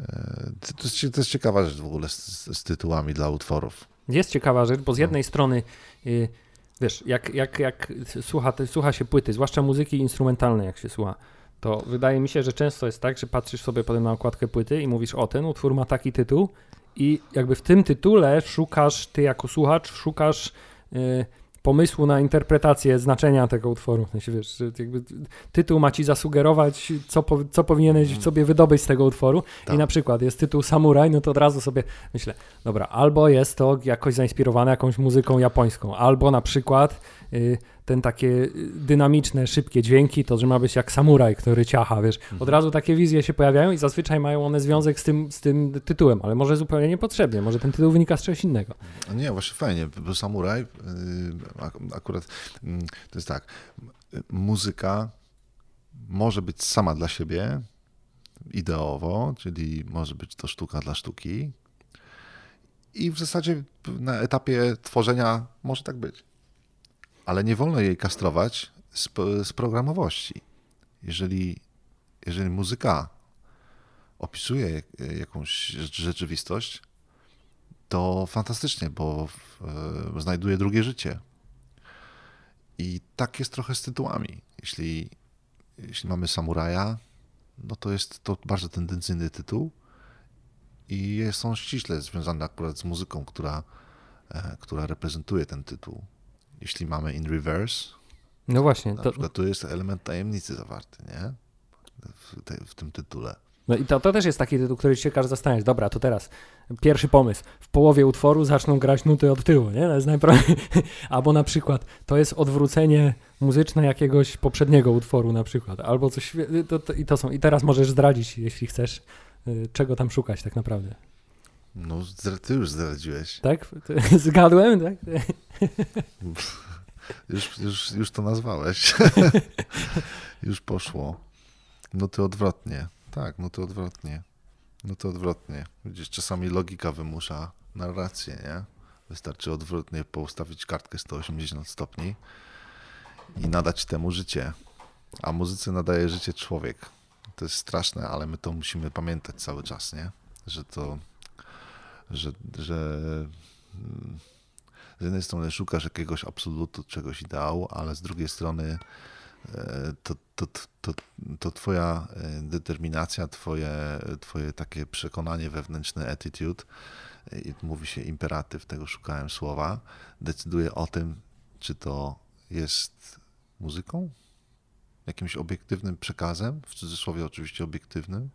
E, 0.00 0.50
to 0.76 0.82
jest, 0.84 1.14
to 1.14 1.20
jest 1.20 1.30
ciekawa 1.30 1.64
rzecz 1.64 1.80
w 1.80 1.86
ogóle 1.86 2.08
z, 2.08 2.46
z, 2.58 2.62
tytułami 2.62 3.14
dla 3.14 3.30
utworów. 3.30 3.84
Jest 4.08 4.30
ciekawa 4.30 4.66
rzecz, 4.66 4.80
bo 4.80 4.94
z 4.94 4.98
jednej 4.98 5.22
no. 5.22 5.28
strony 5.28 5.62
y, 6.06 6.28
wiesz, 6.80 7.02
jak, 7.06 7.34
jak, 7.34 7.58
jak 7.58 7.92
słucha, 8.20 8.52
słucha 8.66 8.92
się 8.92 9.04
płyty, 9.04 9.32
zwłaszcza 9.32 9.62
muzyki 9.62 9.98
instrumentalnej, 9.98 10.66
jak 10.66 10.78
się 10.78 10.88
słucha, 10.88 11.14
to 11.60 11.82
wydaje 11.86 12.20
mi 12.20 12.28
się, 12.28 12.42
że 12.42 12.52
często 12.52 12.86
jest 12.86 13.00
tak, 13.00 13.18
że 13.18 13.26
patrzysz 13.26 13.62
sobie 13.62 13.84
potem 13.84 14.02
na 14.02 14.12
okładkę 14.12 14.48
płyty 14.48 14.82
i 14.82 14.88
mówisz, 14.88 15.14
o 15.14 15.26
ten 15.26 15.44
utwór 15.44 15.74
ma 15.74 15.84
taki 15.84 16.12
tytuł 16.12 16.48
i 16.96 17.20
jakby 17.32 17.54
w 17.54 17.62
tym 17.62 17.84
tytule 17.84 18.40
szukasz, 18.40 19.06
ty 19.06 19.22
jako 19.22 19.48
słuchacz, 19.48 19.92
szukasz... 19.92 20.52
Yy, 20.92 21.26
pomysłu 21.64 22.06
na 22.06 22.20
interpretację 22.20 22.98
znaczenia 22.98 23.46
tego 23.46 23.70
utworu. 23.70 24.06
W 24.06 24.10
sensie, 24.10 24.32
wiesz, 24.32 24.62
jakby 24.78 25.02
tytuł 25.52 25.80
ma 25.80 25.90
ci 25.90 26.04
zasugerować, 26.04 26.92
co, 27.08 27.22
po, 27.22 27.38
co 27.50 27.64
powinieneś 27.64 28.10
mm. 28.10 28.22
sobie 28.22 28.44
wydobyć 28.44 28.82
z 28.82 28.86
tego 28.86 29.04
utworu. 29.04 29.42
Tak. 29.64 29.74
I 29.74 29.78
na 29.78 29.86
przykład 29.86 30.22
jest 30.22 30.40
tytuł 30.40 30.62
Samuraj, 30.62 31.10
no 31.10 31.20
to 31.20 31.30
od 31.30 31.36
razu 31.36 31.60
sobie 31.60 31.82
myślę, 32.14 32.34
dobra, 32.64 32.86
albo 32.86 33.28
jest 33.28 33.56
to 33.56 33.78
jakoś 33.84 34.14
zainspirowane 34.14 34.70
jakąś 34.70 34.98
muzyką 34.98 35.38
japońską, 35.38 35.96
albo 35.96 36.30
na 36.30 36.40
przykład 36.40 37.00
ten 37.84 38.02
takie 38.02 38.48
dynamiczne, 38.74 39.46
szybkie 39.46 39.82
dźwięki, 39.82 40.24
to 40.24 40.38
że 40.38 40.46
ma 40.46 40.58
być 40.58 40.76
jak 40.76 40.92
samuraj, 40.92 41.36
który 41.36 41.66
ciacha, 41.66 42.02
wiesz. 42.02 42.16
Od 42.16 42.32
mhm. 42.32 42.50
razu 42.50 42.70
takie 42.70 42.96
wizje 42.96 43.22
się 43.22 43.34
pojawiają 43.34 43.70
i 43.70 43.76
zazwyczaj 43.78 44.20
mają 44.20 44.46
one 44.46 44.60
związek 44.60 45.00
z 45.00 45.04
tym, 45.04 45.32
z 45.32 45.40
tym 45.40 45.80
tytułem, 45.84 46.20
ale 46.22 46.34
może 46.34 46.56
zupełnie 46.56 46.88
niepotrzebnie, 46.88 47.42
może 47.42 47.58
ten 47.58 47.72
tytuł 47.72 47.90
wynika 47.90 48.16
z 48.16 48.22
czegoś 48.22 48.44
innego. 48.44 48.74
Nie, 49.14 49.32
właśnie 49.32 49.54
fajnie, 49.54 49.88
bo 50.06 50.14
samuraj 50.14 50.60
y, 50.60 50.66
akurat 51.94 52.26
mm, 52.64 52.86
to 53.10 53.18
jest 53.18 53.28
tak, 53.28 53.46
muzyka 54.30 55.10
może 56.08 56.42
być 56.42 56.64
sama 56.64 56.94
dla 56.94 57.08
siebie, 57.08 57.60
ideowo, 58.50 59.34
czyli 59.38 59.84
może 59.90 60.14
być 60.14 60.34
to 60.34 60.46
sztuka 60.46 60.80
dla 60.80 60.94
sztuki. 60.94 61.50
I 62.94 63.10
w 63.10 63.18
zasadzie 63.18 63.62
na 64.00 64.20
etapie 64.20 64.76
tworzenia 64.82 65.46
może 65.62 65.82
tak 65.82 65.96
być. 65.96 66.24
Ale 67.24 67.44
nie 67.44 67.56
wolno 67.56 67.80
jej 67.80 67.96
kastrować 67.96 68.72
z, 68.90 69.08
z 69.44 69.52
programowości. 69.52 70.34
Jeżeli, 71.02 71.60
jeżeli 72.26 72.50
muzyka 72.50 73.08
opisuje 74.18 74.82
jakąś 75.18 75.66
rzeczywistość, 75.92 76.82
to 77.88 78.26
fantastycznie, 78.26 78.90
bo 78.90 79.28
e, 80.16 80.20
znajduje 80.20 80.56
drugie 80.56 80.84
życie. 80.84 81.20
I 82.78 83.00
tak 83.16 83.38
jest 83.38 83.52
trochę 83.52 83.74
z 83.74 83.82
tytułami. 83.82 84.42
Jeśli, 84.60 85.10
jeśli 85.78 86.08
mamy 86.08 86.28
samuraja, 86.28 86.98
no 87.58 87.76
to 87.76 87.92
jest 87.92 88.24
to 88.24 88.38
bardzo 88.46 88.68
tendencyjny 88.68 89.30
tytuł 89.30 89.70
i 90.88 91.24
on 91.44 91.56
ściśle 91.56 92.00
związany 92.00 92.44
akurat 92.44 92.78
z 92.78 92.84
muzyką, 92.84 93.24
która, 93.24 93.62
e, 94.30 94.56
która 94.60 94.86
reprezentuje 94.86 95.46
ten 95.46 95.64
tytuł. 95.64 96.04
Jeśli 96.64 96.86
mamy 96.86 97.12
in 97.12 97.26
reverse, 97.26 97.88
no 98.48 98.62
właśnie, 98.62 98.94
na 98.94 99.02
to... 99.02 99.10
przykład 99.10 99.32
tu 99.32 99.46
jest 99.46 99.64
element 99.64 100.02
tajemnicy 100.02 100.54
zawarty, 100.54 101.04
nie? 101.08 101.32
W, 102.14 102.42
te, 102.42 102.56
w 102.66 102.74
tym 102.74 102.92
tytule. 102.92 103.36
No 103.68 103.76
i 103.76 103.84
to, 103.84 104.00
to 104.00 104.12
też 104.12 104.24
jest 104.24 104.38
taki 104.38 104.58
tytuł, 104.58 104.76
który 104.76 104.96
się 104.96 105.10
każe 105.10 105.28
zastanawiać. 105.28 105.64
Dobra, 105.64 105.88
to 105.90 106.00
teraz 106.00 106.30
pierwszy 106.80 107.08
pomysł. 107.08 107.42
W 107.60 107.68
połowie 107.68 108.06
utworu 108.06 108.44
zaczną 108.44 108.78
grać 108.78 109.04
nuty 109.04 109.32
od 109.32 109.44
tyłu, 109.44 109.70
nie? 109.70 109.80
To 109.80 109.94
jest 109.94 110.06
najprawdopodobniej. 110.06 110.84
Albo 111.10 111.32
na 111.32 111.44
przykład 111.44 111.84
to 112.06 112.16
jest 112.16 112.32
odwrócenie 112.32 113.14
muzyczne 113.40 113.86
jakiegoś 113.86 114.36
poprzedniego 114.36 114.92
utworu 114.92 115.32
na 115.32 115.44
przykład. 115.44 115.80
Albo 115.80 116.10
coś, 116.10 116.36
to, 116.68 116.78
to, 116.78 116.92
i 116.92 117.04
to 117.04 117.16
są. 117.16 117.30
I 117.30 117.38
teraz 117.38 117.62
możesz 117.62 117.90
zdradzić, 117.90 118.38
jeśli 118.38 118.66
chcesz, 118.66 119.02
y, 119.48 119.68
czego 119.72 119.96
tam 119.96 120.10
szukać 120.10 120.42
tak 120.42 120.56
naprawdę. 120.56 120.94
No, 121.74 122.02
ty 122.42 122.54
już 122.54 122.70
zdradziłeś. 122.70 123.40
Tak? 123.40 123.66
Zgadłem, 124.26 124.80
tak? 124.80 124.94
Już, 127.28 127.58
już, 127.58 127.92
już 127.92 128.10
to 128.10 128.22
nazwałeś. 128.22 128.94
już 130.42 130.60
poszło. 130.60 131.20
No 131.94 132.08
to 132.08 132.24
odwrotnie. 132.24 132.88
Tak, 133.10 133.38
no 133.38 133.50
to 133.50 133.62
odwrotnie. 133.62 134.22
No 134.84 134.96
to 134.96 135.08
odwrotnie. 135.08 135.66
Widzisz, 135.84 136.10
czasami 136.10 136.48
logika 136.48 136.92
wymusza 136.92 137.52
narrację, 137.74 138.34
nie? 138.34 138.64
Wystarczy 139.10 139.52
odwrotnie 139.52 140.04
poustawić 140.04 140.66
kartkę 140.66 140.98
180 140.98 141.68
stopni 141.68 142.14
i 143.36 143.48
nadać 143.48 143.84
temu 143.84 144.10
życie. 144.10 144.52
A 145.22 145.32
muzyce 145.32 145.72
nadaje 145.72 146.08
życie 146.08 146.32
człowiek. 146.32 146.86
To 147.36 147.44
jest 147.44 147.54
straszne, 147.54 148.08
ale 148.08 148.26
my 148.26 148.38
to 148.38 148.52
musimy 148.52 148.90
pamiętać 148.90 149.36
cały 149.36 149.62
czas, 149.62 149.92
nie? 149.92 150.10
Że 150.46 150.64
to, 150.64 150.98
że, 152.10 152.32
że 152.58 152.74
mm, 153.74 154.18
z 155.00 155.04
jednej 155.04 155.22
strony 155.22 155.50
szukasz 155.50 155.84
jakiegoś 155.84 156.24
absolutu, 156.24 156.84
czegoś 156.84 157.22
ideału, 157.22 157.68
ale 157.70 157.94
z 157.94 158.02
drugiej 158.02 158.28
strony 158.28 158.78
e, 159.54 159.92
to, 160.02 160.14
to, 160.36 160.46
to, 160.80 160.94
to 161.38 161.50
twoja 161.50 162.08
e, 162.16 162.42
determinacja, 162.42 163.28
twoje, 163.28 163.70
twoje 164.20 164.52
takie 164.52 164.86
przekonanie 164.86 165.50
wewnętrzne, 165.50 166.10
attitude, 166.10 166.64
mówi 167.62 167.86
się 167.86 168.00
imperatyw, 168.00 168.66
tego 168.66 168.86
szukałem 168.86 169.30
słowa, 169.30 169.80
decyduje 170.20 170.74
o 170.74 170.86
tym, 170.86 171.20
czy 171.58 171.74
to 171.74 172.18
jest 172.50 173.20
muzyką, 173.60 174.10
jakimś 175.06 175.36
obiektywnym 175.36 175.96
przekazem, 175.96 176.60
w 176.66 176.74
cudzysłowie 176.74 177.24
oczywiście 177.24 177.64
obiektywnym, 177.64 178.30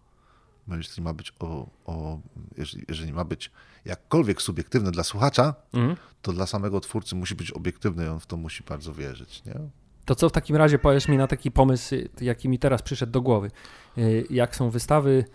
bo 0.70 0.76
jeśli 0.76 1.03
ma 1.03 1.13
być 1.13 1.34
o, 1.39 1.67
o 1.86 2.20
jeżeli, 2.57 2.86
jeżeli, 2.88 3.13
ma 3.13 3.26
być 3.26 3.51
jakkolwiek 3.86 4.41
subiektywne 4.41 4.91
dla 4.91 5.03
słuchacza, 5.03 5.55
mhm. 5.74 5.95
to 6.22 6.34
dla 6.34 6.45
samego 6.45 6.80
twórcy 6.80 7.15
musi 7.15 7.36
być 7.36 7.51
obiektywny 7.51 8.05
i 8.05 8.07
on 8.07 8.20
w 8.20 8.26
to 8.26 8.38
musi 8.38 8.63
bardzo 8.63 8.93
wierzyć. 8.93 9.45
Nie? 9.45 9.55
To 10.05 10.15
co 10.15 10.30
w 10.30 10.32
takim 10.32 10.55
razie 10.55 10.80
powiesz 10.80 11.07
mi 11.07 11.17
na 11.17 11.28
taki 11.28 11.51
pomysł, 11.51 11.95
jaki 12.22 12.49
mi 12.49 12.59
teraz 12.59 12.82
przyszedł 12.82 13.11
do 13.11 13.22
głowy? 13.22 13.51
Y, 13.97 14.28
jak 14.30 14.55
są 14.55 14.70
wystawy 14.70 15.26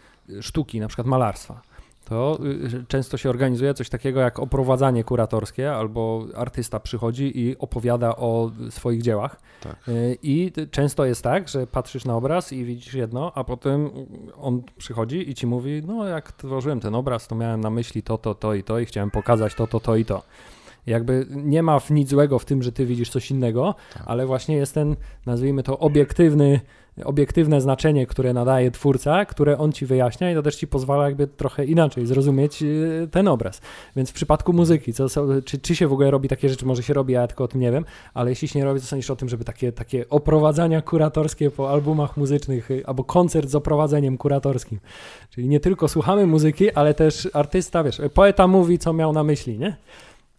sztuki, 0.40 0.80
na 0.80 0.88
przykład 0.88 1.06
malarstwa 1.06 1.62
to 2.04 2.38
y, 2.80 2.84
często 2.88 3.16
się 3.16 3.30
organizuje 3.30 3.74
coś 3.74 3.88
takiego 3.88 4.20
jak 4.20 4.38
oprowadzanie 4.38 5.04
kuratorskie, 5.04 5.72
albo 5.72 6.26
artysta 6.34 6.80
przychodzi 6.80 7.40
i 7.40 7.58
opowiada 7.58 8.16
o 8.16 8.50
swoich 8.70 9.02
dziełach. 9.02 9.40
Tak. 9.60 9.88
Y, 9.88 10.18
I 10.22 10.52
często 10.70 11.04
jest 11.04 11.22
tak, 11.22 11.48
że 11.48 11.66
patrzysz 11.66 12.04
na 12.04 12.16
obraz 12.16 12.52
i 12.52 12.64
widzisz 12.64 12.94
jedno, 12.94 13.32
a 13.34 13.44
potem 13.44 13.90
on 14.36 14.62
przychodzi 14.78 15.30
i 15.30 15.34
ci 15.34 15.46
mówi: 15.46 15.82
No, 15.86 16.08
jak 16.08 16.32
tworzyłem 16.32 16.80
ten 16.80 16.94
obraz, 16.94 17.28
to 17.28 17.34
miałem 17.34 17.60
na 17.60 17.70
myśli 17.70 18.02
to, 18.02 18.18
to, 18.18 18.34
to 18.34 18.54
i 18.54 18.62
to, 18.62 18.78
i 18.78 18.86
chciałem 18.86 19.10
pokazać 19.10 19.54
to, 19.54 19.66
to, 19.66 19.80
to 19.80 19.96
i 19.96 20.04
to. 20.04 20.22
Jakby 20.86 21.26
nie 21.30 21.62
ma 21.62 21.80
nic 21.90 22.08
złego 22.08 22.38
w 22.38 22.44
tym, 22.44 22.62
że 22.62 22.72
ty 22.72 22.86
widzisz 22.86 23.10
coś 23.10 23.30
innego, 23.30 23.74
tak. 23.94 24.02
ale 24.06 24.26
właśnie 24.26 24.56
jest 24.56 24.74
ten, 24.74 24.96
nazwijmy 25.26 25.62
to, 25.62 25.78
obiektywny 25.78 26.60
obiektywne 27.04 27.60
znaczenie, 27.60 28.06
które 28.06 28.32
nadaje 28.32 28.70
twórca, 28.70 29.24
które 29.24 29.58
on 29.58 29.72
ci 29.72 29.86
wyjaśnia 29.86 30.30
i 30.30 30.34
to 30.34 30.42
też 30.42 30.56
ci 30.56 30.66
pozwala 30.66 31.04
jakby 31.04 31.26
trochę 31.26 31.64
inaczej 31.64 32.06
zrozumieć 32.06 32.62
y, 32.62 33.08
ten 33.10 33.28
obraz. 33.28 33.60
Więc 33.96 34.10
w 34.10 34.12
przypadku 34.12 34.52
muzyki, 34.52 34.92
co, 34.92 35.06
czy, 35.44 35.58
czy 35.58 35.76
się 35.76 35.88
w 35.88 35.92
ogóle 35.92 36.10
robi 36.10 36.28
takie 36.28 36.48
rzeczy, 36.48 36.66
może 36.66 36.82
się 36.82 36.94
robi, 36.94 37.12
ja 37.12 37.26
tylko 37.26 37.44
o 37.44 37.48
tym 37.48 37.60
nie 37.60 37.72
wiem, 37.72 37.84
ale 38.14 38.30
jeśli 38.30 38.48
się 38.48 38.58
nie 38.58 38.64
robi, 38.64 38.80
to 38.80 38.86
sądzisz 38.86 39.10
o 39.10 39.16
tym, 39.16 39.28
żeby 39.28 39.44
takie, 39.44 39.72
takie 39.72 40.08
oprowadzania 40.08 40.82
kuratorskie 40.82 41.50
po 41.50 41.70
albumach 41.70 42.16
muzycznych 42.16 42.70
y, 42.70 42.86
albo 42.86 43.04
koncert 43.04 43.48
z 43.48 43.54
oprowadzeniem 43.54 44.18
kuratorskim. 44.18 44.80
Czyli 45.30 45.48
nie 45.48 45.60
tylko 45.60 45.88
słuchamy 45.88 46.26
muzyki, 46.26 46.72
ale 46.72 46.94
też 46.94 47.28
artysta, 47.32 47.84
wiesz, 47.84 48.00
poeta 48.14 48.46
mówi, 48.46 48.78
co 48.78 48.92
miał 48.92 49.12
na 49.12 49.24
myśli, 49.24 49.58
nie? 49.58 49.76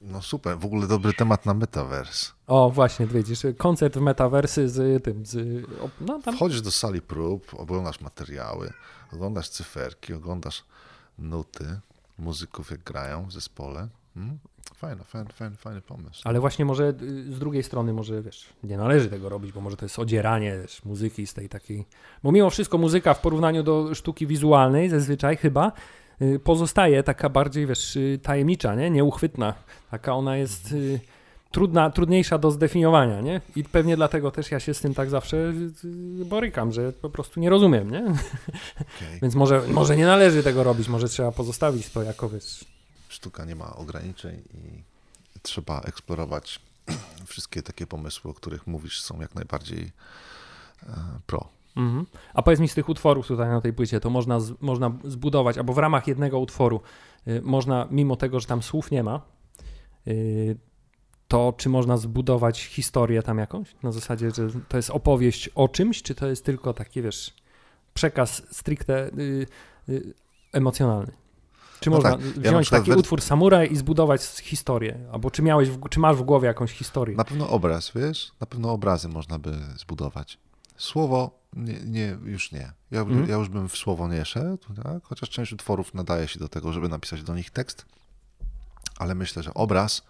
No 0.02 0.22
super, 0.22 0.58
w 0.58 0.66
ogóle 0.66 0.88
dobry 0.88 1.14
temat 1.14 1.46
na 1.46 1.54
metavers. 1.54 2.32
O, 2.48 2.70
właśnie, 2.70 3.08
widzisz, 3.08 3.40
koncert 3.58 3.98
w 3.98 4.02
metaversy 4.02 4.70
z 4.70 5.04
tym, 5.04 5.26
z... 5.26 5.66
No, 6.02 6.22
tam... 6.22 6.36
Wchodzisz 6.36 6.62
do 6.62 6.72
sali 6.72 7.02
prób, 7.02 7.54
oglądasz 7.58 8.02
materiały, 8.02 8.74
oglądasz 9.14 9.50
cyferki, 9.50 10.14
oglądasz 10.14 10.64
nuty 11.20 11.80
muzyków, 12.18 12.72
jak 12.72 12.84
grają 12.84 13.26
w 13.26 13.32
zespole. 13.32 13.88
Hmm? 14.14 14.40
Fajny, 14.76 15.04
fajny, 15.04 15.30
fajny, 15.34 15.56
fajny 15.56 15.82
pomysł. 15.82 16.22
Ale 16.24 16.40
właśnie 16.40 16.66
może 16.66 16.94
y, 17.02 17.34
z 17.34 17.40
drugiej 17.40 17.64
strony 17.64 17.94
może, 17.94 18.22
wiesz, 18.22 18.54
nie 18.64 18.78
należy 18.78 19.10
tego 19.10 19.30
robić, 19.30 19.52
bo 19.52 19.62
może 19.62 19.78
to 19.78 19.86
jest 19.86 20.00
odzieranie 20.00 20.60
wiesz, 20.62 20.86
muzyki 20.86 21.28
z 21.28 21.34
tej 21.34 21.50
takiej... 21.50 21.86
Bo 22.24 22.32
mimo 22.32 22.50
wszystko 22.50 22.78
muzyka 22.78 23.14
w 23.14 23.22
porównaniu 23.22 23.64
do 23.64 23.96
sztuki 23.96 24.28
wizualnej 24.28 24.90
zazwyczaj 24.90 25.38
chyba 25.38 25.72
pozostaje 26.44 27.04
taka 27.04 27.30
bardziej, 27.30 27.68
wiesz, 27.68 27.96
y, 27.96 28.20
tajemnicza, 28.24 28.76
nie? 28.76 28.90
nieuchwytna. 28.90 29.54
Taka 29.92 30.14
ona 30.14 30.38
jest 30.38 30.72
y, 30.72 31.00
trudna, 31.52 31.90
trudniejsza 31.90 32.38
do 32.38 32.52
zdefiniowania, 32.52 33.22
nie? 33.22 33.42
I 33.56 33.64
pewnie 33.64 33.96
dlatego 33.96 34.32
też 34.32 34.52
ja 34.52 34.60
się 34.60 34.74
z 34.74 34.82
tym 34.82 34.94
tak 34.94 35.10
zawsze 35.10 35.54
borykam, 36.26 36.72
że 36.72 36.94
po 36.94 37.10
prostu 37.10 37.40
nie 37.40 37.50
rozumiem, 37.50 37.92
nie? 37.92 38.04
Okay. 38.04 39.20
Więc 39.22 39.36
może, 39.36 39.62
może 39.68 39.98
nie 39.98 40.06
należy 40.06 40.44
tego 40.44 40.64
robić, 40.64 40.88
może 40.88 41.10
trzeba 41.10 41.32
pozostawić 41.32 41.90
to 41.90 42.04
jako, 42.04 42.30
wiesz... 42.30 42.66
Sztuka 43.10 43.46
nie 43.46 43.56
ma 43.56 43.76
ograniczeń 43.76 44.42
i 44.54 44.84
trzeba 45.42 45.82
eksplorować 45.82 46.60
wszystkie 47.28 47.64
takie 47.64 47.88
pomysły, 47.88 48.32
o 48.32 48.34
których 48.34 48.68
mówisz, 48.68 49.02
są 49.02 49.22
jak 49.22 49.36
najbardziej 49.36 49.92
e, 50.84 50.94
pro. 51.28 51.48
Mhm. 51.76 52.06
A 52.34 52.42
powiedz 52.42 52.60
mi 52.60 52.68
z 52.68 52.74
tych 52.74 52.90
utworów 52.90 53.28
tutaj 53.28 53.50
na 53.50 53.62
tej 53.62 53.74
płycie, 53.74 54.00
to 54.00 54.10
można, 54.10 54.40
z, 54.40 54.62
można 54.62 54.92
zbudować, 55.04 55.58
albo 55.58 55.74
w 55.74 55.78
ramach 55.78 56.08
jednego 56.08 56.40
utworu 56.40 56.82
y, 57.28 57.42
można, 57.42 57.88
mimo 57.92 58.16
tego, 58.16 58.40
że 58.40 58.48
tam 58.48 58.64
słów 58.64 58.92
nie 58.92 59.04
ma, 59.04 59.22
y, 60.08 60.58
to 61.28 61.54
czy 61.58 61.70
można 61.70 61.98
zbudować 61.98 62.62
historię 62.64 63.24
tam 63.24 63.38
jakąś? 63.38 63.76
Na 63.84 63.92
zasadzie, 63.92 64.32
że 64.32 64.48
to 64.68 64.78
jest 64.78 64.90
opowieść 64.90 65.50
o 65.56 65.68
czymś, 65.68 66.02
czy 66.02 66.16
to 66.16 66.28
jest 66.28 66.46
tylko 66.46 66.74
taki, 66.74 67.02
wiesz, 67.02 67.34
przekaz 67.94 68.44
stricte 68.52 69.08
y, 69.08 69.48
y 69.90 70.14
emocjonalny? 70.54 71.12
Czy 71.80 71.90
no 71.90 71.96
można 71.96 72.12
tak. 72.12 72.22
wziąć 72.22 72.72
ja 72.72 72.78
taki 72.78 72.92
utwór 72.92 73.22
samuraj 73.22 73.72
i 73.72 73.76
zbudować 73.76 74.22
historię? 74.22 75.00
Albo 75.12 75.32
czy, 75.32 75.42
miałeś 75.42 75.70
w, 75.70 75.90
czy 75.90 76.00
masz 76.00 76.16
w 76.18 76.22
głowie 76.22 76.48
jakąś 76.48 76.72
historię? 76.72 77.18
Na 77.18 77.24
pewno 77.24 77.50
obraz, 77.50 77.92
wiesz? 77.96 78.32
Na 78.40 78.48
pewno 78.48 78.72
obrazy 78.72 79.10
można 79.10 79.40
by 79.40 79.52
zbudować. 79.78 80.38
Słowo 80.78 81.40
nie, 81.54 81.80
nie, 81.86 82.18
już 82.26 82.52
nie. 82.52 82.72
Ja, 82.92 83.02
mm. 83.02 83.30
ja 83.30 83.36
już 83.36 83.50
bym 83.50 83.70
w 83.70 83.78
słowo 83.78 84.08
nie 84.08 84.26
szedł, 84.26 84.74
tak? 84.84 85.04
chociaż 85.04 85.30
część 85.30 85.54
utworów 85.54 85.94
nadaje 85.94 86.28
się 86.28 86.40
do 86.40 86.48
tego, 86.48 86.74
żeby 86.74 86.90
napisać 86.90 87.24
do 87.24 87.36
nich 87.36 87.52
tekst, 87.52 87.86
ale 88.98 89.16
myślę, 89.16 89.44
że 89.44 89.54
obraz 89.54 90.02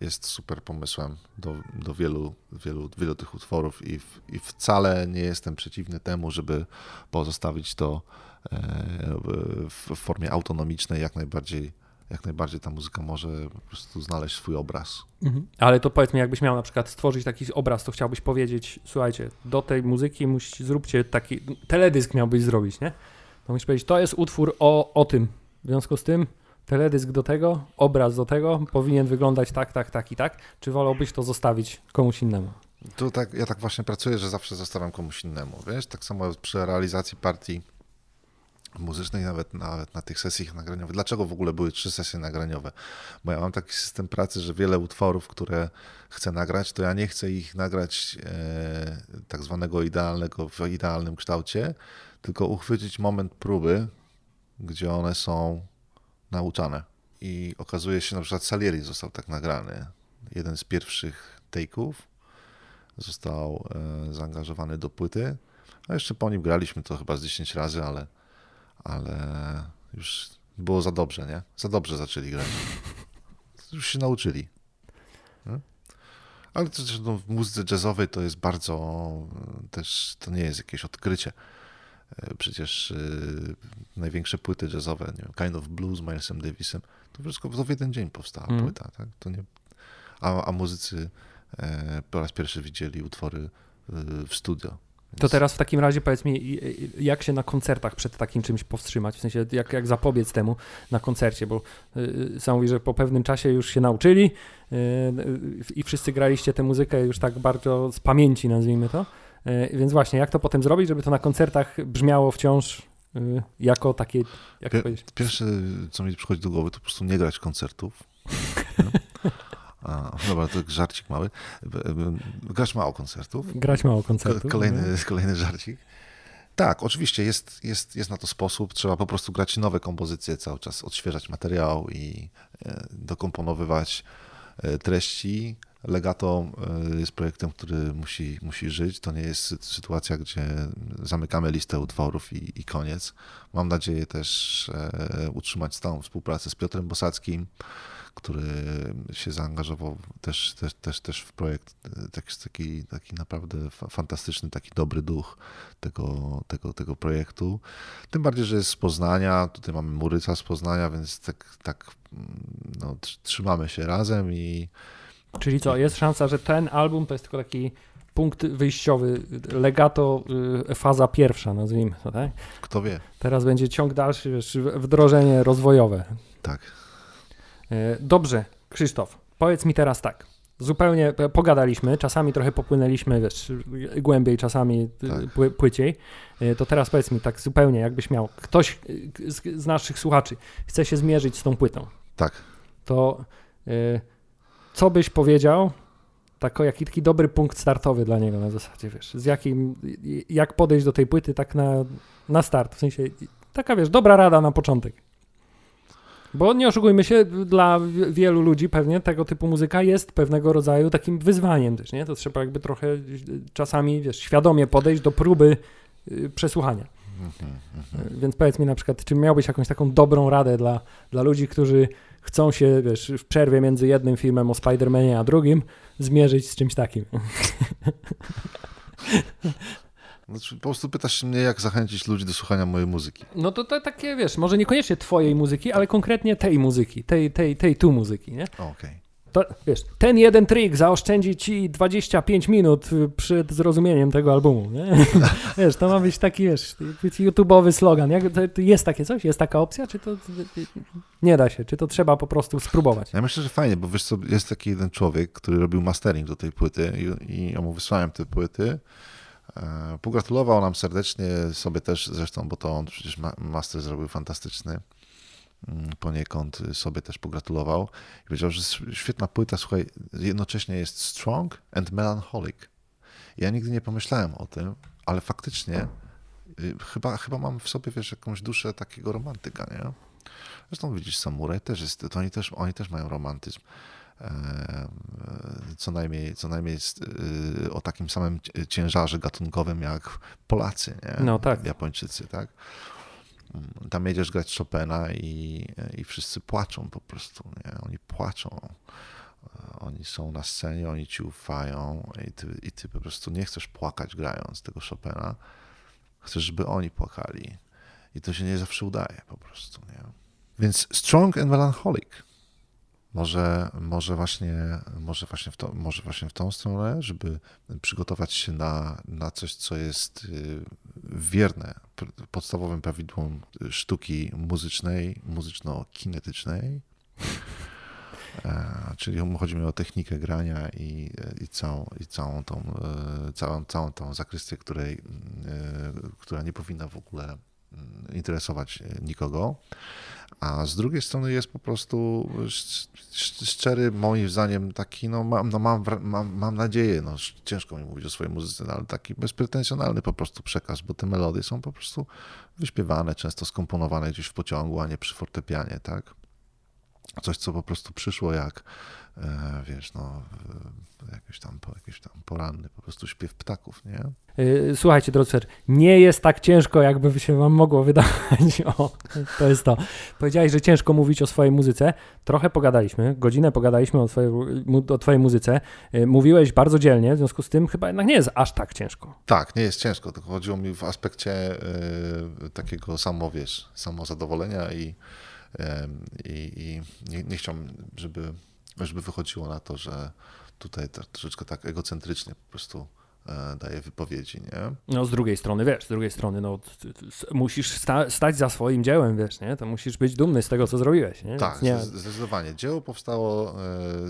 jest 0.00 0.26
super 0.26 0.62
pomysłem 0.62 1.16
do, 1.38 1.56
do 1.74 1.94
wielu, 1.94 2.34
wielu, 2.52 2.90
wielu 2.98 3.14
tych 3.14 3.34
utworów 3.34 3.86
i, 3.86 3.98
w, 3.98 4.20
i 4.28 4.38
wcale 4.38 5.06
nie 5.06 5.20
jestem 5.20 5.56
przeciwny 5.56 6.00
temu, 6.00 6.30
żeby 6.30 6.66
pozostawić 7.10 7.74
to 7.74 8.02
e, 8.52 9.14
w 9.70 9.96
formie 9.96 10.32
autonomicznej, 10.32 11.02
jak 11.02 11.16
najbardziej 11.16 11.72
jak 12.10 12.24
najbardziej 12.24 12.60
ta 12.60 12.70
muzyka 12.70 13.02
może 13.02 13.28
po 13.50 13.60
prostu 13.60 14.00
znaleźć 14.00 14.36
swój 14.36 14.56
obraz. 14.56 15.02
Mhm. 15.22 15.46
Ale 15.58 15.80
to 15.80 15.90
powiedz 15.90 16.14
mi, 16.14 16.20
jakbyś 16.20 16.42
miał 16.42 16.56
na 16.56 16.62
przykład 16.62 16.88
stworzyć 16.88 17.24
taki 17.24 17.52
obraz, 17.54 17.84
to 17.84 17.92
chciałbyś 17.92 18.20
powiedzieć, 18.20 18.80
słuchajcie, 18.84 19.30
do 19.44 19.62
tej 19.62 19.82
muzyki 19.82 20.26
musi, 20.26 20.64
zróbcie 20.64 21.04
taki, 21.04 21.40
teledysk 21.66 22.14
miałbyś 22.14 22.42
zrobić, 22.42 22.80
nie? 22.80 22.92
To 23.46 23.52
musisz 23.52 23.66
powiedzieć, 23.66 23.86
to 23.86 23.98
jest 23.98 24.14
utwór 24.16 24.56
o, 24.58 24.94
o 24.94 25.04
tym. 25.04 25.28
W 25.64 25.66
związku 25.66 25.96
z 25.96 26.04
tym 26.04 26.26
teledysk 26.66 27.10
do 27.10 27.22
tego, 27.22 27.64
obraz 27.76 28.16
do 28.16 28.26
tego 28.26 28.60
powinien 28.72 29.06
wyglądać 29.06 29.52
tak, 29.52 29.72
tak, 29.72 29.90
tak 29.90 30.12
i 30.12 30.16
tak, 30.16 30.38
czy 30.60 30.72
wolałbyś 30.72 31.12
to 31.12 31.22
zostawić 31.22 31.82
komuś 31.92 32.22
innemu? 32.22 32.50
To 32.96 33.10
tak, 33.10 33.34
ja 33.34 33.46
tak 33.46 33.58
właśnie 33.58 33.84
pracuję, 33.84 34.18
że 34.18 34.30
zawsze 34.30 34.56
zostawiam 34.56 34.92
komuś 34.92 35.24
innemu, 35.24 35.58
wiesz? 35.66 35.86
Tak 35.86 36.04
samo 36.04 36.24
przy 36.42 36.66
realizacji 36.66 37.18
partii 37.18 37.62
muzycznej, 38.78 39.24
nawet, 39.24 39.54
nawet 39.54 39.94
na 39.94 40.02
tych 40.02 40.20
sesjach 40.20 40.54
nagraniowych. 40.54 40.94
Dlaczego 40.94 41.26
w 41.26 41.32
ogóle 41.32 41.52
były 41.52 41.72
trzy 41.72 41.90
sesje 41.90 42.18
nagraniowe? 42.18 42.72
Bo 43.24 43.32
ja 43.32 43.40
mam 43.40 43.52
taki 43.52 43.72
system 43.72 44.08
pracy, 44.08 44.40
że 44.40 44.54
wiele 44.54 44.78
utworów, 44.78 45.28
które 45.28 45.70
chcę 46.10 46.32
nagrać, 46.32 46.72
to 46.72 46.82
ja 46.82 46.92
nie 46.92 47.06
chcę 47.06 47.30
ich 47.30 47.54
nagrać 47.54 48.18
e, 48.24 49.02
tak 49.28 49.42
zwanego 49.42 49.82
idealnego 49.82 50.48
w 50.48 50.60
idealnym 50.60 51.16
kształcie, 51.16 51.74
tylko 52.22 52.46
uchwycić 52.46 52.98
moment 52.98 53.34
próby, 53.34 53.86
gdzie 54.60 54.92
one 54.92 55.14
są 55.14 55.66
nauczane. 56.30 56.82
I 57.20 57.54
okazuje 57.58 58.00
się, 58.00 58.16
na 58.16 58.22
przykład 58.22 58.44
Salieri 58.44 58.80
został 58.80 59.10
tak 59.10 59.28
nagrany. 59.28 59.86
Jeden 60.34 60.56
z 60.56 60.64
pierwszych 60.64 61.40
take'ów 61.52 61.92
został 62.98 63.68
e, 64.08 64.14
zaangażowany 64.14 64.78
do 64.78 64.90
płyty, 64.90 65.36
a 65.88 65.94
jeszcze 65.94 66.14
po 66.14 66.30
nim 66.30 66.42
graliśmy 66.42 66.82
to 66.82 66.96
chyba 66.96 67.16
z 67.16 67.22
10 67.22 67.54
razy, 67.54 67.84
ale, 67.84 68.06
ale 68.88 69.64
już 69.94 70.30
było 70.58 70.82
za 70.82 70.92
dobrze, 70.92 71.26
nie? 71.26 71.42
Za 71.56 71.68
dobrze 71.68 71.96
zaczęli 71.96 72.30
grać. 72.30 72.46
Już 73.72 73.86
się 73.86 73.98
nauczyli. 73.98 74.48
Nie? 75.46 75.60
Ale 76.54 76.68
też 76.68 77.00
no, 77.00 77.18
w 77.18 77.28
muzyce 77.28 77.74
jazzowej 77.74 78.08
to 78.08 78.20
jest 78.20 78.36
bardzo, 78.36 79.12
też 79.70 80.16
to 80.18 80.30
nie 80.30 80.42
jest 80.42 80.58
jakieś 80.58 80.84
odkrycie. 80.84 81.32
E, 82.16 82.34
przecież 82.34 82.90
yy, 82.90 83.56
największe 83.96 84.38
płyty 84.38 84.68
jazzowe, 84.74 85.12
nie 85.16 85.22
wiem, 85.22 85.32
Kind 85.38 85.56
of 85.56 85.68
Blues, 85.68 86.00
Milesem 86.00 86.40
Davisem, 86.40 86.82
to 87.12 87.22
wszystko 87.22 87.48
to 87.48 87.64
w 87.64 87.68
jeden 87.68 87.92
dzień 87.92 88.10
powstała 88.10 88.46
mm. 88.46 88.64
płyta, 88.64 88.90
tak? 88.96 89.08
To 89.18 89.30
nie, 89.30 89.44
a, 90.20 90.44
a 90.44 90.52
muzycy 90.52 91.10
e, 91.58 92.02
po 92.10 92.20
raz 92.20 92.32
pierwszy 92.32 92.62
widzieli 92.62 93.02
utwory 93.02 93.50
w 94.28 94.34
studio. 94.34 94.78
Więc... 95.12 95.20
To 95.20 95.28
teraz 95.28 95.54
w 95.54 95.58
takim 95.58 95.80
razie 95.80 96.00
powiedz 96.00 96.24
mi, 96.24 96.58
jak 97.00 97.22
się 97.22 97.32
na 97.32 97.42
koncertach 97.42 97.94
przed 97.94 98.16
takim 98.16 98.42
czymś 98.42 98.64
powstrzymać? 98.64 99.16
W 99.16 99.20
sensie, 99.20 99.46
jak, 99.52 99.72
jak 99.72 99.86
zapobiec 99.86 100.32
temu 100.32 100.56
na 100.90 101.00
koncercie, 101.00 101.46
bo 101.46 101.62
yy, 101.96 102.40
sam 102.40 102.56
mówi, 102.56 102.68
że 102.68 102.80
po 102.80 102.94
pewnym 102.94 103.22
czasie 103.22 103.48
już 103.48 103.70
się 103.70 103.80
nauczyli 103.80 104.30
yy, 104.70 104.78
i 105.76 105.82
wszyscy 105.82 106.12
graliście 106.12 106.52
tę 106.52 106.62
muzykę 106.62 107.00
już 107.00 107.18
tak 107.18 107.38
bardzo 107.38 107.92
z 107.92 108.00
pamięci, 108.00 108.48
nazwijmy 108.48 108.88
to. 108.88 109.06
Więc 109.72 109.92
właśnie, 109.92 110.18
jak 110.18 110.30
to 110.30 110.38
potem 110.38 110.62
zrobić, 110.62 110.88
żeby 110.88 111.02
to 111.02 111.10
na 111.10 111.18
koncertach 111.18 111.84
brzmiało 111.84 112.30
wciąż 112.30 112.82
y, 113.16 113.42
jako 113.60 113.94
takie, 113.94 114.22
jak 114.60 114.72
Pier? 114.72 114.82
Pierwsze, 115.14 115.44
co 115.90 116.04
mi 116.04 116.16
przychodzi 116.16 116.40
do 116.40 116.50
głowy, 116.50 116.70
to 116.70 116.78
po 116.78 116.82
prostu 116.82 117.04
nie 117.04 117.18
grać 117.18 117.38
koncertów. 117.38 118.02
A, 119.88 120.16
dobra, 120.28 120.48
to 120.48 120.58
żarcik 120.68 121.10
mały. 121.10 121.30
Grać 122.42 122.74
mało 122.74 122.92
koncertów. 122.92 123.58
Grać 123.58 123.84
mało 123.84 124.02
koncertów. 124.02 124.52
Kolejny, 124.52 124.82
no. 124.90 124.96
kolejny 125.06 125.36
żarcik. 125.36 125.78
Tak, 126.58 126.82
oczywiście 126.82 127.24
jest, 127.24 127.64
jest, 127.64 127.96
jest 127.96 128.10
na 128.10 128.16
to 128.16 128.26
sposób. 128.26 128.74
Trzeba 128.74 128.96
po 128.96 129.06
prostu 129.06 129.32
grać 129.32 129.56
nowe 129.56 129.80
kompozycje 129.80 130.36
cały 130.36 130.58
czas, 130.58 130.84
odświeżać 130.84 131.28
materiał 131.28 131.88
i 131.90 132.28
e, 132.66 132.86
dokomponowywać 132.90 134.04
e, 134.58 134.78
treści. 134.78 135.56
Legato 135.84 136.46
e, 136.94 137.00
jest 137.00 137.12
projektem, 137.12 137.50
który 137.50 137.76
musi, 137.76 138.38
musi 138.42 138.70
żyć. 138.70 139.00
To 139.00 139.12
nie 139.12 139.20
jest 139.20 139.64
sytuacja, 139.64 140.18
gdzie 140.18 140.44
zamykamy 141.02 141.50
listę 141.50 141.78
utworów 141.78 142.32
i, 142.32 142.60
i 142.60 142.64
koniec. 142.64 143.14
Mam 143.52 143.68
nadzieję 143.68 144.06
też 144.06 144.70
utrzymać 145.34 145.74
stałą 145.74 146.02
współpracę 146.02 146.50
z 146.50 146.54
Piotrem 146.54 146.88
Bosackim, 146.88 147.46
który 148.14 148.42
się 149.12 149.32
zaangażował 149.32 149.98
też, 150.20 150.54
też, 150.54 150.74
też, 150.74 151.00
też 151.00 151.20
w 151.20 151.32
projekt. 151.32 151.74
Tak 152.12 152.24
taki, 152.44 152.84
taki 152.84 153.14
naprawdę 153.14 153.58
fantastyczny, 153.70 154.50
taki 154.50 154.70
dobry 154.74 155.02
duch 155.02 155.38
tego, 155.80 156.40
tego, 156.46 156.72
tego 156.72 156.96
projektu. 156.96 157.60
Tym 158.10 158.22
bardziej, 158.22 158.44
że 158.44 158.56
jest 158.56 158.70
z 158.70 158.76
Poznania, 158.76 159.48
tutaj 159.52 159.74
mamy 159.74 159.90
Muryca 159.90 160.36
z 160.36 160.42
Poznania, 160.42 160.90
więc 160.90 161.20
tak, 161.20 161.56
tak 161.62 161.90
no, 162.80 162.96
trzymamy 163.22 163.68
się 163.68 163.86
razem 163.86 164.32
i 164.32 164.68
Czyli 165.38 165.60
co, 165.60 165.76
jest 165.76 165.96
szansa, 165.96 166.28
że 166.28 166.38
ten 166.38 166.68
album 166.72 167.06
to 167.06 167.14
jest 167.14 167.24
tylko 167.24 167.38
taki 167.38 167.72
punkt 168.14 168.46
wyjściowy, 168.46 169.22
legato, 169.52 170.24
y, 170.70 170.74
faza 170.74 171.08
pierwsza, 171.08 171.54
nazwijmy 171.54 171.94
to, 172.02 172.12
tak? 172.12 172.30
Kto 172.60 172.82
wie. 172.82 173.00
Teraz 173.18 173.44
będzie 173.44 173.68
ciąg 173.68 173.94
dalszy, 173.94 174.30
wiesz, 174.30 174.58
wdrożenie 174.76 175.42
rozwojowe. 175.42 176.04
Tak. 176.42 176.60
E, 177.70 177.96
dobrze, 178.00 178.44
Krzysztof, 178.68 179.18
powiedz 179.38 179.64
mi 179.64 179.74
teraz 179.74 180.00
tak. 180.00 180.26
Zupełnie 180.60 181.14
pogadaliśmy, 181.32 181.98
czasami 181.98 182.32
trochę 182.32 182.52
popłynęliśmy, 182.52 183.20
wiesz, 183.20 183.52
głębiej, 183.96 184.36
czasami 184.36 184.88
tak. 185.00 185.54
płyciej. 185.56 185.96
E, 186.40 186.54
to 186.54 186.66
teraz 186.66 186.90
powiedz 186.90 187.10
mi 187.10 187.20
tak 187.20 187.40
zupełnie, 187.40 187.80
jakbyś 187.80 188.10
miał, 188.10 188.28
ktoś 188.36 188.78
z, 189.26 189.62
z 189.62 189.66
naszych 189.66 189.98
słuchaczy 189.98 190.36
chce 190.66 190.84
się 190.84 190.96
zmierzyć 190.96 191.38
z 191.38 191.42
tą 191.42 191.56
płytą. 191.56 191.86
Tak. 192.16 192.32
To 192.84 193.24
co 194.78 194.90
byś 194.90 195.10
powiedział, 195.10 195.70
tako, 196.38 196.64
jaki 196.64 196.84
taki 196.84 197.02
dobry 197.02 197.28
punkt 197.28 197.58
startowy 197.58 198.04
dla 198.04 198.18
niego 198.18 198.40
na 198.40 198.50
zasadzie, 198.50 198.90
wiesz, 198.90 199.14
z 199.14 199.24
jakim, 199.24 199.74
jak 200.28 200.56
podejść 200.56 200.84
do 200.84 200.92
tej 200.92 201.06
płyty 201.06 201.34
tak 201.34 201.54
na, 201.54 201.84
na 202.28 202.42
start, 202.42 202.74
w 202.74 202.78
sensie 202.78 203.04
taka, 203.52 203.76
wiesz, 203.76 203.88
dobra 203.88 204.16
rada 204.16 204.40
na 204.40 204.52
początek. 204.52 204.94
Bo 206.38 206.52
nie 206.52 206.68
oszukujmy 206.68 207.04
się, 207.04 207.24
dla 207.24 207.80
wielu 208.10 208.42
ludzi 208.42 208.68
pewnie 208.68 209.00
tego 209.00 209.24
typu 209.24 209.48
muzyka 209.48 209.82
jest 209.82 210.12
pewnego 210.12 210.52
rodzaju 210.52 210.90
takim 210.90 211.18
wyzwaniem 211.18 211.76
też, 211.76 211.92
nie? 211.92 212.04
To 212.04 212.14
trzeba 212.14 212.40
jakby 212.40 212.60
trochę 212.60 212.86
czasami, 213.52 214.00
wiesz, 214.00 214.18
świadomie 214.18 214.66
podejść 214.66 215.02
do 215.02 215.12
próby 215.12 215.56
y, 216.12 216.30
przesłuchania. 216.30 216.86
Mhm. 217.20 217.52
Więc 218.20 218.36
powiedz 218.36 218.58
mi 218.58 218.66
na 218.66 218.74
przykład, 218.74 219.04
czy 219.04 219.14
miałbyś 219.14 219.48
jakąś 219.48 219.68
taką 219.68 219.92
dobrą 219.92 220.30
radę 220.30 220.56
dla, 220.56 220.80
dla 221.10 221.22
ludzi, 221.22 221.48
którzy 221.48 221.88
chcą 222.20 222.50
się, 222.50 222.82
wiesz, 222.82 223.12
w 223.18 223.24
przerwie 223.24 223.60
między 223.60 223.86
jednym 223.86 224.16
filmem 224.16 224.50
o 224.50 224.52
Spider-Manie 224.52 225.18
a 225.18 225.24
drugim 225.24 225.62
zmierzyć 225.98 226.50
z 226.50 226.56
czymś 226.56 226.74
takim. 226.74 227.04
Znaczy, 230.28 230.54
po 230.54 230.60
prostu 230.60 230.88
pytasz 230.88 231.22
mnie, 231.22 231.40
jak 231.40 231.60
zachęcić 231.60 232.08
ludzi 232.08 232.24
do 232.24 232.32
słuchania 232.32 232.66
mojej 232.66 232.86
muzyki. 232.86 233.24
No 233.36 233.52
to, 233.52 233.64
to 233.64 233.80
takie, 233.80 234.16
wiesz, 234.16 234.38
może 234.38 234.58
niekoniecznie 234.58 234.96
twojej 234.96 235.34
muzyki, 235.34 235.72
ale 235.72 235.86
konkretnie 235.86 236.36
tej 236.36 236.58
muzyki, 236.58 237.04
tej, 237.04 237.30
tej, 237.30 237.56
tej 237.56 237.76
tu 237.76 237.92
muzyki, 237.92 238.32
nie? 238.32 238.44
Okej. 238.44 238.70
Okay. 238.72 239.08
To, 239.32 239.44
wiesz, 239.66 239.80
ten 239.98 240.18
jeden 240.18 240.46
trik 240.46 240.76
zaoszczędzi 240.76 241.36
ci 241.36 241.70
25 241.70 242.48
minut 242.48 242.90
przed 243.16 243.52
zrozumieniem 243.52 244.10
tego 244.10 244.32
albumu, 244.32 244.70
nie? 244.70 245.06
wiesz, 245.58 245.76
to 245.76 245.88
ma 245.88 246.00
być 246.00 246.18
taki, 246.18 246.42
wiesz, 246.42 246.76
YouTube'owy 247.02 247.72
slogan. 247.72 248.10
Jak, 248.10 248.22
to, 248.32 248.60
jest 248.60 248.84
takie 248.84 249.04
coś? 249.04 249.24
Jest 249.24 249.38
taka 249.38 249.60
opcja? 249.60 249.86
Czy 249.86 249.98
to 249.98 250.16
nie 251.22 251.36
da 251.36 251.48
się? 251.48 251.64
Czy 251.64 251.76
to 251.76 251.86
trzeba 251.86 252.16
po 252.16 252.26
prostu 252.26 252.60
spróbować? 252.60 253.12
Ja 253.12 253.22
myślę, 253.22 253.42
że 253.42 253.48
fajnie, 253.48 253.76
bo 253.76 253.88
wiesz 253.88 254.02
co, 254.02 254.18
jest 254.28 254.48
taki 254.48 254.70
jeden 254.70 254.90
człowiek, 254.90 255.32
który 255.32 255.58
robił 255.58 255.80
mastering 255.80 256.28
do 256.28 256.36
tej 256.36 256.52
płyty 256.52 256.92
i, 256.98 257.32
i 257.32 257.52
ja 257.52 257.60
mu 257.60 257.72
wysłałem 257.72 258.10
te 258.10 258.26
płyty. 258.26 258.78
E, 259.58 259.98
pogratulował 260.02 260.60
nam 260.60 260.74
serdecznie, 260.74 261.26
sobie 261.52 261.80
też 261.80 262.06
zresztą, 262.06 262.48
bo 262.48 262.56
to 262.56 262.70
on 262.76 262.84
przecież 262.84 263.18
master 263.38 263.80
zrobił 263.80 264.08
fantastyczny. 264.08 264.80
Mm, 265.68 265.90
poniekąd 266.00 266.58
sobie 266.72 267.02
też 267.02 267.18
pogratulował 267.18 267.88
i 268.24 268.28
powiedział, 268.28 268.50
że 268.50 268.62
świetna 268.92 269.28
płyta, 269.28 269.56
słuchaj, 269.56 269.86
jednocześnie 270.12 270.76
jest 270.76 271.00
strong 271.00 271.62
and 271.72 271.92
melancholic. 271.92 272.56
Ja 273.36 273.50
nigdy 273.50 273.70
nie 273.70 273.80
pomyślałem 273.80 274.34
o 274.34 274.46
tym, 274.46 274.74
ale 275.06 275.20
faktycznie 275.20 275.88
y, 276.60 276.76
chyba, 276.92 277.16
chyba 277.16 277.38
mam 277.38 277.60
w 277.60 277.68
sobie, 277.68 277.92
wiesz, 277.92 278.10
jakąś 278.10 278.42
duszę 278.42 278.74
takiego 278.74 279.12
romantyka, 279.12 279.66
nie? 279.70 279.92
Zresztą 280.70 280.94
widzisz, 280.94 281.18
Samuraj 281.18 281.60
też 281.60 281.80
jest, 281.80 282.06
to 282.10 282.18
oni 282.18 282.30
też, 282.30 282.52
oni 282.52 282.74
też 282.74 282.90
mają 282.90 283.08
romantyzm. 283.08 283.60
E, 284.20 284.88
co 285.76 285.90
najmniej, 285.90 286.34
co 286.34 286.48
najmniej 286.48 286.78
y, 287.64 287.72
o 287.72 287.80
takim 287.80 288.10
samym 288.10 288.40
ciężarze 288.68 289.18
gatunkowym 289.18 289.82
jak 289.82 290.18
Polacy, 290.46 290.98
nie? 291.02 291.24
No 291.24 291.38
tak. 291.38 291.64
Japończycy, 291.64 292.26
tak? 292.26 292.48
tam 293.90 294.06
jedziesz 294.06 294.30
grać 294.30 294.58
Chopina 294.58 295.12
i, 295.12 295.66
i 295.96 296.04
wszyscy 296.04 296.40
płaczą 296.40 296.90
po 296.90 297.00
prostu, 297.00 297.50
nie? 297.64 297.80
Oni 297.80 297.98
płaczą. 297.98 298.68
Oni 299.78 300.04
są 300.04 300.32
na 300.32 300.42
scenie, 300.42 300.90
oni 300.90 301.06
ci 301.06 301.22
ufają 301.22 302.10
i 302.28 302.32
ty, 302.32 302.58
i 302.62 302.72
ty 302.72 302.88
po 302.88 303.00
prostu 303.00 303.30
nie 303.30 303.44
chcesz 303.44 303.66
płakać 303.66 304.16
grając 304.16 304.62
tego 304.62 304.80
Chopina. 304.80 305.34
Chcesz, 306.20 306.42
żeby 306.42 306.66
oni 306.66 306.90
płakali. 306.90 307.56
I 308.14 308.20
to 308.20 308.32
się 308.32 308.44
nie 308.44 308.58
zawsze 308.58 308.86
udaje 308.86 309.20
po 309.26 309.36
prostu, 309.36 309.80
nie? 309.88 310.04
Więc 310.58 310.88
strong 310.92 311.38
and 311.38 311.50
melancholic. 311.50 312.22
Może, 313.14 313.70
może, 313.80 314.16
właśnie, 314.16 314.54
może, 315.00 315.26
właśnie 315.26 315.52
w 315.52 315.56
to, 315.56 315.72
może 315.74 316.02
właśnie 316.02 316.28
w 316.28 316.32
tą 316.32 316.50
stronę, 316.50 317.02
żeby 317.02 317.40
przygotować 317.82 318.32
się 318.32 318.52
na, 318.52 319.02
na 319.08 319.30
coś, 319.30 319.54
co 319.54 319.76
jest 319.76 320.24
y, 320.24 320.64
wierne 321.04 321.74
podstawowym 322.30 322.82
prawidłom 322.82 323.40
sztuki 323.70 324.30
muzycznej, 324.34 325.20
muzyczno-kinetycznej. 325.26 326.80
E, 328.44 328.94
czyli 328.96 329.36
chodzi 329.38 329.56
mi 329.56 329.64
o 329.64 329.72
technikę 329.72 330.18
grania 330.18 330.68
i, 330.68 331.10
i, 331.40 331.48
całą, 331.48 331.86
i 332.00 332.06
całą, 332.06 332.44
tą, 332.44 332.74
e, 333.28 333.32
całą, 333.32 333.64
całą 333.64 333.92
tą 333.92 334.14
zakrystię, 334.14 334.56
której, 334.56 334.92
e, 334.94 335.92
która 336.18 336.42
nie 336.42 336.52
powinna 336.52 336.88
w 336.88 336.96
ogóle 336.96 337.38
interesować 338.12 338.82
nikogo 339.02 339.54
a 340.40 340.66
z 340.66 340.76
drugiej 340.76 341.02
strony 341.02 341.32
jest 341.32 341.52
po 341.52 341.58
prostu 341.58 342.28
szczery, 343.44 343.90
moim 343.92 344.28
zdaniem, 344.28 344.72
taki, 344.72 345.08
no 345.08 345.24
mam, 345.24 345.48
no 345.48 345.58
mam, 345.58 345.84
mam, 346.00 346.34
mam 346.34 346.54
nadzieję, 346.54 347.02
no 347.02 347.16
ciężko 347.44 347.78
mi 347.78 347.84
mówić 347.84 348.04
o 348.04 348.10
swojej 348.10 348.32
muzyce, 348.32 348.64
no, 348.64 348.72
ale 348.72 348.84
taki 348.84 349.14
bezpretensjonalny 349.14 350.02
po 350.02 350.12
prostu 350.12 350.42
przekaz, 350.42 350.80
bo 350.80 350.94
te 350.94 351.06
melodie 351.06 351.42
są 351.42 351.60
po 351.60 351.72
prostu 351.72 352.06
wyśpiewane, 352.58 353.14
często 353.14 353.44
skomponowane 353.44 354.10
gdzieś 354.10 354.26
w 354.26 354.32
pociągu, 354.32 354.80
a 354.80 354.86
nie 354.86 354.98
przy 354.98 355.14
fortepianie, 355.14 355.80
tak? 355.82 356.14
Coś, 357.22 357.36
co 357.36 357.52
po 357.52 357.62
prostu 357.62 357.92
przyszło 357.92 358.32
jak, 358.32 358.60
e, 358.60 358.62
wiesz, 359.64 359.94
no, 359.94 360.22
jakiś 361.12 361.40
tam, 361.40 361.58
jakiś 361.74 362.00
tam 362.00 362.12
poranny 362.24 362.68
po 362.76 362.82
prostu 362.82 363.06
śpiew 363.06 363.34
ptaków, 363.34 363.84
nie? 363.84 364.00
E, 364.44 364.76
słuchajcie, 364.76 365.12
drodzy 365.12 365.40
nie 365.68 366.00
jest 366.00 366.22
tak 366.22 366.40
ciężko, 366.40 366.82
jakby 366.82 367.20
się 367.20 367.38
wam 367.38 367.52
mogło 367.52 367.84
wydawać. 367.88 368.62
O, 368.78 368.90
to 369.38 369.48
jest 369.48 369.64
to. 369.64 369.76
Powiedziałeś, 370.18 370.52
że 370.52 370.60
ciężko 370.60 370.92
mówić 370.92 371.22
o 371.22 371.26
swojej 371.26 371.52
muzyce. 371.52 371.94
Trochę 372.24 372.50
pogadaliśmy, 372.50 373.14
godzinę 373.18 373.52
pogadaliśmy 373.52 374.00
o 374.00 374.08
twojej, 374.08 374.30
o 374.88 374.98
twojej 374.98 375.18
muzyce. 375.18 375.60
E, 375.92 376.06
mówiłeś 376.06 376.52
bardzo 376.52 376.78
dzielnie, 376.78 377.14
w 377.14 377.18
związku 377.18 377.42
z 377.42 377.48
tym 377.48 377.66
chyba 377.66 377.86
jednak 377.86 378.06
nie 378.06 378.14
jest 378.14 378.30
aż 378.34 378.52
tak 378.52 378.74
ciężko. 378.74 379.14
Tak, 379.26 379.56
nie 379.56 379.62
jest 379.62 379.80
ciężko, 379.80 380.12
tylko 380.12 380.28
chodziło 380.28 380.56
mi 380.56 380.74
w 380.74 380.84
aspekcie 380.84 381.54
y, 382.46 382.50
takiego 382.50 382.98
samo, 382.98 383.30
wiesz, 383.30 383.68
samozadowolenia 383.74 384.72
i 384.72 384.94
i, 386.24 386.52
i 386.56 386.82
nie, 387.10 387.22
nie 387.22 387.36
chciałbym, 387.36 387.88
żeby, 387.96 388.32
żeby 388.86 389.00
wychodziło 389.00 389.48
na 389.48 389.60
to, 389.60 389.76
że 389.76 390.10
tutaj 390.58 390.88
troszeczkę 391.12 391.44
tak 391.44 391.64
egocentrycznie 391.64 392.34
po 392.34 392.50
prostu 392.50 392.86
e, 393.26 393.56
daje 393.56 393.80
wypowiedzi, 393.80 394.40
nie? 394.40 394.74
No 394.88 395.04
z 395.04 395.10
drugiej 395.10 395.36
strony, 395.36 395.64
wiesz, 395.64 395.84
z 395.84 395.88
drugiej 395.88 396.10
strony, 396.10 396.40
no 396.40 396.58
musisz 397.30 397.70
sta 397.70 398.10
stać 398.10 398.36
za 398.36 398.48
swoim 398.48 398.84
dziełem, 398.84 399.16
wiesz, 399.16 399.40
nie? 399.40 399.56
To 399.56 399.66
musisz 399.66 399.96
być 399.96 400.14
dumny 400.14 400.42
z 400.42 400.48
tego, 400.48 400.66
co 400.66 400.78
zrobiłeś, 400.78 401.24
nie? 401.24 401.36
Tak, 401.36 401.62
nie... 401.62 401.78
zdecydowanie. 401.78 402.54
Dzieło 402.54 402.80
powstało 402.80 403.50
e, 403.50 403.54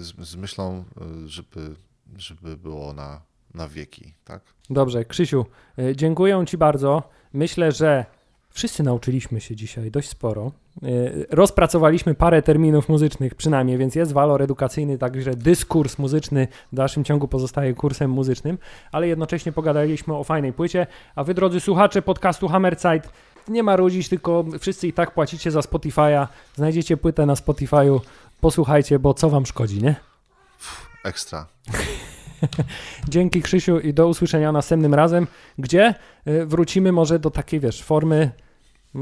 z, 0.03 0.29
z 0.29 0.37
myślą, 0.37 0.85
e, 1.01 1.29
żeby, 1.29 1.75
żeby 2.17 2.57
było 2.57 2.93
na, 2.93 3.21
na 3.55 3.69
wieki, 3.69 4.15
tak? 4.25 4.43
Dobrze, 4.71 5.05
Krzysiu, 5.05 5.47
dziękuję 5.95 6.45
Ci 6.47 6.59
bardzo. 6.59 7.03
Myślę, 7.33 7.73
że 7.73 8.07
Wszyscy 8.59 8.83
nauczyliśmy 8.83 9.41
się 9.41 9.57
dzisiaj 9.57 9.91
dość 9.91 10.09
sporo. 10.09 10.53
E, 10.83 10.89
rozpracowaliśmy 11.31 12.15
parę 12.15 12.43
terminów 12.43 12.89
muzycznych 12.89 13.35
przynajmniej, 13.35 13.79
więc 13.79 13.95
jest 13.95 14.13
walor 14.13 14.43
edukacyjny, 14.43 14.99
także 14.99 15.37
dyskurs 15.37 15.99
muzyczny 15.99 16.49
w 16.73 16.77
dalszym 16.77 17.05
ciągu 17.05 17.29
pozostaje 17.29 17.75
kursem 17.75 18.11
muzycznym, 18.11 18.59
ale 18.93 19.09
jednocześnie 19.09 19.53
pogadaliśmy 19.53 20.15
o 20.17 20.25
fajnej 20.25 20.53
płycie, 20.53 20.87
a 21.15 21.25
wy 21.25 21.35
drodzy 21.35 21.61
słuchacze 21.61 22.03
podcastu 22.03 22.49
Hammerzeit, 22.49 23.09
nie 23.49 23.63
ma 23.63 23.77
rodzić, 23.77 24.09
tylko 24.09 24.45
wszyscy 24.61 24.89
i 24.89 24.93
tak 24.93 25.15
płacicie 25.15 25.51
za 25.51 25.61
Spotify'a, 25.61 26.27
znajdziecie 26.57 26.97
płytę 26.97 27.27
na 27.27 27.35
Spotify'u, 27.35 28.01
posłuchajcie, 28.41 28.99
bo 28.99 29.15
co 29.15 29.31
wam 29.31 29.47
szkodzi, 29.47 29.83
nie? 29.83 29.97
Ekstra. 31.05 31.47
Dzięki 33.09 33.43
Krzysiu 33.43 33.81
i 33.81 33.95
do 33.95 34.09
usłyszenia 34.09 34.53
następnym 34.53 34.95
razem, 34.95 35.27
gdzie 35.59 35.95
y, 36.29 36.47
wrócimy 36.47 36.93
może 36.93 37.19
do 37.19 37.31
takiej, 37.31 37.61
wiesz, 37.61 37.83
formy 37.83 38.31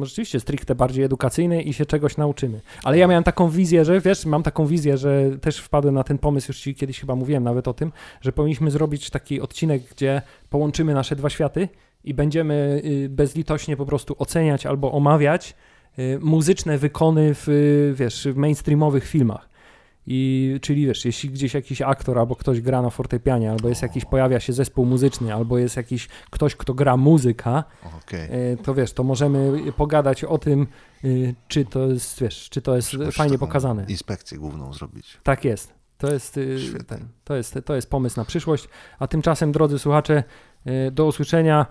rzeczywiście 0.05 0.41
stricte 0.41 0.75
bardziej 0.75 1.05
edukacyjnej 1.05 1.69
i 1.69 1.73
się 1.73 1.87
czegoś 1.87 2.17
nauczymy. 2.17 2.61
Ale 2.85 2.99
ja 2.99 3.07
miałem 3.07 3.25
taką 3.25 3.51
wizję, 3.51 3.85
że 3.85 4.01
wiesz, 4.01 4.27
mam 4.27 4.43
taką 4.43 4.67
wizję, 4.67 4.99
że 4.99 5.31
też 5.41 5.59
wpadłem 5.59 5.95
na 5.95 6.05
ten 6.05 6.19
pomysł, 6.19 6.51
już 6.51 6.61
ci 6.61 6.75
kiedyś 6.75 7.01
chyba 7.01 7.15
mówiłem 7.15 7.45
nawet 7.45 7.69
o 7.69 7.75
tym, 7.75 7.93
że 8.21 8.33
powinniśmy 8.33 8.71
zrobić 8.71 9.11
taki 9.11 9.41
odcinek, 9.41 9.83
gdzie 9.91 10.23
połączymy 10.51 10.95
nasze 10.95 11.17
dwa 11.17 11.31
światy 11.31 11.69
i 12.05 12.15
będziemy 12.15 12.83
y, 12.85 13.09
bezlitośnie 13.09 13.77
po 13.77 13.87
prostu 13.87 14.17
oceniać 14.19 14.67
albo 14.67 14.93
omawiać 14.93 15.55
y, 15.99 16.19
muzyczne 16.23 16.79
wykony 16.79 17.35
w, 17.35 17.47
wiesz, 17.95 18.29
w 18.33 18.37
mainstreamowych 18.37 19.09
filmach. 19.09 19.56
I 20.07 20.59
czyli 20.63 20.87
wiesz, 20.87 21.05
jeśli 21.05 21.31
gdzieś 21.31 21.55
jakiś 21.55 21.83
aktor 21.83 22.19
albo 22.19 22.37
ktoś 22.37 22.61
gra 22.61 22.83
na 22.83 22.91
fortepianie, 22.91 23.51
albo 23.51 23.69
jest 23.69 23.83
jakiś, 23.83 24.05
pojawia 24.05 24.41
się 24.41 24.53
zespół 24.53 24.87
muzyczny, 24.87 25.35
albo 25.35 25.59
jest 25.59 25.77
jakiś 25.77 26.09
ktoś, 26.31 26.57
kto 26.57 26.75
gra 26.75 26.97
muzyka, 26.97 27.65
okay. 27.99 28.21
E, 28.21 28.57
to 28.57 28.75
wiesz, 28.75 28.93
to 28.93 29.05
możemy 29.05 29.73
pogadać 29.73 30.25
o 30.25 30.39
tym, 30.39 30.67
y, 31.05 31.35
czy 31.49 31.65
to 31.65 31.87
jest, 31.87 32.21
wiesz, 32.21 32.49
czy 32.51 32.63
to 32.63 32.77
jest 32.77 32.91
fajnie 33.13 33.39
pokazane. 33.39 33.85
Inspekcję 33.89 34.39
główną 34.39 34.73
zrobić. 34.73 35.19
Tak 35.23 35.45
jest. 35.45 35.77
To 35.99 36.13
jest, 36.13 36.41
ten, 36.87 37.09
to, 37.25 37.37
jest, 37.37 37.59
to 37.65 37.75
jest 37.75 37.91
pomysł 37.91 38.21
na 38.21 38.25
przyszłość. 38.25 38.69
A 38.99 39.07
tymczasem, 39.07 39.53
drodzy 39.53 39.79
słuchacze, 39.79 40.25
do 40.93 41.07
usłyszenia. 41.07 41.67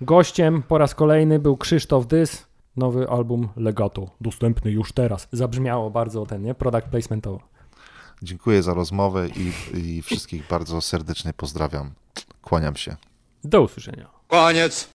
Gościem 0.00 0.62
po 0.62 0.78
raz 0.78 0.94
kolejny 0.94 1.38
był 1.38 1.56
Krzysztof 1.56 2.06
Dys, 2.06 2.46
nowy 2.76 3.08
album 3.08 3.48
Legato, 3.56 4.10
dostępny 4.20 4.70
już 4.70 4.92
teraz. 4.92 5.28
Zabrzmiało 5.32 5.90
bardzo 5.90 6.26
ten, 6.26 6.42
nie? 6.42 6.54
Product 6.54 6.86
placementowo. 6.86 7.40
Dziękuję 8.22 8.62
za 8.62 8.74
rozmowę 8.74 9.28
i, 9.28 9.52
i 9.78 10.02
wszystkich 10.02 10.48
bardzo 10.48 10.80
serdecznie 10.80 11.32
pozdrawiam. 11.32 11.90
Kłaniam 12.42 12.76
się. 12.76 12.96
Do 13.44 13.62
usłyszenia. 13.62 14.08
Koniec. 14.28 14.86